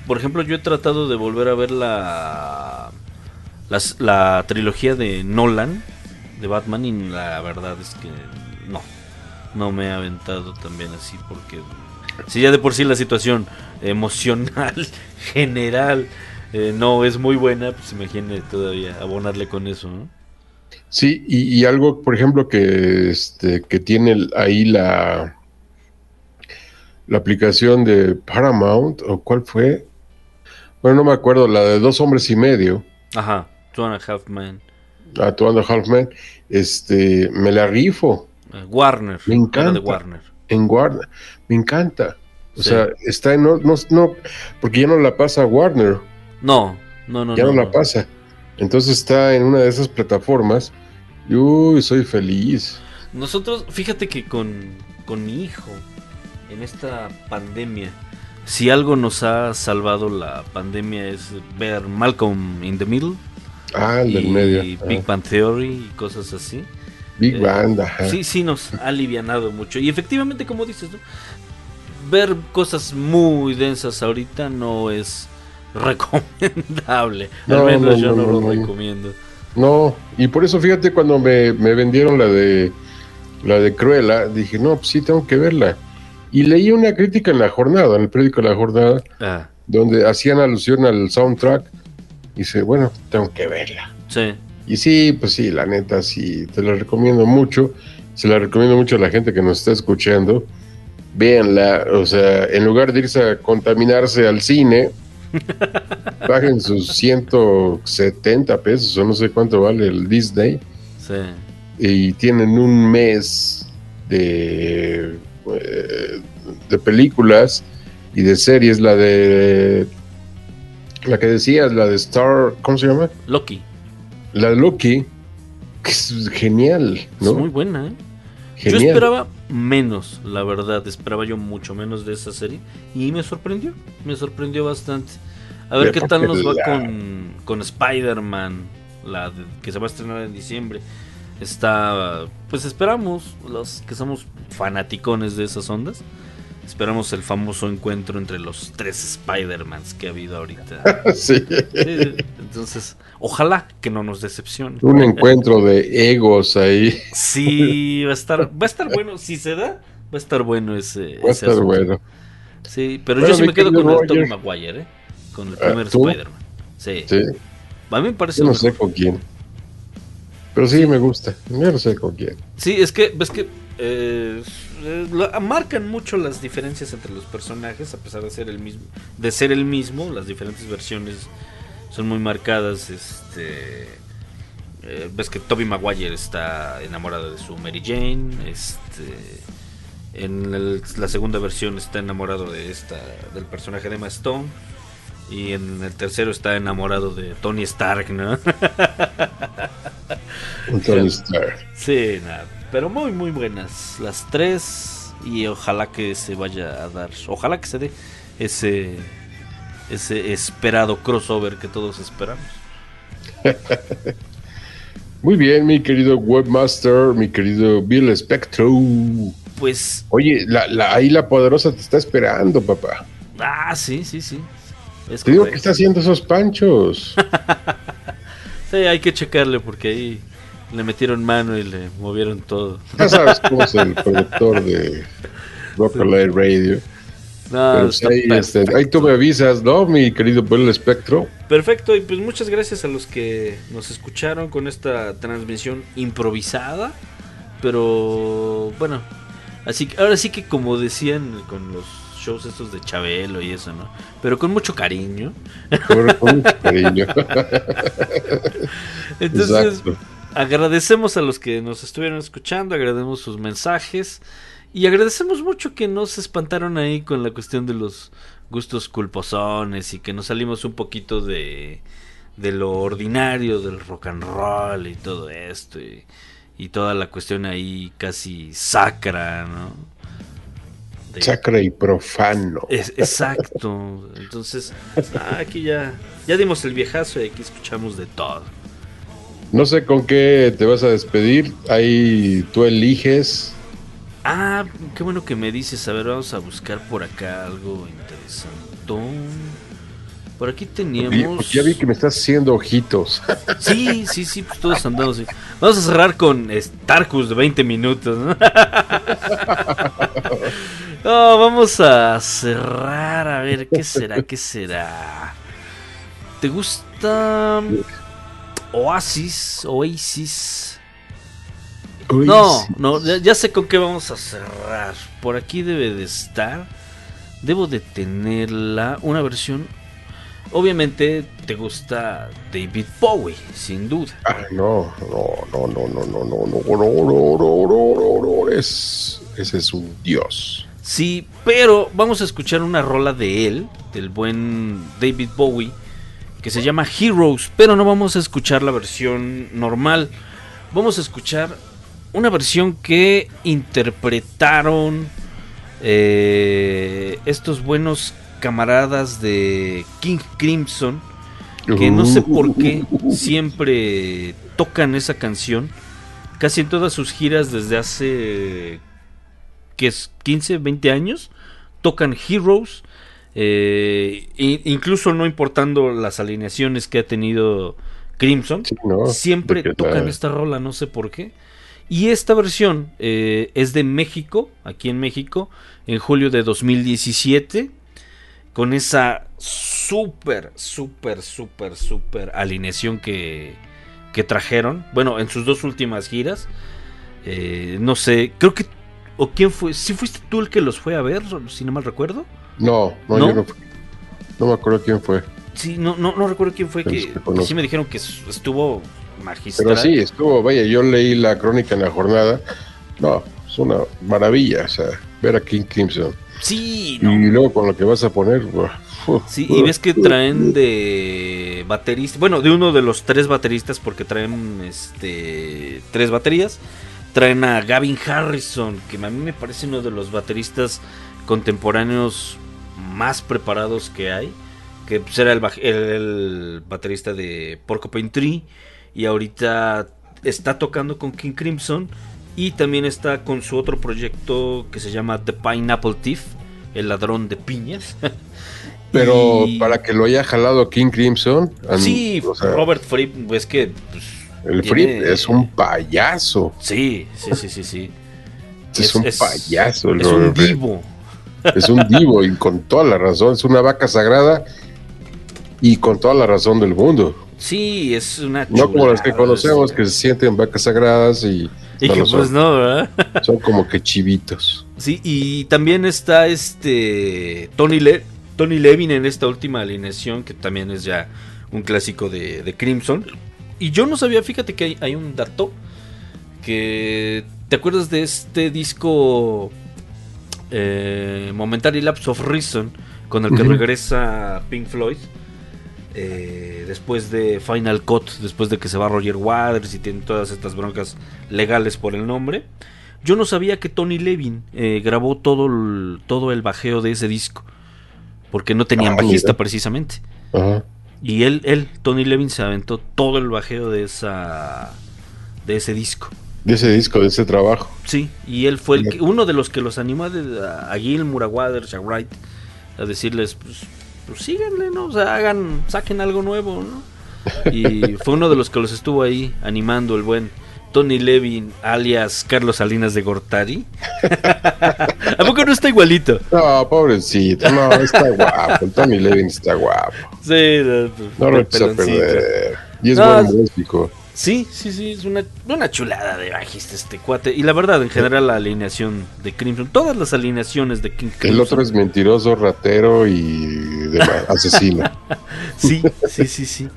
[0.06, 2.90] Por ejemplo, yo he tratado de volver a ver la,
[3.98, 5.82] la trilogía de Nolan,
[6.40, 8.08] de Batman, y la verdad es que
[8.68, 8.82] no.
[9.54, 11.60] No me he aventado también así porque...
[12.26, 13.46] Si ya de por sí la situación
[13.90, 14.74] emocional,
[15.32, 16.08] general,
[16.52, 20.08] eh, no es muy buena, pues imagínate todavía abonarle con eso, ¿no?
[20.88, 25.36] Sí, y, y algo, por ejemplo, que, este, que tiene ahí la,
[27.06, 29.86] la aplicación de Paramount, o cuál fue,
[30.82, 34.28] bueno, no me acuerdo, la de dos hombres y medio, Ajá, Two and a Half
[34.28, 34.60] Men.
[35.20, 36.08] a Two and a Half Men,
[36.48, 39.20] este, me la rifo Eh, Warner.
[39.26, 39.72] Me encanta.
[39.72, 40.20] de Warner.
[40.48, 41.08] en Warner,
[41.48, 42.16] me encanta.
[42.56, 42.70] O Sí.
[42.70, 44.12] sea, está en, no, no, no,
[44.60, 45.98] porque ya no la pasa Warner,
[46.40, 46.76] No,
[47.08, 47.36] no, no.
[47.36, 48.06] ya no, no, la pasa.
[48.58, 50.72] Entonces está en una de esas plataformas
[51.28, 52.78] y uy, soy feliz.
[53.12, 54.62] Nosotros, fíjate que con,
[55.04, 55.70] con mi hijo,
[56.50, 57.90] en esta pandemia,
[58.44, 63.14] si algo nos ha salvado la pandemia es ver Malcolm in the Middle
[63.74, 64.62] Ah, el del y medio.
[64.86, 66.62] Big Ah, Bang Theory y cosas así.
[67.18, 68.08] Big Eh, ajá.
[68.08, 69.78] Sí, sí nos ha alivianado mucho.
[69.80, 70.98] Y efectivamente, como dices, ¿no?
[72.14, 75.26] Ver cosas muy densas ahorita no es
[75.74, 77.28] recomendable.
[77.46, 79.12] No, Al menos no, yo no, lo recomiendo.
[79.56, 82.72] No, y por eso fíjate cuando me, me vendieron la de
[83.44, 85.76] la de Cruella, dije, no, pues sí tengo que verla.
[86.32, 90.38] Y leí una crítica en la jornada, en el periódico La Jornada, Ah, donde hacían
[90.40, 91.64] alusión al soundtrack.
[92.34, 93.92] Y dice, bueno, tengo que verla.
[94.08, 94.34] sí.
[94.66, 97.74] Y sí, pues sí, la neta, sí, te la recomiendo mucho.
[98.14, 100.44] Se la recomiendo mucho a la gente que nos está escuchando.
[101.16, 104.90] Véanla, o sea, en lugar de irse a contaminarse al cine,
[106.26, 110.58] paguen sus 170 pesos o no sé cuánto vale el Disney
[110.98, 111.14] Sí.
[111.78, 113.66] y tienen un mes
[114.08, 115.16] de,
[115.54, 116.20] eh,
[116.70, 117.62] de películas
[118.14, 119.86] y de series, la de
[121.06, 123.10] la que decías, la de Star, ¿cómo se llama?
[123.26, 123.60] Loki.
[124.32, 125.04] La de Loki,
[125.82, 127.32] que es genial, ¿no?
[127.32, 127.92] Es muy buena, ¿eh?
[128.56, 128.82] Yo Genial.
[128.88, 130.86] esperaba menos, la verdad.
[130.86, 132.60] Esperaba yo mucho menos de esa serie.
[132.94, 133.72] Y me sorprendió.
[134.04, 135.12] Me sorprendió bastante.
[135.70, 138.62] A ver Pero qué tal nos va la- con, con Spider-Man.
[139.06, 140.80] La de- que se va a estrenar en diciembre.
[141.40, 142.26] Está.
[142.48, 146.02] Pues esperamos, los que somos fanaticones de esas ondas.
[146.66, 151.04] Esperamos el famoso encuentro entre los tres Spider-Mans que ha habido ahorita.
[151.14, 151.36] Sí.
[151.46, 154.78] Sí, Entonces, ojalá que no nos decepcione.
[154.82, 156.98] Un encuentro de egos ahí.
[157.12, 159.18] Sí, va a estar, va a estar bueno.
[159.18, 161.18] Si se da, va a estar bueno ese.
[161.18, 161.66] Va a ese estar asunto.
[161.66, 162.00] bueno.
[162.68, 164.26] Sí, pero Bueno, yo sí me quedo con el Tobey.
[164.26, 164.86] Maguire, ¿eh?
[165.34, 165.86] Con el Ah, primer.
[165.88, 166.42] Spider-Man.
[166.78, 167.04] Sí.
[167.06, 167.20] Sí.
[167.90, 168.38] A mí me parece.
[168.40, 169.20] Yo no sé con quién.
[170.54, 171.34] Pero sí, me gusta.
[171.50, 172.36] Yo no sé con quién.
[172.56, 174.42] Sí, es que, ves que eh,
[175.40, 178.82] marcan mucho las diferencias entre los personajes, a pesar de ser el mismo,
[179.18, 181.26] de ser el mismo, las diferentes versiones
[181.90, 182.90] son muy marcadas.
[182.90, 183.88] Este,
[184.82, 189.14] eh, ves que Toby Maguire está enamorado de su Mary Jane, este,
[190.14, 192.96] en el- la segunda versión está enamorado de esta,
[193.34, 194.44] del personaje de Emma Stone.
[195.30, 198.36] Y en el tercero está enamorado de Tony Stark, Tony
[201.08, 201.66] Stark.
[201.74, 202.44] Sí, nada.
[202.74, 204.00] Pero muy, muy buenas.
[204.00, 205.14] Las tres.
[205.24, 207.10] Y ojalá que se vaya a dar.
[207.28, 207.92] Ojalá que se dé
[208.40, 208.96] ese.
[209.88, 212.42] Ese esperado crossover que todos esperamos.
[215.22, 218.68] Muy bien, mi querido webmaster, mi querido Bill Spectro.
[219.60, 220.04] Pues.
[220.08, 223.06] Oye, la, la, ahí la poderosa te está esperando, papá.
[223.38, 224.40] Ah, sí, sí, sí.
[225.08, 227.14] Es Te digo que está haciendo esos panchos.
[228.70, 230.20] Sí, hay que checarle porque ahí
[230.74, 232.78] le metieron mano y le movieron todo.
[232.98, 235.04] Ya sabes cómo es el productor de
[235.76, 236.80] Rockaway Radio.
[237.50, 241.28] No, ahí, este, ahí tú me avisas, ¿no, mi querido Bill Spectro?
[241.48, 246.92] Perfecto, y pues muchas gracias a los que nos escucharon con esta transmisión improvisada.
[247.62, 249.00] Pero bueno,
[249.64, 251.84] así que ahora sí que como decían con los
[252.18, 253.88] shows estos de Chabelo y eso, ¿no?
[254.22, 255.32] Pero con mucho cariño.
[255.86, 257.06] Con, con mucho cariño.
[259.20, 259.96] Entonces, Exacto.
[260.34, 264.20] Agradecemos a los que nos estuvieron escuchando, agradecemos sus mensajes
[264.72, 268.12] y agradecemos mucho que no se espantaron ahí con la cuestión de los
[268.50, 271.80] gustos culposones y que nos salimos un poquito de,
[272.36, 276.04] de lo ordinario del rock and roll y todo esto y,
[276.58, 279.72] y toda la cuestión ahí casi sacra, ¿no?
[281.12, 282.60] De- Sacra y profano.
[282.68, 284.10] es, exacto.
[284.16, 284.72] Entonces,
[285.14, 285.94] ah, aquí ya,
[286.26, 288.44] ya dimos el viejazo y aquí escuchamos de todo.
[289.54, 291.54] No sé con qué te vas a despedir.
[291.68, 293.52] Ahí tú eliges.
[294.24, 294.64] Ah,
[294.96, 295.86] qué bueno que me dices.
[295.86, 298.50] A ver, vamos a buscar por acá algo interesante.
[300.40, 301.36] Por aquí teníamos.
[301.36, 303.22] porque ya vi que me estás haciendo ojitos.
[303.60, 305.28] Sí, sí, sí, pues todos andamos así.
[305.60, 308.18] Vamos a cerrar con Starcus de 20 minutos.
[308.18, 308.36] ¿no?
[311.04, 313.28] No, vamos a cerrar.
[313.28, 314.20] A ver, ¿qué será?
[314.20, 315.32] ¿Qué será?
[316.40, 317.62] ¿Te gusta
[318.74, 319.64] Oasis?
[319.64, 320.80] Oasis.
[322.10, 324.94] No, no, ya, ya sé con qué vamos a cerrar.
[325.22, 326.66] Por aquí debe de estar.
[327.42, 328.98] Debo de tenerla.
[329.02, 329.66] Una versión.
[330.52, 334.12] Obviamente te gusta David Bowie, sin duda.
[334.24, 338.52] Ah, no, no, no, no, no, no, no, no, no, no, no, no, no, no,
[338.52, 340.66] es, ese es un dios.
[340.82, 345.72] Sí, pero vamos a escuchar una rola de él, del buen David Bowie,
[346.44, 350.10] que se llama Heroes, pero no vamos a escuchar la versión normal.
[350.74, 351.56] Vamos a escuchar
[352.12, 355.08] una versión que interpretaron
[355.80, 361.00] eh, estos buenos camaradas de King Crimson,
[361.78, 365.70] que no sé por qué siempre tocan esa canción,
[366.36, 368.80] casi en todas sus giras desde hace
[369.78, 371.30] que es 15, 20 años,
[371.80, 372.84] tocan Heroes,
[373.34, 374.28] eh,
[374.64, 377.76] incluso no importando las alineaciones que ha tenido
[378.18, 379.12] Crimson, ¿no?
[379.12, 381.32] siempre tocan la- esta rola, no sé por qué.
[381.88, 385.50] Y esta versión eh, es de México, aquí en México,
[385.86, 387.70] en julio de 2017,
[388.52, 393.58] con esa súper, súper, súper, súper alineación que,
[394.12, 394.86] que trajeron.
[394.94, 396.48] Bueno, en sus dos últimas giras.
[397.24, 398.66] Eh, no sé, creo que...
[399.16, 399.74] ¿O quién fue?
[399.74, 402.26] ¿Sí fuiste tú el que los fue a ver, si no mal recuerdo?
[402.58, 403.28] No, no, ¿No?
[403.28, 403.56] yo no, fui.
[404.38, 405.22] no me acuerdo quién fue.
[405.54, 407.12] Sí, no, no, no recuerdo quién fue que, sí
[407.48, 408.82] que me dijeron que estuvo
[409.22, 409.68] magistral.
[409.68, 412.40] Pero sí, estuvo, vaya, yo leí la crónica en la jornada.
[412.98, 414.86] No, es una maravilla, o sea,
[415.22, 416.14] ver a King Crimson.
[416.40, 418.72] Sí, Y luego con lo que vas a poner, buah,
[419.28, 424.04] Sí, y ves que traen de baterista, bueno, de uno de los tres bateristas, porque
[424.04, 426.58] traen este tres baterías.
[427.12, 430.80] Traen a Gavin Harrison, que a mí me parece uno de los bateristas
[431.26, 432.38] contemporáneos
[432.92, 434.32] más preparados que hay.
[434.86, 438.42] Que pues, era el, el- el baterista de Porcupine Tree.
[438.94, 439.88] Y ahorita
[440.22, 441.88] está tocando con King Crimson.
[442.36, 446.22] Y también está con su otro proyecto que se llama The Pineapple Thief,
[446.74, 447.96] el ladrón de piñas.
[448.92, 453.46] Pero Y- para que lo haya jalado King Crimson, Sí, o sea, Robert Fripp, es
[453.46, 454.04] que pues,
[454.44, 454.68] el tiene-
[455.00, 456.52] Fripp es un payaso.
[456.60, 457.90] Sí, sí, sí, sí, sí.
[458.76, 459.90] Es, un payaso.
[459.90, 460.60] el Es un Fripp.
[461.54, 463.34] Es un divo y con toda la razón.
[463.34, 464.44] Es una vaca sagrada
[465.60, 467.14] y con toda la razón del mundo.
[467.36, 471.50] Sí, es una No como las que chulada, conocemos que se sienten vacas sagradas y,
[471.80, 472.90] Y no que pues no, ¿verdad?
[473.22, 474.64] Son como que chivitos.
[474.78, 478.02] Sí, y también está este Tony, Le-
[478.36, 481.08] Tony Levin en esta última alineación, que también es ya
[481.52, 483.04] un clásico de, de Crimson.
[483.58, 485.50] Y yo no sabía, fíjate que hay, hay un dato
[486.44, 487.24] que...
[487.48, 489.50] ¿Te acuerdas de este disco
[490.56, 492.70] eh, Momentary Lapse of Reason
[493.08, 494.96] con el que regresa Pink Floyd?
[495.96, 500.30] eh, después de Final Cut, después de que se va Roger Waters y tienen todas
[500.32, 500.96] estas broncas
[501.30, 502.44] legales por el nombre.
[503.04, 507.06] Yo no sabía que Tony Levin eh, grabó todo el, todo el bajeo de ese
[507.06, 507.44] disco.
[508.32, 509.36] Porque no tenían Ah, bajista mira.
[509.36, 510.02] precisamente.
[511.02, 514.72] Y él, él, Tony Levin, se aventó todo el bajeo de esa
[515.46, 516.08] de ese disco.
[516.44, 517.70] De ese disco, de ese trabajo.
[517.86, 520.10] Sí, y él fue el que- uno de los que los animó a,
[520.72, 522.08] a Gilmour, a Waters, a Wright,
[522.78, 523.60] a decirles, pues,
[524.06, 524.86] pues síganle, ¿no?
[524.86, 526.82] O sea, hagan, saquen algo nuevo, ¿no?
[527.50, 530.30] Y fue uno de los que los estuvo ahí animando el buen
[530.72, 533.64] Tony Levin, alias Carlos Salinas de Gortari.
[535.18, 536.20] ¿A poco no está igualito?
[536.30, 538.64] No, pobrecito, no, está guapo.
[538.66, 539.92] El Tony Levin está guapo.
[540.22, 542.54] Sí, no, No lo eches a perder.
[542.82, 543.90] Y es No, buen músico.
[544.14, 547.34] Sí, sí, sí, es una, una chulada de bajista este cuate.
[547.34, 551.30] Y la verdad, en general, la alineación de Crimson, todas las alineaciones de King Crimson.
[551.30, 553.46] El otro es mentiroso, ratero y
[553.88, 554.88] demás, asesino.
[555.56, 556.68] Sí, sí, sí, sí.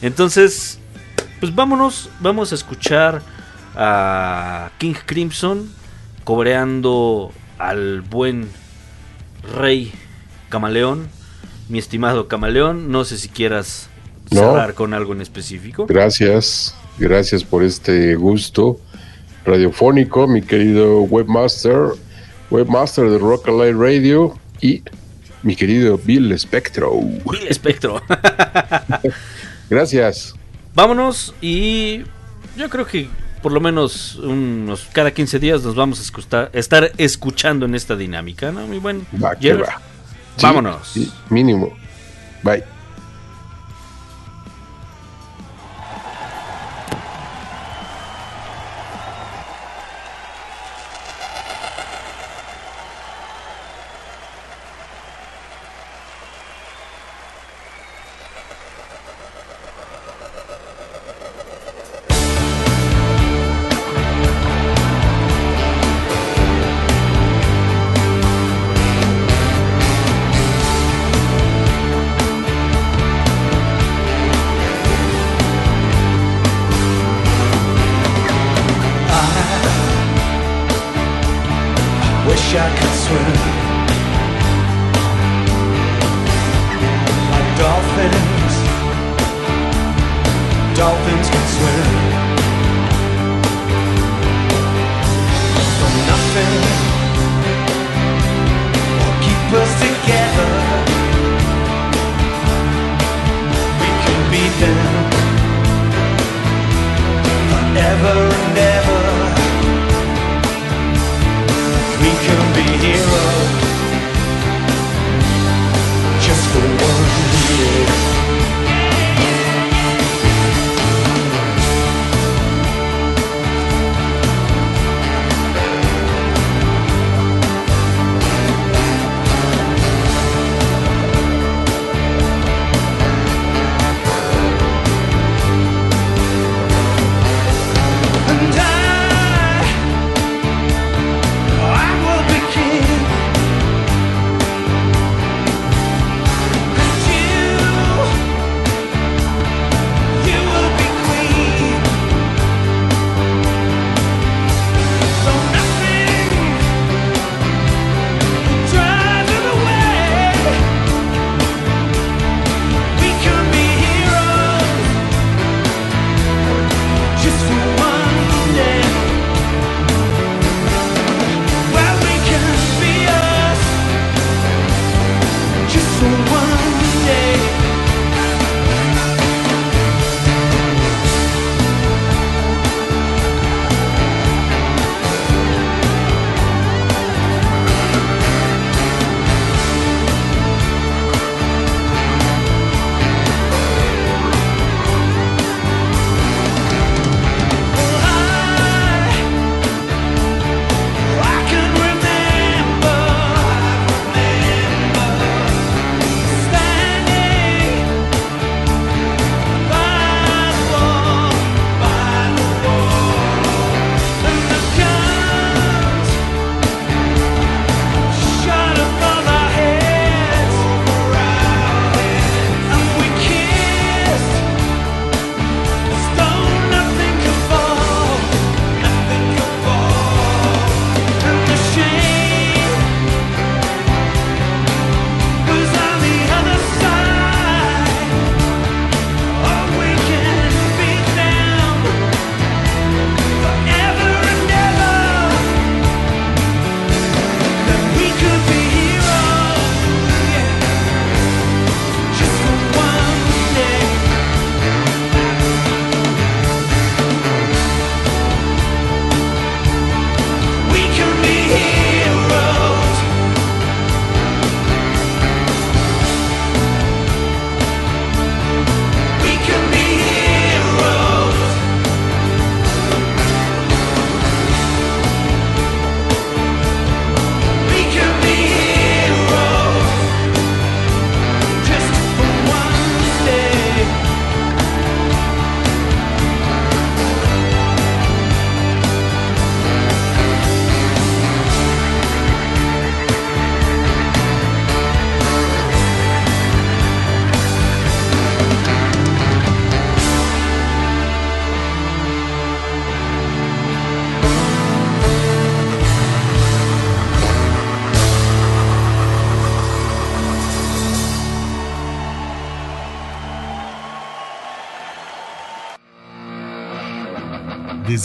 [0.00, 0.78] Entonces,
[1.40, 3.20] pues vámonos, vamos a escuchar
[3.74, 5.70] a King Crimson
[6.24, 8.48] cobreando al buen
[9.54, 9.92] rey
[10.48, 11.08] Camaleón.
[11.68, 13.88] Mi estimado Camaleón, no sé si quieras
[14.30, 14.40] No.
[14.40, 15.86] cerrar con algo en específico.
[15.86, 18.78] Gracias, gracias por este gusto
[19.44, 21.90] radiofónico, mi querido webmaster,
[22.50, 24.82] webmaster de Rock Alive Radio y
[25.42, 26.92] mi querido Bill Spectro.
[27.00, 28.02] Bill Espectro.
[29.70, 30.34] Gracias.
[30.74, 32.02] Vámonos y
[32.56, 33.08] yo creo que
[33.42, 37.96] por lo menos unos cada 15 días nos vamos a escuchar- estar escuchando en esta
[37.96, 38.66] dinámica, ¿no?
[38.66, 39.36] Mi buen Va, va.
[39.40, 40.88] Sí, Vámonos.
[40.88, 41.72] sí, mínimo.
[42.42, 42.62] Bye.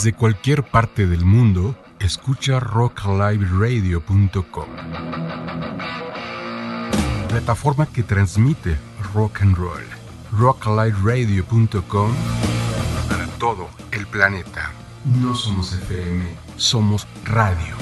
[0.02, 4.66] Desde cualquier parte del mundo, escucha rockliveradio.com.
[7.28, 8.76] Plataforma que transmite
[9.14, 9.84] rock and roll.
[10.32, 12.12] rockliveradio.com
[13.08, 14.72] para todo el planeta.
[15.04, 16.24] No somos FM,
[16.56, 17.76] somos radio.